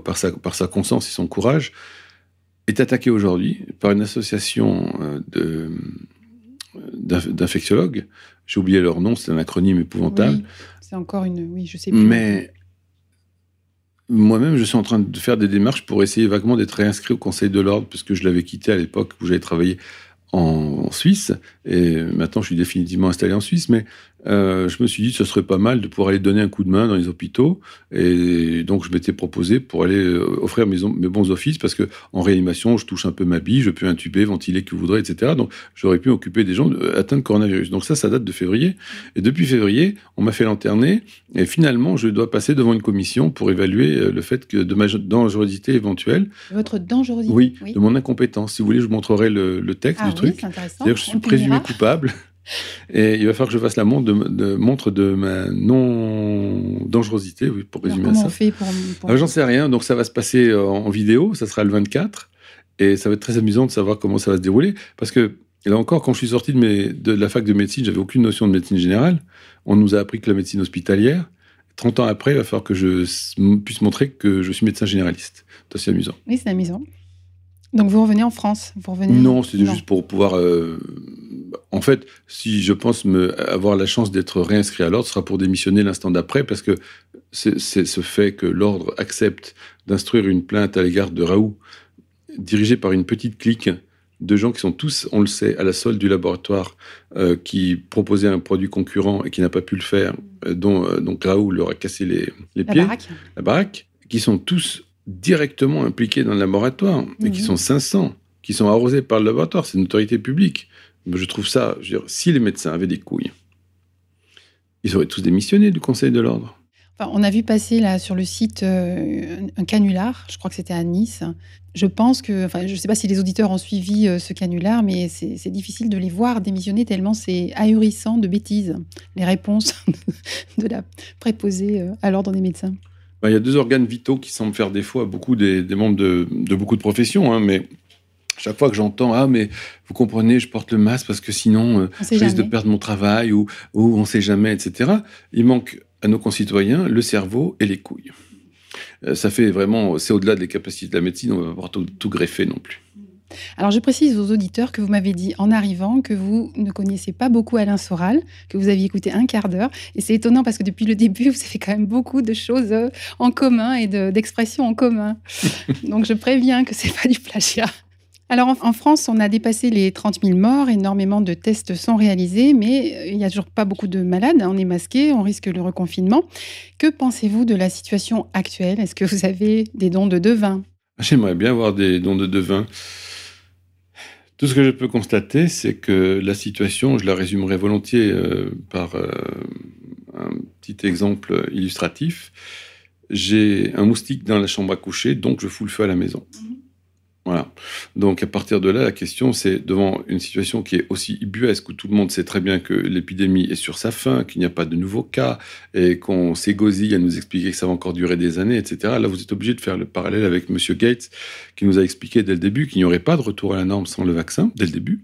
par, 0.02 0.16
sa, 0.16 0.32
par 0.32 0.54
sa 0.54 0.66
conscience 0.66 1.08
et 1.08 1.12
son 1.12 1.26
courage, 1.26 1.72
est 2.68 2.80
attaqué 2.80 3.10
aujourd'hui 3.10 3.66
par 3.80 3.90
une 3.90 4.00
association 4.00 4.94
de 5.30 5.72
d'infectiologues. 6.94 8.06
J'ai 8.46 8.60
oublié 8.60 8.80
leur 8.80 9.00
nom, 9.00 9.14
c'est 9.14 9.30
un 9.30 9.38
acronyme 9.38 9.80
épouvantable. 9.80 10.42
c'est 10.80 10.96
encore 10.96 11.24
une. 11.24 11.52
Oui, 11.52 11.66
je 11.66 11.76
sais 11.76 11.90
plus. 11.90 12.00
Mais 12.00 12.52
moi-même, 14.08 14.56
je 14.56 14.64
suis 14.64 14.76
en 14.76 14.82
train 14.82 14.98
de 14.98 15.18
faire 15.18 15.36
des 15.36 15.48
démarches 15.48 15.84
pour 15.84 16.02
essayer 16.02 16.26
vaguement 16.26 16.56
d'être 16.56 16.72
réinscrit 16.72 17.14
au 17.14 17.18
Conseil 17.18 17.50
de 17.50 17.60
l'ordre, 17.60 17.86
puisque 17.86 18.14
je 18.14 18.24
l'avais 18.24 18.42
quitté 18.42 18.72
à 18.72 18.76
l'époque 18.76 19.12
où 19.20 19.26
j'avais 19.26 19.40
travaillé 19.40 19.78
en, 20.32 20.90
Suisse, 20.90 21.32
et 21.64 22.02
maintenant 22.02 22.42
je 22.42 22.48
suis 22.48 22.56
définitivement 22.56 23.08
installé 23.08 23.32
en 23.32 23.40
Suisse, 23.40 23.68
mais 23.68 23.84
euh, 24.26 24.68
je 24.68 24.82
me 24.82 24.88
suis 24.88 25.02
dit 25.02 25.10
que 25.10 25.16
ce 25.16 25.24
serait 25.24 25.42
pas 25.42 25.58
mal 25.58 25.80
de 25.80 25.88
pouvoir 25.88 26.08
aller 26.08 26.18
donner 26.18 26.40
un 26.40 26.48
coup 26.48 26.64
de 26.64 26.68
main 26.68 26.88
dans 26.88 26.96
les 26.96 27.08
hôpitaux. 27.08 27.60
Et 27.92 28.62
donc, 28.64 28.84
je 28.84 28.90
m'étais 28.90 29.12
proposé 29.12 29.60
pour 29.60 29.84
aller 29.84 29.96
euh, 29.96 30.42
offrir 30.42 30.66
mes, 30.66 30.78
mes, 30.96 31.08
bons 31.08 31.30
offices 31.30 31.58
parce 31.58 31.74
que 31.74 31.88
en 32.12 32.22
réanimation, 32.22 32.76
je 32.76 32.86
touche 32.86 33.06
un 33.06 33.12
peu 33.12 33.24
ma 33.24 33.40
bille, 33.40 33.62
je 33.62 33.70
peux 33.70 33.86
intuber, 33.86 34.24
ventiler 34.24 34.62
que 34.62 34.72
vous 34.72 34.80
voudrez, 34.80 35.00
etc. 35.00 35.34
Donc, 35.36 35.52
j'aurais 35.74 35.98
pu 35.98 36.10
occuper 36.10 36.44
des 36.44 36.54
gens 36.54 36.70
atteints 36.96 37.16
de 37.16 37.22
coronavirus. 37.22 37.70
Donc, 37.70 37.84
ça, 37.84 37.94
ça 37.94 38.08
date 38.08 38.24
de 38.24 38.32
février. 38.32 38.76
Et 39.16 39.22
depuis 39.22 39.46
février, 39.46 39.94
on 40.16 40.22
m'a 40.22 40.32
fait 40.32 40.44
lanterner. 40.44 41.02
Et 41.34 41.46
finalement, 41.46 41.96
je 41.96 42.08
dois 42.08 42.30
passer 42.30 42.54
devant 42.54 42.72
une 42.72 42.82
commission 42.82 43.30
pour 43.30 43.50
évaluer 43.50 43.96
euh, 43.96 44.10
le 44.10 44.22
fait 44.22 44.46
que 44.46 44.56
de 44.56 44.74
ma 44.74 44.86
dangerosité 44.86 45.74
éventuelle. 45.74 46.28
Votre 46.52 46.78
dangerosité 46.78 47.34
Oui, 47.34 47.54
de 47.74 47.78
mon 47.78 47.94
incompétence. 47.94 48.54
Si 48.54 48.62
vous 48.62 48.66
voulez, 48.66 48.80
je 48.80 48.86
vous 48.86 48.92
montrerai 48.92 49.30
le, 49.30 49.74
texte 49.74 50.02
ah 50.04 50.08
du 50.08 50.14
truc. 50.14 50.40
C'est-à-dire 50.40 50.94
que 50.94 51.00
je 51.00 51.04
suis 51.04 51.18
présumé 51.18 51.58
coupable. 51.60 52.12
Et 52.92 53.16
il 53.16 53.26
va 53.26 53.32
falloir 53.32 53.48
que 53.48 53.54
je 53.54 53.58
fasse 53.58 53.76
la 53.76 53.84
montre 53.84 54.12
de, 54.12 54.54
montre 54.54 54.90
de 54.90 55.14
ma 55.14 55.48
non-dangerosité, 55.50 57.50
oui, 57.50 57.64
pour 57.64 57.82
résumer 57.82 58.04
comment 58.04 58.20
ça. 58.20 58.26
On 58.26 58.30
fait 58.30 58.52
pour, 58.52 58.66
ah, 59.08 59.16
J'en 59.16 59.26
sais 59.26 59.44
rien, 59.44 59.68
donc 59.68 59.84
ça 59.84 59.94
va 59.94 60.04
se 60.04 60.10
passer 60.10 60.48
euh, 60.48 60.64
en 60.64 60.88
vidéo, 60.90 61.34
ça 61.34 61.46
sera 61.46 61.64
le 61.64 61.70
24, 61.70 62.30
et 62.78 62.96
ça 62.96 63.08
va 63.08 63.14
être 63.14 63.20
très 63.20 63.38
amusant 63.38 63.66
de 63.66 63.70
savoir 63.70 63.98
comment 63.98 64.18
ça 64.18 64.30
va 64.30 64.36
se 64.38 64.42
dérouler, 64.42 64.74
parce 64.96 65.10
que 65.10 65.36
là 65.66 65.76
encore, 65.76 66.02
quand 66.02 66.12
je 66.12 66.18
suis 66.18 66.28
sorti 66.28 66.52
de, 66.52 66.58
mes, 66.58 66.92
de 66.92 67.12
la 67.12 67.28
fac 67.28 67.44
de 67.44 67.52
médecine, 67.52 67.84
j'avais 67.84 67.98
aucune 67.98 68.22
notion 68.22 68.46
de 68.46 68.52
médecine 68.52 68.78
générale. 68.78 69.22
On 69.66 69.76
nous 69.76 69.94
a 69.94 69.98
appris 69.98 70.20
que 70.20 70.30
la 70.30 70.36
médecine 70.36 70.60
hospitalière. 70.60 71.28
30 71.76 72.00
ans 72.00 72.04
après, 72.04 72.32
il 72.32 72.38
va 72.38 72.44
falloir 72.44 72.64
que 72.64 72.74
je 72.74 73.04
puisse 73.64 73.82
montrer 73.82 74.10
que 74.10 74.42
je 74.42 74.50
suis 74.50 74.64
médecin 74.64 74.86
généraliste. 74.86 75.44
C'est 75.68 75.76
assez 75.76 75.90
amusant. 75.90 76.14
Oui, 76.26 76.40
c'est 76.42 76.50
amusant. 76.50 76.82
Donc 77.72 77.90
vous 77.90 78.02
revenez 78.02 78.22
en 78.22 78.30
France 78.30 78.72
vous 78.76 78.92
revenez... 78.92 79.12
Non, 79.12 79.42
c'était 79.42 79.66
juste 79.66 79.84
pour 79.84 80.06
pouvoir 80.06 80.36
euh, 80.36 80.78
en 81.70 81.80
fait, 81.80 82.06
si 82.26 82.62
je 82.62 82.72
pense 82.72 83.04
me, 83.04 83.38
avoir 83.50 83.76
la 83.76 83.86
chance 83.86 84.10
d'être 84.10 84.40
réinscrit 84.40 84.84
à 84.84 84.90
l'ordre, 84.90 85.06
ce 85.06 85.12
sera 85.12 85.24
pour 85.24 85.38
démissionner 85.38 85.82
l'instant 85.82 86.10
d'après, 86.10 86.44
parce 86.44 86.62
que 86.62 86.76
c'est 87.30 87.58
ce 87.58 88.00
fait 88.00 88.32
que 88.32 88.46
l'ordre 88.46 88.94
accepte 88.96 89.54
d'instruire 89.86 90.26
une 90.28 90.44
plainte 90.44 90.76
à 90.76 90.82
l'égard 90.82 91.10
de 91.10 91.22
Raoult, 91.22 91.58
dirigée 92.38 92.76
par 92.76 92.92
une 92.92 93.04
petite 93.04 93.38
clique 93.38 93.70
de 94.20 94.36
gens 94.36 94.50
qui 94.50 94.60
sont 94.60 94.72
tous, 94.72 95.08
on 95.12 95.20
le 95.20 95.26
sait, 95.26 95.56
à 95.58 95.62
la 95.62 95.72
solde 95.72 95.98
du 95.98 96.08
laboratoire, 96.08 96.76
euh, 97.16 97.36
qui 97.36 97.76
proposait 97.76 98.28
un 98.28 98.40
produit 98.40 98.68
concurrent 98.68 99.22
et 99.24 99.30
qui 99.30 99.40
n'a 99.40 99.48
pas 99.48 99.62
pu 99.62 99.76
le 99.76 99.82
faire, 99.82 100.14
euh, 100.46 100.54
dont 100.54 100.86
euh, 100.86 101.00
donc 101.00 101.24
Raoult 101.24 101.52
leur 101.52 101.70
a 101.70 101.74
cassé 101.74 102.04
les, 102.04 102.32
les 102.56 102.64
pieds, 102.64 102.84
la 103.36 103.42
baraque, 103.42 103.88
qui 104.08 104.18
sont 104.20 104.38
tous 104.38 104.84
directement 105.08 105.84
impliqués 105.84 106.22
dans 106.22 106.34
le 106.34 106.38
laboratoire, 106.38 107.04
et 107.24 107.30
qui 107.30 107.40
mhm. 107.40 107.46
sont 107.46 107.56
500, 107.56 108.14
qui 108.42 108.52
sont 108.52 108.68
arrosés 108.68 109.02
par 109.02 109.18
le 109.18 109.24
laboratoire, 109.24 109.64
c'est 109.64 109.78
une 109.78 109.84
autorité 109.84 110.18
publique. 110.18 110.68
Je 111.10 111.24
trouve 111.24 111.48
ça, 111.48 111.76
je 111.80 111.94
veux 111.94 112.00
dire, 112.00 112.10
si 112.10 112.30
les 112.30 112.40
médecins 112.40 112.72
avaient 112.72 112.86
des 112.86 112.98
couilles, 112.98 113.32
ils 114.84 114.94
auraient 114.94 115.06
tous 115.06 115.22
démissionné 115.22 115.70
du 115.70 115.80
Conseil 115.80 116.10
de 116.10 116.20
l'ordre. 116.20 116.60
on 117.00 117.22
a 117.22 117.30
vu 117.30 117.42
passer 117.42 117.80
là 117.80 117.98
sur 117.98 118.14
le 118.14 118.24
site 118.24 118.62
euh, 118.62 119.46
un 119.56 119.64
canular, 119.64 120.26
je 120.30 120.36
crois 120.36 120.50
que 120.50 120.56
c'était 120.56 120.74
à 120.74 120.84
Nice. 120.84 121.24
Je 121.74 121.86
pense 121.86 122.22
que, 122.22 122.44
enfin, 122.44 122.66
je 122.66 122.72
ne 122.72 122.76
sais 122.76 122.88
pas 122.88 122.94
si 122.94 123.06
les 123.06 123.18
auditeurs 123.18 123.50
ont 123.50 123.58
suivi 123.58 124.08
euh, 124.08 124.18
ce 124.18 124.34
canular, 124.34 124.82
mais 124.82 125.08
c'est 125.08 125.50
difficile 125.50 125.88
de 125.88 125.96
les 125.96 126.10
voir 126.10 126.40
démissionner 126.40 126.84
tellement 126.84 127.14
c'est 127.14 127.52
ahurissant 127.54 128.18
de 128.18 128.28
bêtises, 128.28 128.76
les 129.16 129.24
réponses 129.24 129.74
de 130.58 130.66
la 130.66 130.82
préposée 131.18 131.80
euh, 131.80 131.92
à 132.02 132.10
l'ordre 132.10 132.32
des 132.32 132.40
médecins. 132.42 132.74
Bah, 133.20 133.30
il 133.30 133.32
y 133.32 133.36
a 133.36 133.40
deux 133.40 133.56
organes 133.56 133.86
vitaux 133.86 134.16
qui 134.16 134.32
semblent 134.32 134.54
faire 134.54 134.70
défaut 134.70 135.00
à 135.00 135.04
beaucoup 135.04 135.36
des, 135.36 135.62
membres 135.74 135.96
de, 135.96 136.26
beaucoup 136.54 136.76
de 136.76 136.80
professions, 136.80 137.32
hein, 137.32 137.40
mais 137.40 137.68
chaque 138.36 138.56
fois 138.56 138.70
que 138.70 138.76
j'entends 138.76 139.14
ah 139.14 139.26
mais 139.26 139.50
vous 139.88 139.94
comprenez 139.94 140.38
je 140.38 140.48
porte 140.48 140.70
le 140.70 140.78
masque 140.78 141.08
parce 141.08 141.20
que 141.20 141.32
sinon 141.32 141.88
je 142.00 142.18
risque 142.20 142.36
de 142.36 142.44
perdre 142.44 142.68
mon 142.68 142.78
travail 142.78 143.32
ou, 143.32 143.46
ou 143.74 143.98
on 143.98 144.04
sait 144.04 144.20
jamais 144.20 144.52
etc 144.52 144.92
il 145.32 145.44
manque 145.44 145.80
à 146.02 146.08
nos 146.08 146.18
concitoyens 146.18 146.88
le 146.88 147.02
cerveau 147.02 147.56
et 147.60 147.66
les 147.66 147.78
couilles. 147.78 148.12
Euh, 149.04 149.14
ça 149.14 149.30
fait 149.30 149.50
vraiment, 149.50 149.98
c'est 149.98 150.12
au-delà 150.12 150.34
des 150.34 150.48
capacités 150.48 150.88
de 150.88 150.94
la 150.94 151.00
médecine, 151.00 151.32
on 151.32 151.40
va 151.40 151.62
pas 151.62 151.68
tout, 151.68 151.86
tout 151.98 152.08
greffer 152.08 152.46
non 152.46 152.58
plus. 152.58 152.80
Alors 153.56 153.70
je 153.70 153.78
précise 153.78 154.18
aux 154.18 154.30
auditeurs 154.30 154.72
que 154.72 154.80
vous 154.80 154.88
m'avez 154.88 155.12
dit 155.12 155.34
en 155.38 155.50
arrivant 155.50 156.00
que 156.00 156.14
vous 156.14 156.52
ne 156.56 156.70
connaissiez 156.70 157.12
pas 157.12 157.28
beaucoup 157.28 157.56
Alain 157.56 157.76
Soral, 157.76 158.20
que 158.48 158.56
vous 158.56 158.68
aviez 158.68 158.86
écouté 158.86 159.12
un 159.12 159.26
quart 159.26 159.48
d'heure. 159.48 159.70
Et 159.94 160.00
c'est 160.00 160.14
étonnant 160.14 160.42
parce 160.42 160.58
que 160.58 160.62
depuis 160.62 160.86
le 160.86 160.94
début, 160.94 161.30
vous 161.30 161.40
avez 161.48 161.58
quand 161.58 161.72
même 161.72 161.86
beaucoup 161.86 162.22
de 162.22 162.34
choses 162.34 162.72
euh, 162.72 162.88
en 163.18 163.30
commun 163.30 163.74
et 163.74 163.86
d'expressions 163.86 164.66
en 164.66 164.74
commun. 164.74 165.16
Donc 165.84 166.04
je 166.04 166.14
préviens 166.14 166.64
que 166.64 166.74
c'est 166.74 166.94
pas 166.94 167.08
du 167.08 167.20
plagiat. 167.20 167.66
Alors 168.30 168.54
en, 168.60 168.72
France, 168.74 169.08
on 169.08 169.20
a 169.20 169.28
dépassé 169.30 169.70
les 169.70 169.90
30 169.90 170.18
000 170.22 170.36
morts, 170.36 170.68
énormément 170.68 171.22
de 171.22 171.32
tests 171.32 171.74
sont 171.74 171.96
réalisés, 171.96 172.52
mais 172.52 172.94
euh, 172.94 173.06
il 173.06 173.16
n'y 173.16 173.24
a 173.24 173.30
toujours 173.30 173.46
pas 173.46 173.64
beaucoup 173.64 173.86
de 173.86 174.02
malades, 174.02 174.36
on 174.42 174.58
est 174.58 174.66
masqué, 174.66 175.12
on 175.12 175.22
risque 175.22 175.46
le 175.46 175.62
reconfinement. 175.62 176.24
Que 176.76 176.88
pensez-vous 176.88 177.46
de 177.46 177.54
la 177.54 177.70
situation 177.70 178.26
actuelle? 178.34 178.80
Est-ce 178.80 178.94
que 178.94 179.06
vous 179.06 179.24
avez 179.24 179.64
des 179.72 179.88
dons 179.88 180.06
de 180.06 180.18
devin? 180.18 180.62
J'aimerais 180.98 181.34
bien 181.34 181.50
avoir 181.50 181.72
des 181.72 182.00
dons 182.00 182.16
de 182.16 182.26
devin. 182.26 182.66
Tout 184.38 184.46
ce 184.46 184.54
que 184.54 184.62
je 184.62 184.70
peux 184.70 184.86
constater, 184.86 185.48
c'est 185.48 185.74
que 185.74 186.20
la 186.22 186.32
situation, 186.32 186.96
je 186.96 187.04
la 187.04 187.16
résumerai 187.16 187.56
volontiers 187.56 188.12
euh, 188.12 188.52
par 188.70 188.94
euh, 188.94 189.10
un 190.16 190.30
petit 190.60 190.86
exemple 190.86 191.48
illustratif. 191.52 192.32
J'ai 193.10 193.74
un 193.74 193.84
moustique 193.84 194.22
dans 194.22 194.38
la 194.38 194.46
chambre 194.46 194.72
à 194.72 194.76
coucher, 194.76 195.16
donc 195.16 195.40
je 195.40 195.48
fous 195.48 195.64
le 195.64 195.70
feu 195.70 195.82
à 195.82 195.86
la 195.88 195.96
maison. 195.96 196.24
Voilà. 197.28 197.52
Donc 197.94 198.22
à 198.22 198.26
partir 198.26 198.58
de 198.58 198.70
là, 198.70 198.82
la 198.82 198.90
question, 198.90 199.34
c'est 199.34 199.58
devant 199.58 200.00
une 200.08 200.18
situation 200.18 200.62
qui 200.62 200.76
est 200.76 200.86
aussi 200.88 201.18
ubuesque, 201.20 201.68
où 201.68 201.74
tout 201.74 201.86
le 201.86 201.94
monde 201.94 202.10
sait 202.10 202.24
très 202.24 202.40
bien 202.40 202.58
que 202.58 202.72
l'épidémie 202.72 203.44
est 203.50 203.54
sur 203.54 203.76
sa 203.76 203.90
fin, 203.90 204.24
qu'il 204.24 204.38
n'y 204.38 204.46
a 204.46 204.50
pas 204.50 204.64
de 204.64 204.74
nouveaux 204.76 205.02
cas, 205.02 205.38
et 205.74 205.98
qu'on 205.98 206.34
s'égosille 206.34 206.94
à 206.94 206.98
nous 206.98 207.18
expliquer 207.18 207.50
que 207.50 207.56
ça 207.58 207.66
va 207.66 207.72
encore 207.72 207.92
durer 207.92 208.16
des 208.16 208.38
années, 208.38 208.56
etc. 208.56 208.94
Là, 208.98 209.08
vous 209.08 209.20
êtes 209.20 209.30
obligé 209.30 209.52
de 209.52 209.60
faire 209.60 209.76
le 209.76 209.84
parallèle 209.84 210.24
avec 210.24 210.48
M. 210.48 210.56
Gates, 210.78 211.10
qui 211.54 211.66
nous 211.66 211.78
a 211.78 211.82
expliqué 211.82 212.22
dès 212.22 212.32
le 212.32 212.38
début 212.38 212.66
qu'il 212.66 212.78
n'y 212.78 212.84
aurait 212.86 212.98
pas 212.98 213.18
de 213.18 213.20
retour 213.20 213.52
à 213.52 213.58
la 213.58 213.66
norme 213.66 213.84
sans 213.84 214.04
le 214.04 214.12
vaccin, 214.12 214.50
dès 214.56 214.64
le 214.64 214.72
début, 214.72 215.00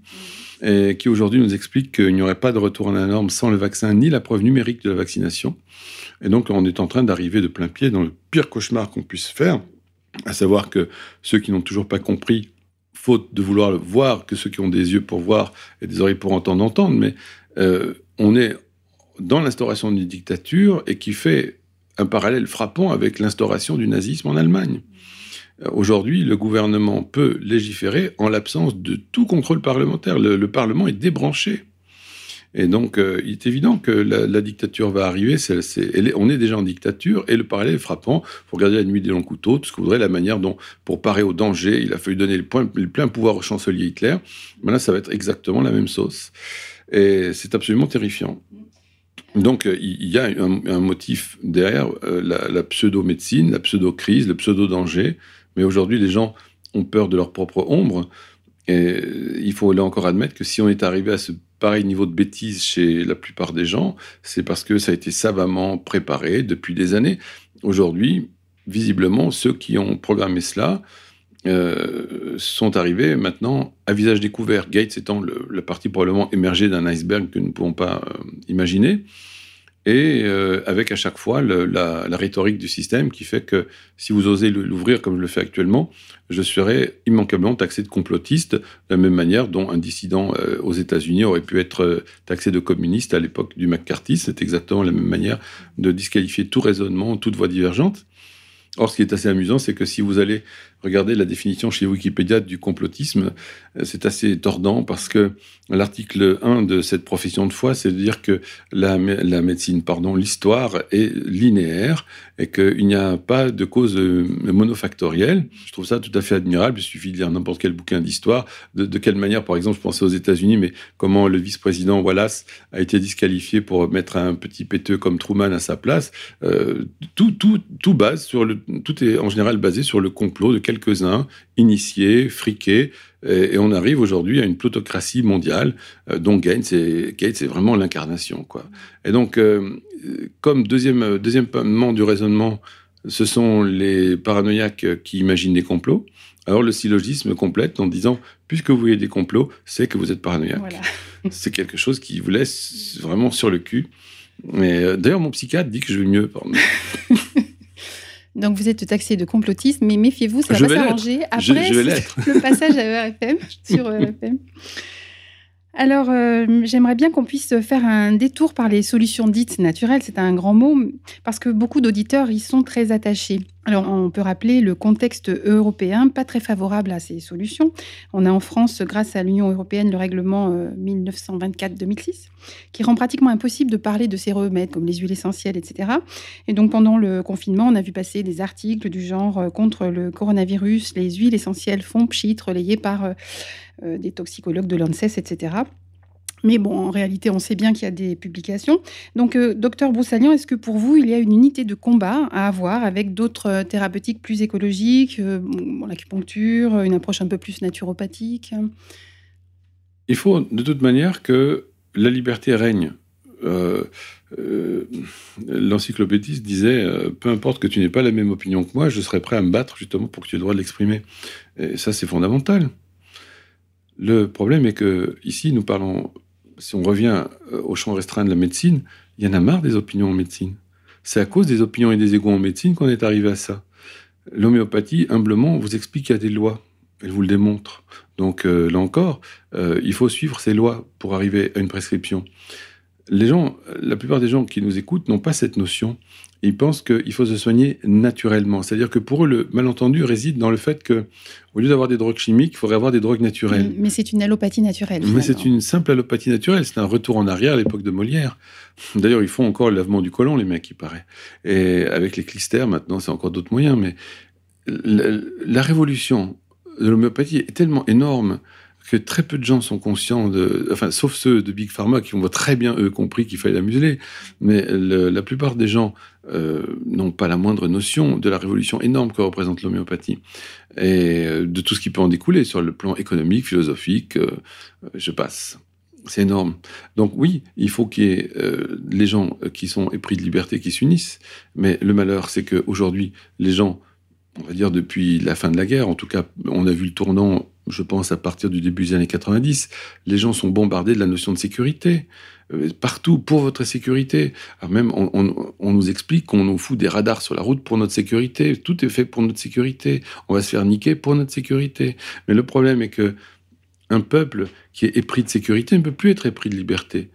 et 0.63 0.97
qui 0.97 1.11
aujourd'hui 1.11 1.41
nous 1.41 1.53
explique 1.53 1.93
qu'il 1.93 2.15
n'y 2.15 2.23
aurait 2.23 2.41
pas 2.41 2.53
de 2.53 2.59
retour 2.59 2.89
à 2.89 2.93
la 2.95 3.07
norme 3.07 3.29
sans 3.29 3.51
le 3.51 3.59
vaccin, 3.59 3.93
ni 3.93 4.09
la 4.09 4.21
preuve 4.21 4.41
numérique 4.41 4.83
de 4.83 4.89
la 4.89 4.97
vaccination. 4.97 5.59
Et 6.23 6.31
donc, 6.31 6.49
on 6.49 6.65
est 6.65 6.81
en 6.81 6.87
train 6.87 7.03
d'arriver 7.03 7.43
de 7.43 7.49
plein 7.49 7.69
pied 7.69 7.91
dans 7.91 8.03
le 8.03 8.13
pire 8.31 8.49
cauchemar 8.49 8.89
qu'on 8.89 9.03
puisse 9.03 9.27
faire, 9.27 9.61
à 10.25 10.33
savoir 10.33 10.71
que 10.71 10.89
ceux 11.23 11.39
qui 11.39 11.53
n'ont 11.53 11.61
toujours 11.61 11.89
pas 11.89 11.99
compris, 11.99 12.51
faute 12.93 13.35
de 13.35 13.43
vouloir 13.43 13.71
le 13.71 13.77
voir, 13.77 14.27
que 14.27 14.37
ceux 14.37 14.51
qui 14.51 14.61
ont 14.61 14.69
des 14.69 14.93
yeux 14.93 15.03
pour 15.03 15.21
voir 15.21 15.53
et 15.83 15.87
des 15.87 16.01
oreilles 16.01 16.15
pour 16.15 16.33
entendre, 16.33 16.65
entendre, 16.65 16.97
mais 16.97 17.15
euh, 17.59 17.95
on 18.19 18.37
est 18.37 18.57
dans 19.21 19.41
l'instauration 19.41 19.93
d'une 19.93 20.07
dictature 20.07 20.83
et 20.87 20.99
qui 20.99 21.13
fait 21.13 21.61
un 21.99 22.07
parallèle 22.07 22.47
frappant 22.47 22.91
avec 22.91 23.19
l'instauration 23.19 23.77
du 23.77 23.87
nazisme 23.87 24.29
en 24.29 24.37
Allemagne. 24.37 24.81
Euh, 25.63 25.69
aujourd'hui, 25.73 26.25
le 26.25 26.37
gouvernement 26.37 27.03
peut 27.03 27.39
légiférer 27.41 28.15
en 28.19 28.29
l'absence 28.29 28.77
de 28.77 28.97
tout 28.97 29.27
contrôle 29.27 29.61
parlementaire. 29.61 30.19
le 30.19 30.51
Parlement 30.51 30.89
est 30.89 30.93
débranché. 30.93 31.65
Et 32.55 32.69
donc, 32.69 32.99
euh, 32.99 33.21
il 33.25 33.33
est 33.33 33.47
évident 33.47 33.79
que 33.79 33.91
la, 33.91 34.41
dictature 34.41 34.91
va 34.91 35.07
arriver. 35.07 35.37
on 36.15 36.31
est 36.31 36.39
déjà 36.39 36.57
en 36.57 36.63
dictature 36.63 37.25
et 37.27 37.37
le 37.37 37.45
parallèle 37.45 37.75
est 37.75 37.79
frappant. 37.79 38.23
Il 38.25 38.51
faut 38.51 38.57
regarder 38.57 38.77
la 38.77 38.85
nuit 38.85 39.01
des 39.01 39.11
longs 39.11 39.25
couteaux, 39.25 39.59
tout 39.59 39.69
ce 39.69 39.73
que 39.73 39.81
voudrait, 39.81 39.99
la 39.99 40.09
manière 40.09 40.39
dont, 40.39 40.57
pour 40.85 41.03
parer 41.03 41.23
au 41.23 41.33
danger, 41.33 41.83
il 41.83 41.93
a 41.93 41.99
fallu 41.99 42.15
donner 42.15 42.37
le, 42.37 42.45
plein 42.45 43.09
pouvoir 43.09 43.37
au 43.37 43.43
chancelier 43.43 43.87
Hitler. 43.87 44.17
Maintenant, 44.63 44.79
ça 44.79 44.93
va 44.93 44.99
être 44.99 45.13
exactement 45.13 45.63
la 45.63 45.73
même 45.73 45.89
sauce. 45.89 46.33
Et 46.93 47.33
c'est 47.33 47.57
absolument 47.57 47.89
terrifiant. 47.89 48.41
Donc, 49.35 49.65
il 49.65 50.07
y 50.07 50.19
a 50.19 50.27
un, 50.27 50.81
motif 50.81 51.39
derrière 51.43 51.89
euh, 52.05 52.23
la 52.23 52.63
pseudo-médecine, 52.63 53.51
la 53.51 53.59
pseudo-crise, 53.59 54.29
le 54.29 54.37
pseudo-danger. 54.37 55.19
Mais 55.57 55.65
aujourd'hui, 55.65 55.99
les 55.99 56.09
gens 56.09 56.37
ont 56.73 56.85
peur 56.85 57.09
de 57.09 57.17
leur 57.17 57.33
propre 57.33 57.65
ombre. 57.69 58.09
Et 58.67 59.03
il 59.41 59.53
faut 59.53 59.73
là 59.73 59.85
encore 59.85 60.07
admettre 60.07 60.35
que 60.35 60.45
si 60.45 60.63
on 60.63 60.69
est 60.69 60.83
arrivé 60.83 61.13
à 61.13 61.19
ce 61.19 61.33
pareil 61.61 61.85
niveau 61.85 62.07
de 62.07 62.13
bêtise 62.13 62.63
chez 62.63 63.05
la 63.05 63.15
plupart 63.15 63.53
des 63.53 63.65
gens, 63.65 63.97
c'est 64.23 64.43
parce 64.43 64.65
que 64.65 64.79
ça 64.79 64.93
a 64.93 64.95
été 64.95 65.11
savamment 65.11 65.79
préparé 65.79 66.43
depuis 66.43 66.75
des 66.75 66.95
années. 66.95 67.19
Aujourd'hui, 67.63 68.31
visiblement, 68.67 69.31
ceux 69.31 69.53
qui 69.53 69.79
ont 69.79 69.97
programmé 69.97 70.41
cela 70.41 70.83
euh, 71.47 72.37
sont 72.39 72.77
arrivés 72.77 73.17
maintenant 73.17 73.75
à 73.87 73.93
visage 73.93 74.21
découvert. 74.21 74.71
Gates 74.71 74.97
étant 74.97 75.23
la 75.51 75.63
partie 75.63 75.91
probablement 75.91 76.31
émergée 76.33 76.71
d'un 76.71 76.87
iceberg 76.87 77.29
que 77.31 77.39
nous 77.39 77.49
ne 77.49 77.53
pouvons 77.53 77.75
pas 77.75 78.01
euh, 78.07 78.23
imaginer 78.49 79.05
et 79.87 80.23
euh, 80.25 80.63
avec 80.67 80.93
à 80.93 80.97
chaque 80.97 81.19
fois 81.19 81.43
la, 81.43 82.07
rhétorique 82.17 82.59
du 82.59 82.69
système 82.69 83.11
qui 83.11 83.25
fait 83.25 83.43
que 83.43 83.67
si 83.97 84.13
vous 84.13 84.27
osez 84.27 84.51
l'ouvrir 84.51 85.03
comme 85.03 85.17
je 85.17 85.21
le 85.21 85.27
fais 85.27 85.41
actuellement, 85.41 85.91
je 86.31 86.41
serai 86.41 86.95
immanquablement 87.07 87.55
taxé 87.55 87.83
de 87.83 87.89
complotiste, 87.89 88.55
de 88.55 88.63
la 88.89 88.97
même 88.97 89.13
manière 89.13 89.49
dont 89.49 89.71
un 89.71 89.77
dissident 89.77 90.33
euh, 90.39 90.59
aux 90.63 90.73
États-Unis 90.73 91.25
aurait 91.25 91.43
pu 91.43 91.61
être 91.61 91.83
euh, 91.85 92.05
taxé 92.25 92.51
de 92.51 92.61
communiste 92.61 93.13
à 93.13 93.21
l'époque 93.21 93.53
du 93.59 93.67
McCarthy. 93.67 94.17
C'est 94.17 94.41
exactement 94.41 94.83
la 94.83 94.93
même 94.93 95.07
manière 95.07 95.39
de 95.77 95.93
disqualifier 95.93 96.47
tout 96.47 96.61
raisonnement, 96.61 97.17
toute 97.19 97.37
voie 97.37 97.49
divergente. 97.49 98.07
Or, 98.77 98.91
ce 98.91 98.97
qui 98.97 99.03
est 99.03 99.13
assez 99.13 99.29
amusant, 99.29 99.59
c'est 99.59 99.75
que 99.75 99.85
si 99.85 100.01
vous 100.01 100.19
allez 100.19 100.43
regarder 100.85 101.15
la 101.15 101.25
définition 101.25 101.71
chez 101.71 101.87
Wikipédia 101.87 102.41
du 102.41 102.59
complotisme, 102.59 103.33
euh, 103.77 103.85
c'est 103.85 104.07
assez 104.07 104.39
tordant 104.39 104.83
parce 104.83 105.09
que 105.09 105.33
l'article 105.71 106.39
1 106.43 106.63
de 106.63 106.83
cette 106.83 107.05
profession 107.05 107.47
de 107.47 107.53
foi, 107.53 107.75
c'est 107.75 107.91
de 107.91 107.97
dire 107.97 108.21
que 108.21 108.41
la, 108.71 108.99
médecine, 108.99 109.83
pardon, 109.83 110.15
l'histoire 110.15 110.83
est 110.91 111.15
linéaire 111.27 112.05
et 112.39 112.49
qu'il 112.49 112.87
n'y 112.87 112.95
a 112.95 113.17
pas 113.17 113.51
de 113.51 113.65
cause 113.65 113.97
euh, 113.97 114.27
monofactorielle. 114.45 115.47
Je 115.67 115.73
trouve 115.73 115.87
ça 115.87 116.01
tout 116.01 116.17
à 116.17 116.21
fait 116.21 116.35
admirable. 116.35 116.81
Il 116.81 116.83
suffit 116.83 117.13
de 117.13 117.17
lire 117.17 117.31
n'importe 117.31 117.61
quel 117.61 117.73
bouquin 117.73 118.01
d'histoire. 118.01 118.45
De, 118.75 118.99
quelle 118.99 119.15
manière, 119.15 119.45
par 119.45 119.57
exemple, 119.57 119.77
je 119.77 119.83
pensais 119.83 120.05
aux 120.05 120.09
États-Unis, 120.09 120.57
mais 120.57 120.73
comment 120.97 121.29
le 121.29 121.39
vice-président 121.39 122.01
Wallace 122.01 122.45
a 122.73 122.81
été 122.81 122.99
disqualifié 122.99 123.61
pour 123.61 123.89
mettre 123.91 124.17
un 124.17 124.35
petit 124.35 124.65
péteux 124.65 124.99
comme 124.99 125.19
Truman 125.19 125.53
à 125.53 125.61
sa 125.61 125.77
place. 125.77 126.13
Euh, 126.43 126.85
tout, 127.15 127.31
tout, 127.31 127.61
tout 127.83 127.95
base 127.95 128.25
sur 128.25 128.45
le, 128.45 128.61
tout 128.85 129.03
est 129.03 129.19
en 129.19 129.29
général 129.31 129.57
basé 129.57 129.83
sur 129.83 130.01
le 130.01 130.11
complot 130.11 130.53
de 130.53 130.59
quelques-uns, 130.75 131.27
initiés, 131.57 132.29
friqués, 132.29 132.93
et, 133.27 133.57
on 133.59 133.73
arrive 133.73 134.01
aujourd'hui 134.01 134.41
à 134.41 134.45
une 134.45 134.57
plutocratie 134.57 135.23
mondiale 135.23 135.75
euh, 136.11 136.19
dont 136.19 136.37
Gates 136.37 136.73
est, 136.73 137.45
vraiment 137.45 137.75
l'incarnation. 137.75 138.45
Quoi. 138.45 138.69
Et 139.05 139.13
donc, 139.13 139.39
euh, 139.39 139.81
comme 140.41 140.67
deuxième, 140.67 141.19
deuxième 141.19 141.47
du 141.95 142.03
raisonnement, 142.03 142.61
ce 143.07 143.25
sont 143.25 143.63
les 143.63 144.17
paranoïaques 144.17 145.03
qui 145.05 145.19
imaginent 145.19 145.55
des 145.55 145.63
complots, 145.63 146.07
alors 146.47 146.63
le 146.63 146.73
syllogisme 146.73 147.35
complète 147.35 147.81
en 147.81 147.87
disant, 147.87 148.21
puisque 148.49 148.71
vous 148.71 148.79
voyez 148.79 148.97
des 148.97 149.09
complots, 149.09 149.51
c'est 149.65 149.87
que 149.87 149.97
vous 149.97 150.13
êtes 150.13 150.21
paranoïaque. 150.21 150.77
c'est 151.31 151.51
quelque 151.51 151.77
chose 151.77 152.01
qui 152.01 152.21
vous 152.21 152.31
laisse 152.31 152.99
vraiment 153.01 153.31
sur 153.31 153.51
le 153.51 153.59
cul. 153.59 153.87
Mais 154.53 154.83
euh, 154.83 154.97
d'ailleurs, 154.97 155.21
mon 155.21 155.31
psychiatre 155.31 155.71
dit 155.71 155.81
que 155.81 155.93
je 155.93 156.01
vais 156.01 156.07
mieux. 156.07 156.31
Donc 158.35 158.57
vous 158.57 158.69
êtes 158.69 158.87
taxé 158.87 159.17
de 159.17 159.25
complotisme, 159.25 159.87
mais 159.87 159.97
méfiez-vous, 159.97 160.43
ça 160.43 160.55
va 160.55 160.69
s'arranger 160.69 161.21
après 161.31 161.71
le 162.27 162.41
passage 162.41 162.77
à 162.77 162.83
ERFM, 162.83 163.37
sur 163.65 163.93
ERFM. 163.93 164.39
Alors, 165.77 166.09
euh, 166.09 166.61
j'aimerais 166.63 166.95
bien 166.95 167.11
qu'on 167.11 167.25
puisse 167.25 167.59
faire 167.61 167.85
un 167.85 168.13
détour 168.13 168.55
par 168.55 168.69
les 168.69 168.83
solutions 168.83 169.27
dites 169.27 169.59
naturelles. 169.59 170.03
C'est 170.05 170.21
un 170.21 170.33
grand 170.33 170.55
mot, 170.55 170.79
parce 171.25 171.41
que 171.41 171.49
beaucoup 171.49 171.81
d'auditeurs 171.81 172.31
y 172.31 172.39
sont 172.39 172.63
très 172.63 172.93
attachés. 172.93 173.41
Alors, 173.67 173.89
on 173.89 174.11
peut 174.11 174.21
rappeler 174.21 174.61
le 174.61 174.75
contexte 174.75 175.31
européen, 175.31 176.09
pas 176.09 176.27
très 176.27 176.41
favorable 176.41 176.93
à 176.93 177.01
ces 177.01 177.21
solutions. 177.21 177.73
On 178.13 178.27
a 178.27 178.31
en 178.31 178.41
France, 178.41 178.83
grâce 178.83 179.17
à 179.17 179.23
l'Union 179.23 179.51
européenne, 179.51 179.91
le 179.91 179.97
règlement 179.97 180.51
1924-2006, 180.77 182.09
euh, 182.09 182.13
qui 182.73 182.83
rend 182.83 182.95
pratiquement 182.95 183.31
impossible 183.31 183.71
de 183.71 183.79
parler 183.79 184.07
de 184.07 184.19
ces 184.19 184.33
remèdes 184.33 184.71
comme 184.71 184.85
les 184.85 184.97
huiles 184.97 185.13
essentielles, 185.13 185.57
etc. 185.57 185.93
Et 186.47 186.53
donc, 186.53 186.73
pendant 186.73 186.99
le 186.99 187.23
confinement, 187.23 187.67
on 187.67 187.75
a 187.75 187.81
vu 187.81 187.93
passer 187.93 188.23
des 188.23 188.43
articles 188.43 188.91
du 188.91 189.01
genre 189.01 189.39
euh, 189.39 189.49
contre 189.49 189.87
le 189.87 190.11
coronavirus, 190.11 190.95
les 190.97 191.11
huiles 191.13 191.35
essentielles 191.35 191.83
font 191.83 192.07
pchit, 192.07 192.37
relayés 192.45 192.77
par 192.77 193.15
des 193.83 194.13
toxicologues 194.13 194.67
de 194.67 194.77
l'ANSES, 194.77 195.19
etc. 195.19 195.65
Mais 196.45 196.59
bon, 196.59 196.77
en 196.77 196.91
réalité, 196.91 197.31
on 197.31 197.39
sait 197.39 197.55
bien 197.55 197.73
qu'il 197.73 197.85
y 197.85 197.87
a 197.87 197.91
des 197.91 198.15
publications. 198.17 198.83
Donc, 199.17 199.35
euh, 199.35 199.55
docteur 199.55 199.91
Broussalian, 199.93 200.31
est-ce 200.31 200.47
que 200.47 200.55
pour 200.55 200.77
vous, 200.77 200.97
il 200.97 201.09
y 201.09 201.15
a 201.15 201.19
une 201.19 201.33
unité 201.33 201.65
de 201.65 201.75
combat 201.75 202.29
à 202.31 202.47
avoir 202.47 202.85
avec 202.85 203.15
d'autres 203.15 203.47
euh, 203.47 203.65
thérapeutiques 203.65 204.21
plus 204.21 204.43
écologiques, 204.43 205.19
euh, 205.21 205.41
l'acupuncture, 205.89 206.83
une 206.83 206.93
approche 206.93 207.23
un 207.23 207.29
peu 207.29 207.39
plus 207.39 207.63
naturopathique 207.63 208.55
Il 210.07 210.17
faut 210.17 210.41
de 210.41 210.63
toute 210.63 210.83
manière 210.83 211.23
que 211.23 211.69
la 211.95 212.11
liberté 212.11 212.55
règne. 212.55 212.93
L'encyclopédiste 215.47 216.43
disait 216.43 216.87
Peu 217.21 217.31
importe 217.31 217.61
que 217.61 217.67
tu 217.67 217.79
n'aies 217.81 217.89
pas 217.89 218.03
la 218.03 218.11
même 218.11 218.31
opinion 218.31 218.65
que 218.65 218.71
moi, 218.75 218.89
je 218.89 219.01
serai 219.01 219.21
prêt 219.21 219.37
à 219.37 219.43
me 219.43 219.51
battre 219.51 219.77
justement 219.77 220.09
pour 220.09 220.23
que 220.23 220.29
tu 220.29 220.37
aies 220.37 220.39
le 220.39 220.43
droit 220.43 220.55
de 220.55 220.59
l'exprimer. 220.59 221.03
Et 221.59 221.77
ça, 221.77 221.93
c'est 221.93 222.07
fondamental. 222.07 222.69
Le 223.99 224.29
problème 224.29 224.67
est 224.67 224.73
que 224.73 225.17
ici, 225.25 225.53
nous 225.53 225.63
parlons 225.63 226.11
si 226.59 226.75
on 226.75 226.83
revient 226.83 227.25
euh, 227.53 227.63
au 227.63 227.75
champ 227.75 227.95
restreint 227.95 228.25
de 228.25 228.31
la 228.31 228.37
médecine, 228.37 228.83
il 229.19 229.25
y 229.25 229.29
en 229.29 229.33
a 229.33 229.41
marre 229.41 229.63
des 229.63 229.77
opinions 229.77 230.11
en 230.11 230.13
médecine. 230.13 230.57
C'est 231.03 231.21
à 231.21 231.27
cause 231.27 231.47
des 231.47 231.61
opinions 231.61 231.93
et 231.93 231.97
des 231.97 232.15
égaux 232.15 232.31
en 232.31 232.39
médecine 232.39 232.75
qu'on 232.75 232.89
est 232.89 233.03
arrivé 233.03 233.31
à 233.31 233.37
ça. 233.37 233.63
L'homéopathie, 234.33 235.07
humblement, 235.11 235.59
vous 235.59 235.77
explique 235.77 236.07
qu'il 236.07 236.17
y 236.17 236.19
a 236.19 236.21
des 236.21 236.31
lois. 236.31 236.65
Elle 237.03 237.11
vous 237.11 237.21
le 237.21 237.27
démontre. 237.29 237.85
Donc 238.17 238.47
euh, 238.47 238.71
là 238.71 238.79
encore, 238.79 239.21
euh, 239.55 239.81
il 239.83 239.93
faut 239.93 240.09
suivre 240.09 240.41
ces 240.41 240.55
lois 240.55 240.89
pour 240.99 241.15
arriver 241.15 241.53
à 241.55 241.59
une 241.59 241.69
prescription. 241.69 242.25
Les 243.09 243.27
gens, 243.27 243.57
la 243.81 243.97
plupart 243.97 244.21
des 244.21 244.29
gens 244.29 244.45
qui 244.45 244.63
nous 244.63 244.79
écoutent 244.79 245.09
n'ont 245.09 245.19
pas 245.19 245.33
cette 245.33 245.57
notion 245.57 245.97
ils 246.45 246.57
pensent 246.57 246.83
qu'il 246.83 247.13
faut 247.13 247.25
se 247.25 247.39
soigner 247.39 247.79
naturellement. 247.85 248.63
C'est-à-dire 248.63 248.91
que 248.91 248.99
pour 248.99 249.25
eux, 249.25 249.29
le 249.29 249.49
malentendu 249.53 250.05
réside 250.05 250.37
dans 250.37 250.51
le 250.51 250.59
fait 250.59 250.83
que, 250.83 251.07
au 251.55 251.61
lieu 251.61 251.69
d'avoir 251.69 251.89
des 251.89 251.97
drogues 251.97 252.19
chimiques, 252.19 252.53
il 252.53 252.57
faudrait 252.59 252.77
avoir 252.77 252.93
des 252.93 253.01
drogues 253.01 253.23
naturelles. 253.23 253.73
Mais 253.79 253.89
c'est 253.89 254.13
une 254.13 254.23
allopathie 254.23 254.61
naturelle. 254.61 255.03
Mais 255.07 255.23
c'est 255.23 255.47
une 255.47 255.63
simple 255.63 255.93
allopathie 255.93 256.29
naturelle. 256.29 256.67
C'est 256.67 256.79
un 256.79 256.85
retour 256.85 257.17
en 257.17 257.27
arrière 257.27 257.55
à 257.55 257.57
l'époque 257.57 257.83
de 257.83 257.91
Molière. 257.91 258.37
D'ailleurs, 258.95 259.23
ils 259.23 259.29
font 259.29 259.47
encore 259.47 259.71
le 259.71 259.77
lavement 259.77 260.03
du 260.03 260.11
côlon, 260.11 260.37
les 260.37 260.45
mecs, 260.45 260.69
il 260.69 260.75
paraît. 260.75 261.07
Et 261.47 261.87
avec 261.87 262.17
les 262.19 262.25
clistères, 262.25 262.69
maintenant, 262.69 263.01
c'est 263.01 263.11
encore 263.11 263.31
d'autres 263.31 263.53
moyens. 263.53 263.79
Mais 263.79 263.95
la 264.67 265.63
révolution 265.63 266.37
de 266.79 266.91
l'homéopathie 266.91 267.39
est 267.39 267.55
tellement 267.57 267.87
énorme 267.87 268.41
que 268.91 268.97
très 268.97 269.23
peu 269.23 269.39
de 269.39 269.45
gens 269.45 269.61
sont 269.61 269.79
conscients 269.79 270.29
de, 270.29 270.69
enfin, 270.71 270.91
sauf 270.91 271.15
ceux 271.15 271.43
de 271.43 271.53
Big 271.53 271.71
Pharma 271.71 272.01
qui 272.01 272.15
ont 272.15 272.29
très 272.29 272.55
bien 272.55 272.77
eux 272.77 272.91
compris 272.91 273.27
qu'il 273.27 273.39
fallait 273.39 273.55
la 273.55 273.63
museler, 273.63 273.99
mais 274.41 274.65
la 274.69 275.23
plupart 275.23 275.57
des 275.57 275.69
gens 275.69 275.95
euh, 276.29 276.65
n'ont 276.87 277.11
pas 277.11 277.29
la 277.29 277.37
moindre 277.37 277.67
notion 277.67 278.19
de 278.19 278.31
la 278.31 278.39
révolution 278.39 278.81
énorme 278.81 279.13
que 279.13 279.23
représente 279.23 279.63
l'homéopathie 279.63 280.19
et 280.77 281.27
euh, 281.27 281.47
de 281.47 281.61
tout 281.61 281.75
ce 281.75 281.81
qui 281.81 281.91
peut 281.91 282.01
en 282.01 282.09
découler 282.09 282.45
sur 282.45 282.63
le 282.63 282.73
plan 282.73 282.95
économique, 282.97 283.47
philosophique, 283.47 284.17
euh, 284.17 284.31
je 284.95 285.11
passe. 285.11 285.59
C'est 286.07 286.23
énorme. 286.23 286.57
Donc 286.97 287.13
oui, 287.17 287.43
il 287.57 287.71
faut 287.71 287.87
qu'il 287.87 288.05
y 288.05 288.13
ait 288.13 288.31
les 288.91 289.07
gens 289.07 289.39
qui 289.55 289.69
sont 289.69 289.89
épris 289.89 290.19
de 290.19 290.23
liberté 290.23 290.61
qui 290.61 290.71
s'unissent, 290.71 291.19
mais 291.57 291.79
le 291.81 291.95
malheur, 291.95 292.29
c'est 292.29 292.45
qu'aujourd'hui, 292.45 293.15
les 293.39 293.53
gens 293.53 293.81
on 294.39 294.43
va 294.43 294.53
dire 294.53 294.71
depuis 294.71 295.19
la 295.19 295.35
fin 295.35 295.51
de 295.51 295.57
la 295.57 295.65
guerre, 295.65 295.89
en 295.89 295.95
tout 295.95 296.07
cas, 296.07 296.25
on 296.47 296.67
a 296.67 296.73
vu 296.73 296.87
le 296.87 296.93
tournant, 296.93 297.49
je 297.67 297.83
pense, 297.83 298.13
à 298.13 298.17
partir 298.17 298.51
du 298.51 298.61
début 298.61 298.85
des 298.85 298.95
années 298.95 299.07
90. 299.07 299.69
Les 300.07 300.19
gens 300.19 300.33
sont 300.33 300.49
bombardés 300.49 300.95
de 300.95 300.99
la 300.99 301.07
notion 301.07 301.33
de 301.33 301.39
sécurité. 301.39 302.07
Euh, 302.53 302.69
partout, 302.79 303.19
pour 303.19 303.41
votre 303.41 303.65
sécurité. 303.65 304.33
même, 304.69 304.93
on, 304.95 305.73
nous 305.73 305.91
explique 305.91 306.27
qu'on 306.27 306.45
nous 306.45 306.59
fout 306.59 306.79
des 306.79 306.89
radars 306.89 307.23
sur 307.23 307.35
la 307.35 307.43
route 307.43 307.63
pour 307.63 307.79
notre 307.79 307.93
sécurité. 307.93 308.57
Tout 308.57 308.85
est 308.85 308.89
fait 308.89 309.05
pour 309.05 309.23
notre 309.23 309.39
sécurité. 309.39 310.03
On 310.29 310.35
va 310.35 310.43
se 310.43 310.51
faire 310.51 310.65
niquer 310.65 310.95
pour 310.95 311.15
notre 311.15 311.33
sécurité. 311.33 311.97
Mais 312.29 312.35
le 312.35 312.45
problème 312.45 312.83
est 312.83 312.91
que 312.91 313.15
un 313.91 314.01
peuple 314.01 314.49
qui 314.73 314.87
est 314.87 314.97
épris 314.97 315.23
de 315.23 315.29
sécurité 315.29 315.77
ne 315.77 315.83
peut 315.83 315.93
plus 315.93 316.11
être 316.11 316.27
épris 316.27 316.51
de 316.51 316.57
liberté. 316.57 317.11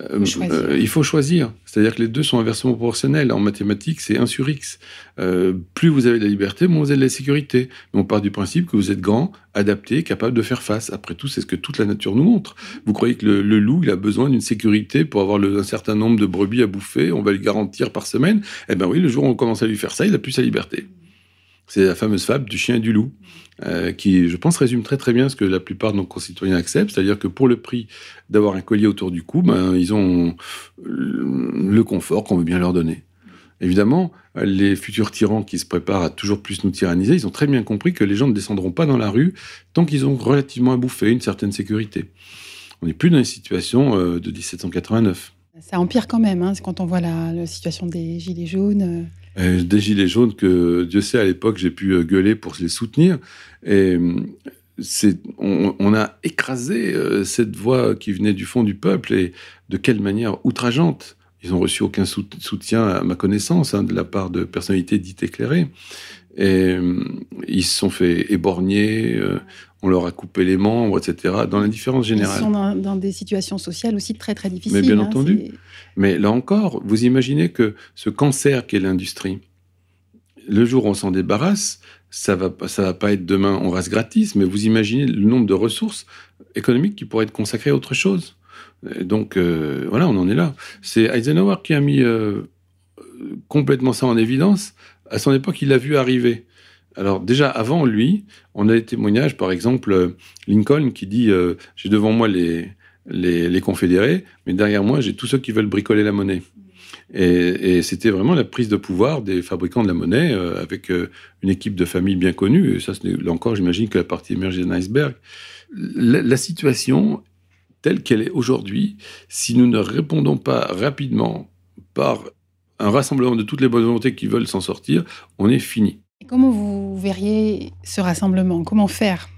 Euh, 0.00 0.24
euh, 0.50 0.76
il 0.78 0.88
faut 0.88 1.02
choisir. 1.02 1.52
C'est-à-dire 1.64 1.94
que 1.94 2.02
les 2.02 2.08
deux 2.08 2.22
sont 2.22 2.38
inversement 2.38 2.72
proportionnels. 2.72 3.30
En 3.32 3.38
mathématiques, 3.38 4.00
c'est 4.00 4.18
1 4.18 4.26
sur 4.26 4.48
x. 4.48 4.78
Euh, 5.20 5.54
plus 5.74 5.88
vous 5.88 6.06
avez 6.06 6.18
de 6.18 6.24
la 6.24 6.30
liberté, 6.30 6.66
moins 6.66 6.80
vous 6.80 6.90
avez 6.90 6.98
de 6.98 7.04
la 7.04 7.08
sécurité. 7.08 7.68
Mais 7.92 8.00
on 8.00 8.04
part 8.04 8.20
du 8.20 8.30
principe 8.30 8.66
que 8.66 8.76
vous 8.76 8.90
êtes 8.90 9.00
grand, 9.00 9.30
adapté, 9.54 10.02
capable 10.02 10.34
de 10.34 10.42
faire 10.42 10.62
face. 10.62 10.92
Après 10.92 11.14
tout, 11.14 11.28
c'est 11.28 11.40
ce 11.40 11.46
que 11.46 11.56
toute 11.56 11.78
la 11.78 11.84
nature 11.84 12.16
nous 12.16 12.24
montre. 12.24 12.56
Vous 12.86 12.92
croyez 12.92 13.14
que 13.14 13.26
le, 13.26 13.60
loup, 13.60 13.80
il 13.84 13.90
a 13.90 13.96
besoin 13.96 14.28
d'une 14.28 14.40
sécurité 14.40 15.04
pour 15.04 15.20
avoir 15.20 15.40
un 15.42 15.62
certain 15.62 15.94
nombre 15.94 16.18
de 16.18 16.26
brebis 16.26 16.62
à 16.62 16.66
bouffer, 16.66 17.12
on 17.12 17.22
va 17.22 17.32
lui 17.32 17.40
garantir 17.40 17.90
par 17.90 18.06
semaine 18.06 18.42
Eh 18.68 18.74
bien 18.74 18.86
oui, 18.86 18.98
le 18.98 19.08
jour 19.08 19.24
où 19.24 19.28
on 19.28 19.34
commence 19.34 19.62
à 19.62 19.66
lui 19.66 19.76
faire 19.76 19.92
ça, 19.92 20.06
il 20.06 20.14
a 20.14 20.18
plus 20.18 20.32
sa 20.32 20.42
liberté. 20.42 20.86
C'est 21.66 21.84
la 21.84 21.94
fameuse 21.94 22.24
fable 22.24 22.48
du 22.48 22.58
chien 22.58 22.76
et 22.76 22.80
du 22.80 22.92
loup, 22.92 23.12
euh, 23.64 23.92
qui, 23.92 24.28
je 24.28 24.36
pense, 24.36 24.56
résume 24.56 24.82
très 24.82 24.96
très 24.96 25.12
bien 25.12 25.28
ce 25.28 25.36
que 25.36 25.44
la 25.44 25.60
plupart 25.60 25.92
de 25.92 25.98
nos 25.98 26.06
concitoyens 26.06 26.56
acceptent, 26.56 26.92
c'est-à-dire 26.92 27.18
que 27.18 27.28
pour 27.28 27.48
le 27.48 27.56
prix 27.60 27.88
d'avoir 28.28 28.54
un 28.54 28.60
collier 28.60 28.86
autour 28.86 29.10
du 29.10 29.22
cou, 29.22 29.42
ben, 29.42 29.74
ils 29.74 29.94
ont 29.94 30.36
le 30.82 31.82
confort 31.82 32.24
qu'on 32.24 32.36
veut 32.36 32.44
bien 32.44 32.58
leur 32.58 32.72
donner. 32.72 33.04
Évidemment, 33.60 34.12
les 34.34 34.74
futurs 34.76 35.10
tyrans 35.10 35.42
qui 35.42 35.58
se 35.58 35.64
préparent 35.64 36.02
à 36.02 36.10
toujours 36.10 36.42
plus 36.42 36.64
nous 36.64 36.70
tyranniser, 36.70 37.14
ils 37.14 37.26
ont 37.26 37.30
très 37.30 37.46
bien 37.46 37.62
compris 37.62 37.92
que 37.92 38.04
les 38.04 38.16
gens 38.16 38.26
ne 38.26 38.32
descendront 38.32 38.72
pas 38.72 38.84
dans 38.84 38.96
la 38.96 39.08
rue 39.08 39.34
tant 39.72 39.84
qu'ils 39.84 40.06
ont 40.06 40.16
relativement 40.16 40.72
à 40.72 40.76
bouffer, 40.76 41.10
une 41.10 41.20
certaine 41.20 41.52
sécurité. 41.52 42.10
On 42.82 42.86
n'est 42.86 42.92
plus 42.92 43.10
dans 43.10 43.18
les 43.18 43.24
situations 43.24 43.96
euh, 43.96 44.20
de 44.20 44.30
1789. 44.30 45.32
Ça 45.60 45.78
empire 45.78 46.08
quand 46.08 46.18
même, 46.18 46.42
hein, 46.42 46.52
quand 46.62 46.80
on 46.80 46.86
voit 46.86 47.00
la, 47.00 47.46
situation 47.46 47.86
des 47.86 48.18
gilets 48.18 48.46
jaunes. 48.46 49.06
Euh. 49.38 49.58
Euh, 49.58 49.62
des 49.62 49.80
gilets 49.80 50.08
jaunes 50.08 50.34
que 50.34 50.84
Dieu 50.84 51.00
sait 51.00 51.18
à 51.18 51.24
l'époque 51.24 51.58
j'ai 51.58 51.70
pu 51.70 51.92
euh, 51.92 52.02
gueuler 52.02 52.34
pour 52.34 52.54
les 52.60 52.68
soutenir. 52.68 53.18
Et 53.64 53.98
c'est, 54.78 55.18
on, 55.38 55.94
a 55.94 56.18
écrasé 56.24 56.94
cette 57.24 57.54
voix 57.54 57.94
qui 57.94 58.12
venait 58.12 58.34
du 58.34 58.44
fond 58.44 58.64
du 58.64 58.74
peuple 58.74 59.14
et 59.14 59.32
de 59.68 59.76
quelle 59.76 60.00
manière 60.00 60.44
outrageante. 60.44 61.16
Ils 61.42 61.50
n'ont 61.50 61.60
reçu 61.60 61.82
aucun 61.82 62.04
soutien 62.04 62.86
à 62.88 63.02
ma 63.04 63.14
connaissance 63.14 63.72
hein, 63.72 63.84
de 63.84 63.94
la 63.94 64.04
part 64.04 64.30
de 64.30 64.44
personnalités 64.44 64.98
dites 64.98 65.22
éclairées. 65.22 65.68
Et 66.36 66.76
ils 67.46 67.62
se 67.62 67.78
sont 67.78 67.90
fait 67.90 68.32
éborgner, 68.32 69.20
on 69.84 69.88
leur 69.88 70.06
a 70.06 70.10
coupé 70.10 70.44
les 70.44 70.56
membres, 70.56 70.98
etc., 70.98 71.34
dans 71.48 71.60
l'indifférence 71.60 72.06
générale. 72.06 72.38
Ils 72.40 72.44
sont 72.44 72.74
dans, 72.74 72.96
des 72.96 73.12
situations 73.12 73.58
sociales 73.58 73.94
aussi 73.94 74.14
très, 74.14 74.34
très 74.34 74.48
difficiles. 74.48 74.80
Mais 74.80 74.82
bien 74.82 74.98
hein, 74.98 75.02
entendu. 75.02 75.52
Mais 75.96 76.18
là 76.18 76.30
encore, 76.30 76.82
vous 76.84 77.04
imaginez 77.04 77.50
que 77.50 77.74
ce 77.94 78.08
cancer 78.08 78.66
qu'est 78.66 78.80
l'industrie, 78.80 79.40
le 80.48 80.64
jour 80.64 80.86
où 80.86 80.88
on 80.88 80.94
s'en 80.94 81.10
débarrasse, 81.10 81.80
ça 82.10 82.34
va, 82.34 82.50
ça 82.66 82.82
va 82.82 82.94
pas 82.94 83.12
être 83.12 83.26
demain, 83.26 83.58
on 83.62 83.70
reste 83.70 83.90
gratis, 83.90 84.34
mais 84.36 84.44
vous 84.44 84.64
imaginez 84.64 85.06
le 85.06 85.26
nombre 85.26 85.46
de 85.46 85.54
ressources 85.54 86.06
économiques 86.54 86.96
qui 86.96 87.04
pourraient 87.04 87.24
être 87.24 87.32
consacrées 87.32 87.70
à 87.70 87.74
autre 87.74 87.92
chose. 87.92 88.36
donc, 89.02 89.36
euh, 89.36 89.86
voilà, 89.90 90.08
on 90.08 90.16
en 90.16 90.28
est 90.28 90.34
là. 90.34 90.54
C'est 90.80 91.04
Eisenhower 91.04 91.56
qui 91.62 91.74
a 91.74 91.80
mis 91.80 92.00
euh, 92.00 92.42
complètement 93.48 93.92
ça 93.92 94.06
en 94.06 94.16
évidence. 94.16 94.74
À 95.10 95.18
son 95.18 95.32
époque, 95.32 95.60
il 95.62 95.68
l'a 95.68 95.78
vu 95.78 95.96
arriver. 95.96 96.46
Alors 96.96 97.20
déjà 97.20 97.48
avant 97.48 97.84
lui, 97.84 98.24
on 98.54 98.68
a 98.68 98.72
des 98.72 98.84
témoignages, 98.84 99.36
par 99.36 99.50
exemple 99.50 99.92
euh, 99.92 100.16
Lincoln 100.46 100.90
qui 100.90 101.06
dit 101.06 101.30
euh, 101.30 101.54
j'ai 101.76 101.88
devant 101.88 102.12
moi 102.12 102.28
les, 102.28 102.70
les, 103.08 103.60
confédérés, 103.60 104.24
mais 104.46 104.52
derrière 104.52 104.84
moi 104.84 105.00
j'ai 105.00 105.14
tous 105.14 105.26
ceux 105.26 105.38
qui 105.38 105.50
veulent 105.50 105.66
bricoler 105.66 106.04
la 106.04 106.12
monnaie. 106.12 106.42
Et, 107.12 107.82
c'était 107.82 108.10
vraiment 108.10 108.34
la 108.34 108.44
prise 108.44 108.68
de 108.68 108.76
pouvoir 108.76 109.22
des 109.22 109.42
fabricants 109.42 109.82
de 109.82 109.88
la 109.88 109.94
monnaie 109.94 110.32
euh, 110.32 110.62
avec 110.62 110.88
une 110.88 111.50
équipe 111.50 111.74
de 111.74 111.84
famille 111.84 112.16
bien 112.16 112.32
connue. 112.32 112.76
Et 112.76 112.80
ça, 112.80 112.92
là 113.02 113.32
encore, 113.32 113.56
j'imagine 113.56 113.88
que 113.88 113.98
la 113.98 114.04
partie 114.04 114.32
émergée 114.32 114.64
d'un 114.64 114.70
iceberg. 114.72 115.14
la 115.72 116.36
situation 116.36 117.22
telle 117.82 118.02
qu'elle 118.02 118.22
est 118.22 118.30
aujourd'hui, 118.30 118.96
si 119.28 119.56
nous 119.56 119.66
ne 119.66 119.78
répondons 119.78 120.38
pas 120.38 120.60
rapidement 120.70 121.50
par 121.92 122.24
un 122.78 122.90
rassemblement 122.90 123.36
de 123.36 123.42
toutes 123.42 123.60
les 123.60 123.68
bonnes 123.68 123.84
volontés 123.84 124.14
qui 124.14 124.26
veulent 124.26 124.46
s'en 124.46 124.60
sortir, 124.60 125.04
on 125.38 125.48
est 125.48 125.58
fini. 125.58 126.00
Comment 126.26 126.50
vous 126.50 126.98
verriez 126.98 127.72
ce 127.82 128.00
rassemblement? 128.00 128.64
Comment 128.64 128.88
faire? 128.88 129.28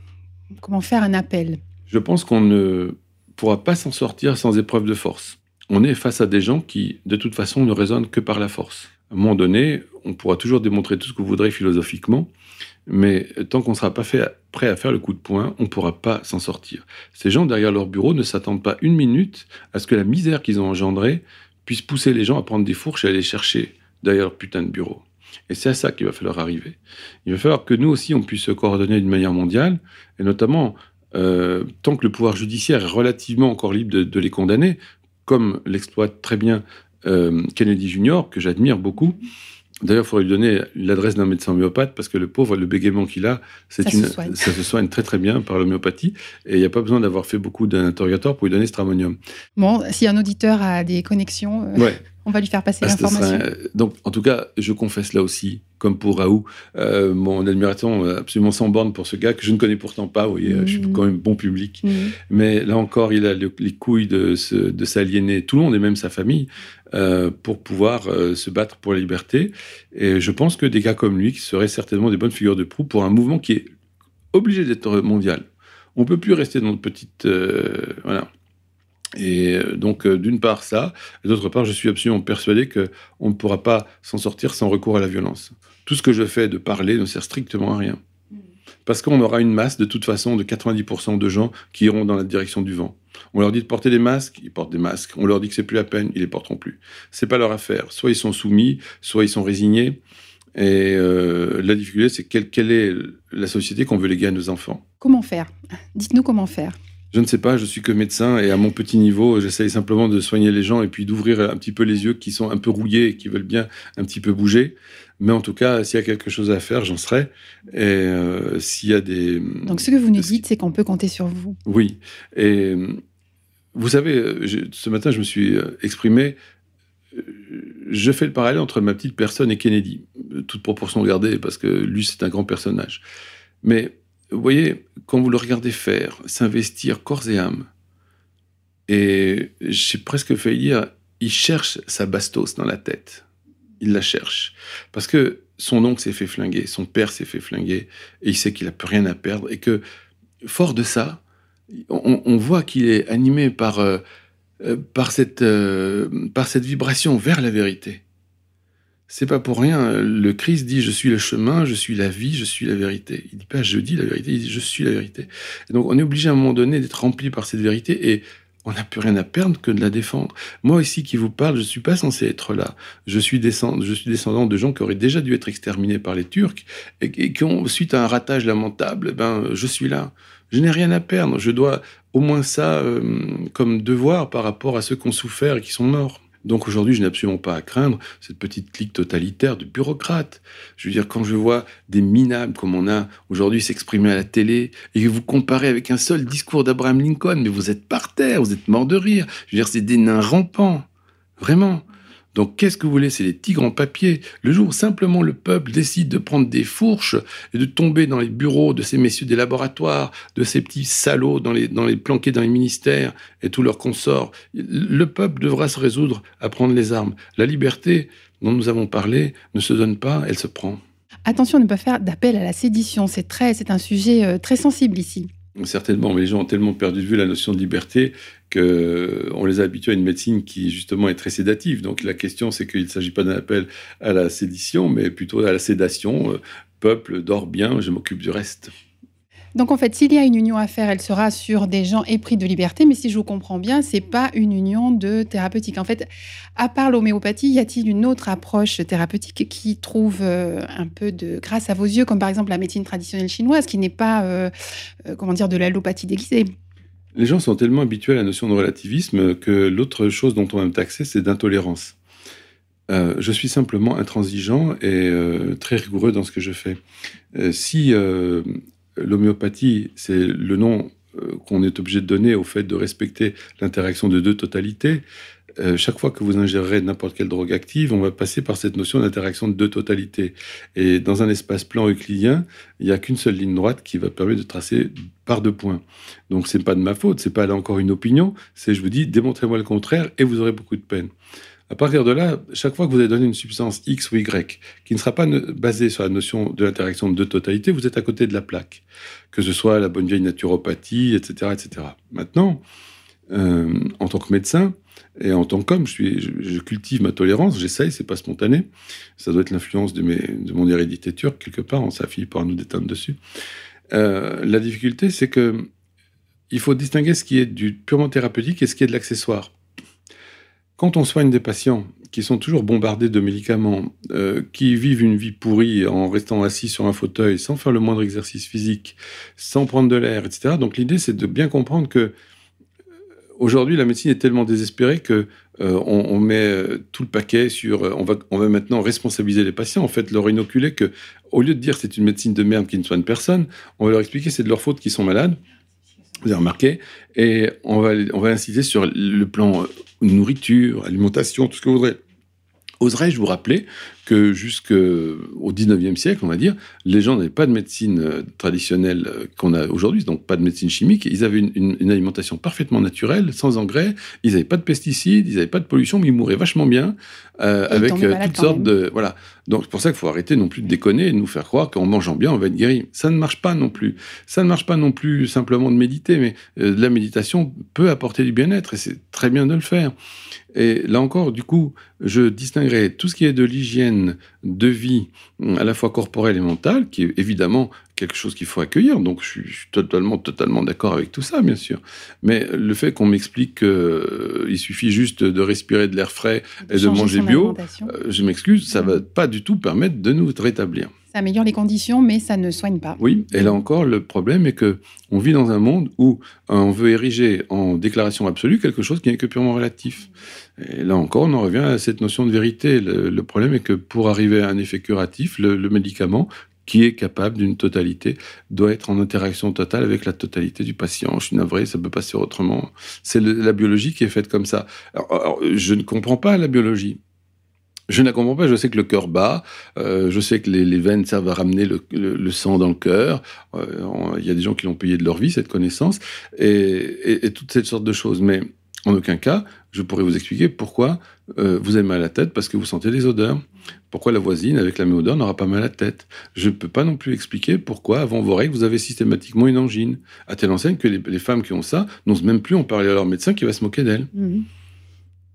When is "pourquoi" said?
440.49-440.99, 443.91-444.12, 447.59-448.01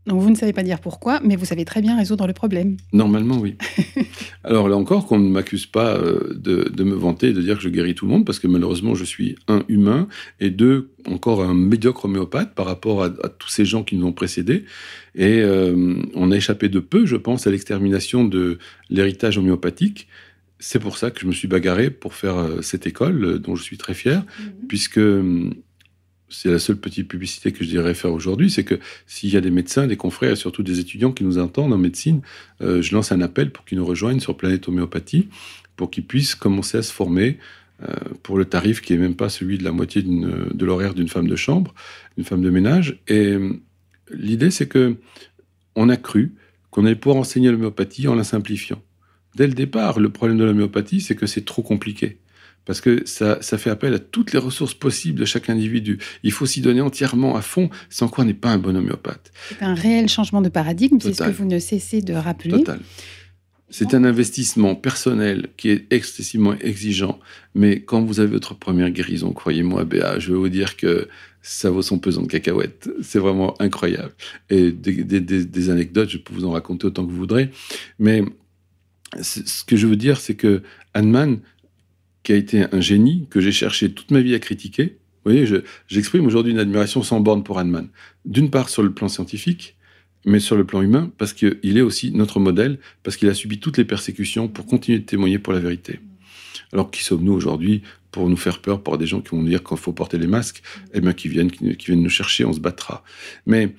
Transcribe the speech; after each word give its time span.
Donc 0.08 0.20
vous 0.20 0.32
ne 0.32 0.36
savez 0.36 0.52
pas 0.52 0.64
dire 0.64 0.80
pourquoi, 0.80 1.20
mais 1.24 1.36
vous 1.36 1.46
savez 1.46 1.64
très 1.64 1.82
bien 1.82 1.96
résoudre 1.96 2.26
le 2.26 2.34
problème. 2.34 2.78
Normalement, 2.92 3.38
oui. 3.38 3.56
Alors 4.44 4.68
là 4.68 4.76
encore, 4.76 5.06
qu'on 5.06 5.20
ne 5.20 5.30
m'accuse 5.30 5.68
pas 5.68 5.96
euh, 5.96 6.34
de, 6.34 6.84
me 6.84 6.96
vanter 6.96 7.30
et 7.30 7.34
de 7.34 7.42
dire 7.42 7.58
que 7.58 7.62
je 7.62 7.70
guéris 7.70 7.94
tout 7.94 8.06
le 8.06 8.12
monde, 8.12 8.26
parce 8.26 8.40
que 8.40 8.48
malheureusement, 8.48 8.96
je 8.96 9.04
suis 9.04 9.36
un 9.48 9.64
humain, 9.68 10.08
et 10.40 10.50
deux, 10.50 10.90
encore 11.06 11.44
un 11.44 11.54
médiocre 11.54 12.06
homéopathe 12.06 12.56
par 12.56 12.66
rapport 12.66 13.04
à, 13.04 13.10
tous 13.10 13.50
ces 13.50 13.64
gens 13.64 13.84
qui 13.84 13.96
nous 13.96 14.08
ont 14.08 14.14
précédés. 14.14 14.66
Et 15.14 15.42
euh, 15.42 15.96
on 16.16 16.32
a 16.32 16.36
échappé 16.36 16.68
de 16.68 16.80
peu, 16.80 17.06
je 17.06 17.16
pense, 17.16 17.46
à 17.46 17.52
l'extermination 17.52 18.26
de 18.26 18.58
l'héritage 18.90 19.38
homéopathique. 19.38 20.08
C'est 20.58 20.80
pour 20.80 20.98
ça 20.98 21.12
que 21.12 21.20
je 21.20 21.28
me 21.28 21.32
suis 21.32 21.48
bagarré 21.48 21.92
pour 21.92 22.16
faire 22.16 22.38
euh, 22.38 22.62
cette 22.62 22.88
école, 22.88 23.38
dont 23.40 23.56
je 23.56 23.64
suis 23.64 23.78
très 23.78 23.94
fier, 23.94 24.22
mmh. 24.22 24.68
puisque 24.68 25.00
c'est 26.32 26.50
la 26.50 26.60
seule 26.60 26.78
petite 26.78 27.08
publicité 27.08 27.52
que 27.52 27.64
je 27.64 27.70
dirais 27.70 27.94
faire 27.94 28.12
aujourd'hui, 28.12 28.50
c'est 28.50 28.64
que 28.64 28.80
s'il 29.06 29.30
y 29.30 29.38
a 29.38 29.42
des 29.42 29.52
médecins, 29.52 29.86
des 29.86 29.98
confrères 29.98 30.32
et 30.32 30.36
surtout 30.36 30.64
des 30.64 30.80
étudiants 30.80 31.12
qui 31.12 31.24
nous 31.24 31.38
entendent 31.38 31.74
en 31.74 31.78
médecine, 31.78 32.22
euh, 32.62 32.82
je 32.82 32.96
lance 32.96 33.12
un 33.12 33.22
appel 33.22 33.52
pour 33.52 33.66
qu'ils 33.66 33.78
nous 33.78 33.86
rejoignent 33.86 34.20
sur 34.20 34.38
Planète 34.38 34.68
Homéopathie, 34.68 35.28
pour 35.76 35.92
qu'ils 35.92 36.06
puissent 36.06 36.36
commencer 36.36 36.78
à 36.78 36.82
se 36.82 36.94
former 36.94 37.38
euh, 37.84 37.94
pour 38.24 38.38
le 38.38 38.46
tarif 38.46 38.82
qui 38.82 38.94
est 38.94 38.98
même 38.98 39.16
pas 39.16 39.30
celui 39.30 39.58
de 39.58 39.64
la 39.64 39.72
moitié 39.72 40.02
de 40.04 40.66
l'horaire 40.66 40.94
d'une 40.94 41.10
femme 41.10 41.28
de 41.28 41.36
chambre, 41.36 41.74
d'une 42.16 42.26
femme 42.26 42.42
de 42.42 42.50
ménage. 42.50 43.00
Et 43.08 43.28
euh, 43.28 43.60
l'idée, 44.12 44.52
c'est 44.52 44.68
que 44.68 44.98
on 45.76 45.90
a 45.90 45.98
cru 45.98 46.36
qu'on 46.70 46.86
allait 46.86 46.96
pouvoir 46.96 47.20
enseigner 47.20 47.52
l'homéopathie 47.52 48.08
en 48.08 48.16
la 48.16 48.24
simplifiant. 48.24 48.82
Dès 49.36 49.48
le 49.48 49.54
départ, 49.54 50.00
le 50.00 50.10
problème 50.10 50.38
de 50.38 50.44
l'homéopathie, 50.44 51.02
c'est 51.02 51.16
que 51.16 51.26
c'est 51.26 51.46
trop 51.46 51.62
compliqué 51.62 52.21
parce 52.66 52.82
que 52.82 53.04
ça, 53.06 53.40
fait 53.42 53.70
appel 53.70 53.94
à 53.94 54.00
toutes 54.00 54.34
les 54.34 54.40
ressources 54.40 54.74
possibles 54.74 55.20
de 55.20 55.26
chaque 55.26 55.50
individu. 55.50 56.00
Il 56.24 56.32
faut 56.32 56.46
s'y 56.46 56.62
donner 56.62 56.82
entièrement 56.82 57.36
à 57.36 57.42
fond, 57.42 57.70
sans 57.90 58.08
quoi 58.08 58.24
on 58.24 58.28
n'est 58.28 58.34
pas 58.34 58.50
un 58.50 58.58
bon 58.58 58.76
homéopathe. 58.76 59.32
C'est 59.50 59.64
un 59.64 59.74
réel 59.74 60.08
changement 60.10 60.42
de 60.42 60.50
paradigme, 60.50 60.98
c'est 61.02 61.14
ce 61.14 61.24
que 61.24 61.32
vous 61.32 61.46
ne 61.46 61.60
cessez 61.60 62.02
de 62.02 62.14
rappeler. 62.14 62.52
Total. 62.52 62.80
C'est 63.74 63.94
un 63.94 64.04
investissement 64.04 64.76
personnel 64.76 65.48
qui 65.56 65.70
est 65.70 65.92
excessivement 65.94 66.56
exigeant, 66.60 67.20
mais 67.56 67.82
quand 67.82 68.02
vous 68.02 68.20
avez 68.20 68.34
votre 68.34 68.54
première 68.54 68.90
guérison, 68.92 69.32
croyez-moi, 69.32 69.86
Béa, 69.86 70.20
je 70.20 70.34
vais 70.34 70.38
vous 70.38 70.50
dire 70.50 70.76
que 70.76 71.08
ça 71.42 71.70
vaut 71.70 71.82
son 71.82 71.98
pesant 71.98 72.22
de 72.22 72.28
cacahuètes. 72.28 72.90
C'est 73.02 73.18
vraiment 73.18 73.60
incroyable. 73.62 74.12
Et 74.50 74.74
des, 74.74 75.04
des, 75.22 75.70
anecdotes, 75.70 76.10
je 76.10 76.18
peux 76.18 76.34
vous 76.34 76.44
en 76.44 76.52
raconter 76.52 76.88
autant 76.88 77.06
que 77.06 77.12
vous 77.12 77.18
voudrez, 77.18 77.50
mais 77.98 78.24
ce 79.22 79.64
que 79.64 79.78
je 79.78 79.88
veux 79.88 79.96
dire, 79.96 80.20
c'est 80.20 80.36
que 80.36 80.64
Hahnemann 80.94 81.40
qui 82.24 82.34
a 82.34 82.36
été 82.36 82.66
un 82.72 82.82
génie, 82.82 83.28
que 83.30 83.42
j'ai 83.42 83.52
cherché 83.52 83.92
toute 83.92 84.12
ma 84.12 84.22
vie 84.22 84.36
à 84.36 84.40
critiquer. 84.40 84.98
Vous 85.24 85.32
voyez, 85.32 85.46
j'exprime 85.88 86.26
aujourd'hui 86.26 86.52
une 86.52 86.60
admiration 86.60 87.04
sans 87.04 87.20
borne 87.20 87.44
pour 87.44 87.60
Hahnemann. 87.60 87.90
D'une 88.26 88.50
part 88.50 88.70
sur 88.70 88.84
le 88.84 88.92
plan 88.92 89.08
scientifique, 89.08 89.76
mais 90.26 90.40
sur 90.40 90.56
le 90.56 90.66
plan 90.66 90.82
humain, 90.82 91.12
parce 91.18 91.34
qu'il 91.34 91.78
est 91.78 91.82
aussi 91.82 92.12
notre 92.12 92.40
modèle, 92.40 92.80
parce 93.04 93.18
qu'il 93.18 93.30
a 93.30 93.34
subi 93.34 93.60
toutes 93.60 93.78
les 93.78 93.86
persécutions 93.86 94.48
pour 94.48 94.66
continuer 94.66 95.00
de 95.00 95.06
témoigner 95.06 95.40
pour 95.40 95.54
la 95.54 95.60
vérité. 95.60 96.00
Alors 96.74 96.92
qui 96.92 97.04
sommes-nous 97.04 97.34
aujourd'hui 97.34 97.82
pour 98.12 98.30
nous 98.30 98.38
faire 98.38 98.60
peur 98.60 98.84
par 98.84 98.98
des 98.98 99.08
gens 99.08 99.22
qui 99.22 99.30
vont 99.30 99.42
nous 99.42 99.50
dire 99.50 99.64
qu'il 99.64 99.78
faut 99.78 99.94
porter 99.94 100.18
les 100.18 100.28
masques? 100.28 100.62
Eh 100.94 101.02
bien, 101.02 101.14
qui 101.14 101.28
viennent, 101.28 101.52
qui, 101.52 101.86
viennent 101.86 102.04
nous 102.04 102.10
chercher, 102.10 102.46
on 102.46 102.54
se 102.54 102.60
battra. 102.60 103.04
Mais 103.46 103.76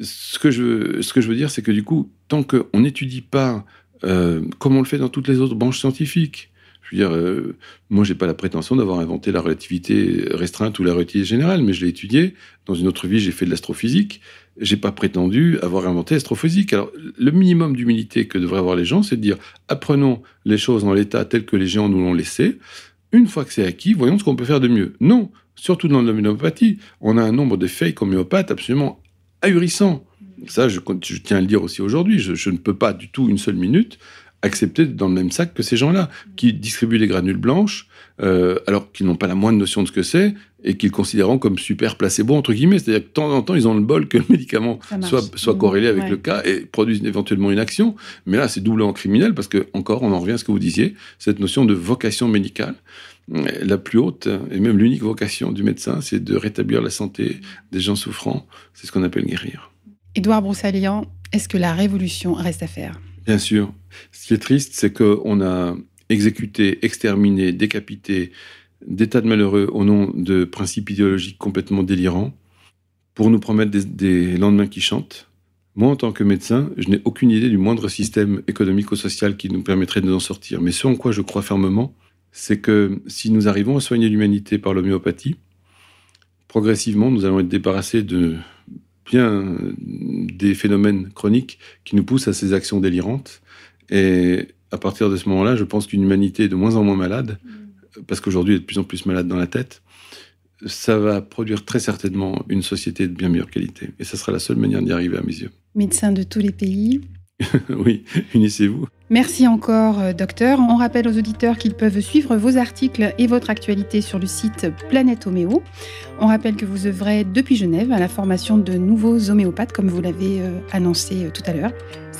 ce 0.00 0.38
que 0.38 0.50
je, 0.50 1.02
ce 1.02 1.12
que 1.12 1.20
je 1.20 1.28
veux 1.28 1.36
dire, 1.36 1.50
c'est 1.50 1.62
que 1.62 1.72
du 1.72 1.82
coup, 1.82 2.10
tant 2.28 2.42
qu'on 2.42 2.80
n'étudie 2.80 3.22
pas, 3.22 3.64
euh, 4.04 4.42
comme 4.58 4.76
on 4.76 4.80
le 4.80 4.86
fait 4.86 4.98
dans 4.98 5.08
toutes 5.08 5.28
les 5.28 5.38
autres 5.38 5.54
branches 5.54 5.80
scientifiques, 5.80 6.49
je 6.90 6.96
veux 6.96 7.02
dire, 7.02 7.14
euh, 7.14 7.56
moi, 7.88 8.04
j'ai 8.04 8.16
pas 8.16 8.26
la 8.26 8.34
prétention 8.34 8.74
d'avoir 8.74 8.98
inventé 8.98 9.30
la 9.30 9.40
relativité 9.40 10.24
restreinte 10.32 10.78
ou 10.80 10.82
la 10.82 10.92
relativité 10.92 11.24
générale, 11.24 11.62
mais 11.62 11.72
je 11.72 11.84
l'ai 11.84 11.90
étudié. 11.90 12.34
Dans 12.66 12.74
une 12.74 12.88
autre 12.88 13.06
vie, 13.06 13.20
j'ai 13.20 13.30
fait 13.30 13.44
de 13.44 13.50
l'astrophysique. 13.50 14.20
J'ai 14.58 14.76
pas 14.76 14.90
prétendu 14.90 15.58
avoir 15.62 15.86
inventé 15.86 16.14
l'astrophysique. 16.14 16.72
Alors, 16.72 16.90
le 17.16 17.30
minimum 17.30 17.76
d'humilité 17.76 18.26
que 18.26 18.38
devraient 18.38 18.58
avoir 18.58 18.74
les 18.74 18.84
gens, 18.84 19.04
c'est 19.04 19.16
de 19.16 19.20
dire 19.20 19.36
apprenons 19.68 20.20
les 20.44 20.58
choses 20.58 20.84
en 20.84 20.92
l'état 20.92 21.24
tel 21.24 21.44
que 21.44 21.56
les 21.56 21.68
géants 21.68 21.88
nous 21.88 22.00
l'ont 22.00 22.12
laissé. 22.12 22.58
Une 23.12 23.28
fois 23.28 23.44
que 23.44 23.52
c'est 23.52 23.64
acquis, 23.64 23.94
voyons 23.94 24.18
ce 24.18 24.24
qu'on 24.24 24.36
peut 24.36 24.44
faire 24.44 24.60
de 24.60 24.68
mieux. 24.68 24.94
Non, 24.98 25.30
surtout 25.54 25.86
dans 25.86 26.02
l'homéopathie, 26.02 26.78
on 27.00 27.16
a 27.18 27.22
un 27.22 27.32
nombre 27.32 27.56
de 27.56 27.68
fake 27.68 28.02
homéopathes 28.02 28.50
absolument 28.50 29.00
ahurissant. 29.42 30.04
Ça, 30.48 30.68
je, 30.68 30.80
tiens 31.22 31.36
à 31.36 31.40
le 31.40 31.46
dire 31.46 31.62
aussi 31.62 31.82
aujourd'hui. 31.82 32.18
je, 32.18 32.50
ne 32.50 32.56
peux 32.56 32.76
pas 32.76 32.92
du 32.92 33.10
tout 33.10 33.28
une 33.28 33.38
seule 33.38 33.56
minute 33.56 33.98
accepter 34.42 34.86
dans 34.86 35.08
le 35.08 35.14
même 35.14 35.30
sac 35.30 35.54
que 35.54 35.62
ces 35.62 35.76
gens-là, 35.76 36.08
qui 36.36 36.52
distribuent 36.52 36.98
des 36.98 37.06
granules 37.06 37.36
blanches, 37.36 37.88
euh, 38.22 38.58
alors 38.66 38.92
qu'ils 38.92 39.06
n'ont 39.06 39.16
pas 39.16 39.26
la 39.26 39.34
moindre 39.34 39.58
notion 39.58 39.82
de 39.82 39.88
ce 39.88 39.92
que 39.92 40.02
c'est, 40.02 40.34
et 40.62 40.76
qu'ils 40.76 40.90
considèrent 40.90 41.38
comme 41.38 41.58
super 41.58 41.96
placebo, 41.96 42.34
entre 42.34 42.52
guillemets. 42.52 42.78
C'est-à-dire 42.78 43.02
que 43.02 43.08
de 43.08 43.12
temps 43.12 43.30
en 43.30 43.42
temps, 43.42 43.54
ils 43.54 43.66
ont 43.66 43.74
le 43.74 43.80
bol 43.80 44.08
que 44.08 44.18
le 44.18 44.24
médicament 44.30 44.78
soit, 45.02 45.36
soit 45.36 45.54
corrélé 45.54 45.88
avec 45.88 46.08
le 46.08 46.16
cas 46.16 46.42
et 46.44 46.60
produise 46.60 47.04
éventuellement 47.04 47.50
une 47.50 47.58
action. 47.58 47.94
Mais 48.26 48.36
là, 48.36 48.48
c'est 48.48 48.60
doublement 48.60 48.92
criminel, 48.92 49.34
parce 49.34 49.48
que, 49.48 49.68
encore, 49.72 50.02
on 50.02 50.12
en 50.12 50.20
revient 50.20 50.32
à 50.32 50.38
ce 50.38 50.44
que 50.44 50.52
vous 50.52 50.58
disiez, 50.58 50.94
cette 51.18 51.38
notion 51.38 51.64
de 51.64 51.74
vocation 51.74 52.28
médicale. 52.28 52.74
La 53.62 53.78
plus 53.78 53.98
haute, 53.98 54.28
et 54.50 54.58
même 54.58 54.76
l'unique 54.76 55.02
vocation 55.02 55.52
du 55.52 55.62
médecin, 55.62 56.00
c'est 56.00 56.22
de 56.22 56.34
rétablir 56.34 56.82
la 56.82 56.90
santé 56.90 57.36
des 57.70 57.78
gens 57.78 57.94
souffrants. 57.94 58.46
C'est 58.74 58.88
ce 58.88 58.92
qu'on 58.92 59.04
appelle 59.04 59.24
guérir. 59.24 59.70
Édouard 60.16 60.42
Broussalian, 60.42 61.04
est-ce 61.32 61.48
que 61.48 61.56
la 61.56 61.72
révolution 61.72 62.34
reste 62.34 62.64
à 62.64 62.66
faire? 62.66 62.98
Bien 63.24 63.38
sûr. 63.38 63.72
Ce 64.12 64.26
qui 64.26 64.34
est 64.34 64.38
triste, 64.38 64.72
c'est 64.74 64.92
qu'on 64.92 65.40
a 65.40 65.76
exécuté, 66.08 66.84
exterminé, 66.84 67.52
décapité 67.52 68.32
des 68.86 69.08
tas 69.08 69.20
de 69.20 69.28
malheureux 69.28 69.68
au 69.72 69.84
nom 69.84 70.10
de 70.14 70.44
principes 70.44 70.90
idéologiques 70.90 71.38
complètement 71.38 71.82
délirants 71.82 72.34
pour 73.14 73.30
nous 73.30 73.40
promettre 73.40 73.70
des, 73.70 74.36
lendemains 74.36 74.66
qui 74.66 74.80
chantent. 74.80 75.28
Moi, 75.76 75.90
en 75.90 75.96
tant 75.96 76.12
que 76.12 76.24
médecin, 76.24 76.70
je 76.76 76.88
n'ai 76.88 77.00
aucune 77.04 77.30
idée 77.30 77.48
du 77.48 77.58
moindre 77.58 77.88
système 77.88 78.42
économico-social 78.48 79.36
qui 79.36 79.50
nous 79.50 79.62
permettrait 79.62 80.00
de 80.00 80.06
nous 80.06 80.14
en 80.14 80.20
sortir. 80.20 80.60
Mais 80.60 80.72
ce 80.72 80.86
en 80.86 80.96
quoi 80.96 81.12
je 81.12 81.20
crois 81.20 81.42
fermement, 81.42 81.94
c'est 82.32 82.60
que 82.60 83.02
si 83.06 83.30
nous 83.30 83.48
arrivons 83.48 83.76
à 83.76 83.80
soigner 83.80 84.08
l'humanité 84.08 84.58
par 84.58 84.74
l'homéopathie, 84.74 85.36
progressivement, 86.48 87.10
nous 87.10 87.24
allons 87.24 87.40
être 87.40 87.48
débarrassés 87.48 88.02
de 88.02 88.36
bien 89.10 89.56
des 89.78 90.54
phénomènes 90.54 91.10
chroniques 91.10 91.58
qui 91.84 91.96
nous 91.96 92.04
poussent 92.04 92.28
à 92.28 92.32
ces 92.32 92.52
actions 92.52 92.80
délirantes. 92.80 93.42
Et 93.90 94.48
à 94.70 94.78
partir 94.78 95.10
de 95.10 95.16
ce 95.16 95.28
moment-là, 95.28 95.56
je 95.56 95.64
pense 95.64 95.86
qu'une 95.86 96.02
humanité 96.02 96.44
est 96.44 96.48
de 96.48 96.54
moins 96.54 96.76
en 96.76 96.84
moins 96.84 96.96
malade, 96.96 97.38
mm. 97.44 98.02
parce 98.06 98.20
qu'aujourd'hui, 98.20 98.54
elle 98.54 98.58
est 98.58 98.62
de 98.62 98.66
plus 98.66 98.78
en 98.78 98.84
plus 98.84 99.04
malade 99.06 99.26
dans 99.26 99.36
la 99.36 99.48
tête. 99.48 99.82
Ça 100.66 100.98
va 100.98 101.22
produire 101.22 101.64
très 101.64 101.80
certainement 101.80 102.44
une 102.48 102.62
société 102.62 103.08
de 103.08 103.14
bien 103.14 103.28
meilleure 103.28 103.50
qualité. 103.50 103.90
Et 103.98 104.04
ça 104.04 104.16
sera 104.16 104.30
la 104.30 104.38
seule 104.38 104.58
manière 104.58 104.82
d'y 104.82 104.92
arriver 104.92 105.16
à 105.16 105.22
mes 105.22 105.34
yeux. 105.34 105.50
Médecins 105.74 106.12
de 106.12 106.22
tous 106.22 106.40
les 106.40 106.52
pays, 106.52 107.00
oui, 107.68 108.04
unissez-vous. 108.34 108.86
Merci 109.12 109.48
encore, 109.48 109.98
euh, 109.98 110.12
docteur. 110.12 110.60
On 110.60 110.76
rappelle 110.76 111.08
aux 111.08 111.18
auditeurs 111.18 111.58
qu'ils 111.58 111.74
peuvent 111.74 112.00
suivre 112.00 112.36
vos 112.36 112.56
articles 112.56 113.12
et 113.18 113.26
votre 113.26 113.50
actualité 113.50 114.00
sur 114.00 114.20
le 114.20 114.26
site 114.26 114.68
Planète 114.88 115.26
Homéo. 115.26 115.62
On 116.20 116.28
rappelle 116.28 116.54
que 116.54 116.64
vous 116.64 116.86
œuvrez 116.86 117.24
depuis 117.24 117.56
Genève 117.56 117.90
à 117.90 117.98
la 117.98 118.08
formation 118.08 118.56
de 118.56 118.74
nouveaux 118.74 119.30
homéopathes, 119.30 119.72
comme 119.72 119.88
vous 119.88 120.00
l'avez 120.00 120.40
euh, 120.40 120.60
annoncé 120.70 121.24
euh, 121.24 121.30
tout 121.30 121.42
à 121.46 121.52
l'heure. 121.52 121.72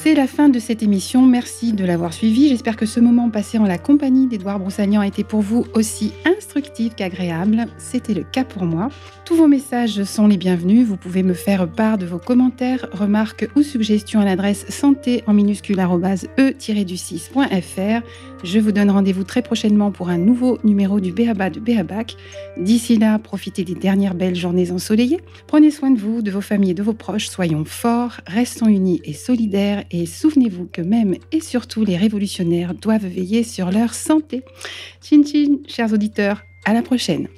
C'est 0.02 0.14
la 0.14 0.26
fin 0.26 0.48
de 0.48 0.58
cette 0.58 0.82
émission. 0.82 1.26
Merci 1.26 1.74
de 1.74 1.84
l'avoir 1.84 2.14
suivi. 2.14 2.48
J'espère 2.48 2.78
que 2.78 2.86
ce 2.86 3.00
moment 3.00 3.28
passé 3.28 3.58
en 3.58 3.64
la 3.64 3.76
compagnie 3.76 4.26
d'Edouard 4.26 4.58
Broussagnan 4.58 5.02
a 5.02 5.06
été 5.06 5.24
pour 5.24 5.42
vous 5.42 5.66
aussi 5.74 6.14
instructif 6.24 6.94
qu'agréable. 6.94 7.66
C'était 7.76 8.14
le 8.14 8.22
cas 8.22 8.44
pour 8.44 8.64
moi. 8.64 8.88
Tous 9.26 9.36
vos 9.36 9.46
messages 9.46 10.02
sont 10.04 10.26
les 10.26 10.38
bienvenus. 10.38 10.86
Vous 10.86 10.96
pouvez 10.96 11.22
me 11.22 11.34
faire 11.34 11.68
part 11.68 11.98
de 11.98 12.06
vos 12.06 12.18
commentaires, 12.18 12.86
remarques 12.92 13.46
ou 13.56 13.62
suggestions 13.62 14.20
à 14.20 14.24
l'adresse 14.24 14.64
santé 14.70 15.22
en 15.26 15.34
minuscule 15.34 15.78
e-du6.fr. 15.78 18.02
Je 18.42 18.58
vous 18.58 18.72
donne 18.72 18.90
rendez-vous 18.90 19.24
très 19.24 19.42
prochainement 19.42 19.90
pour 19.90 20.08
un 20.08 20.16
nouveau 20.16 20.58
numéro 20.64 20.98
du 20.98 21.12
Béaba 21.12 21.50
de 21.50 21.60
Béabac. 21.60 22.16
D'ici 22.56 22.96
là, 22.96 23.18
profitez 23.18 23.64
des 23.64 23.74
dernières 23.74 24.14
belles 24.14 24.34
journées 24.34 24.70
ensoleillées. 24.70 25.20
Prenez 25.46 25.70
soin 25.70 25.90
de 25.90 25.98
vous, 25.98 26.22
de 26.22 26.30
vos 26.30 26.40
familles 26.40 26.70
et 26.70 26.74
de 26.74 26.82
vos 26.82 26.94
proches. 26.94 27.28
Soyons 27.28 27.64
forts, 27.66 28.20
restons 28.26 28.68
unis 28.68 29.02
et 29.04 29.12
solidaires. 29.12 29.84
Et 29.90 30.06
souvenez-vous 30.06 30.68
que 30.72 30.80
même 30.80 31.16
et 31.32 31.40
surtout 31.40 31.84
les 31.84 31.98
révolutionnaires 31.98 32.74
doivent 32.74 33.06
veiller 33.06 33.44
sur 33.44 33.70
leur 33.70 33.92
santé. 33.92 34.42
Chin 35.02 35.22
chin, 35.22 35.58
chers 35.68 35.92
auditeurs, 35.92 36.42
à 36.64 36.72
la 36.72 36.82
prochaine. 36.82 37.28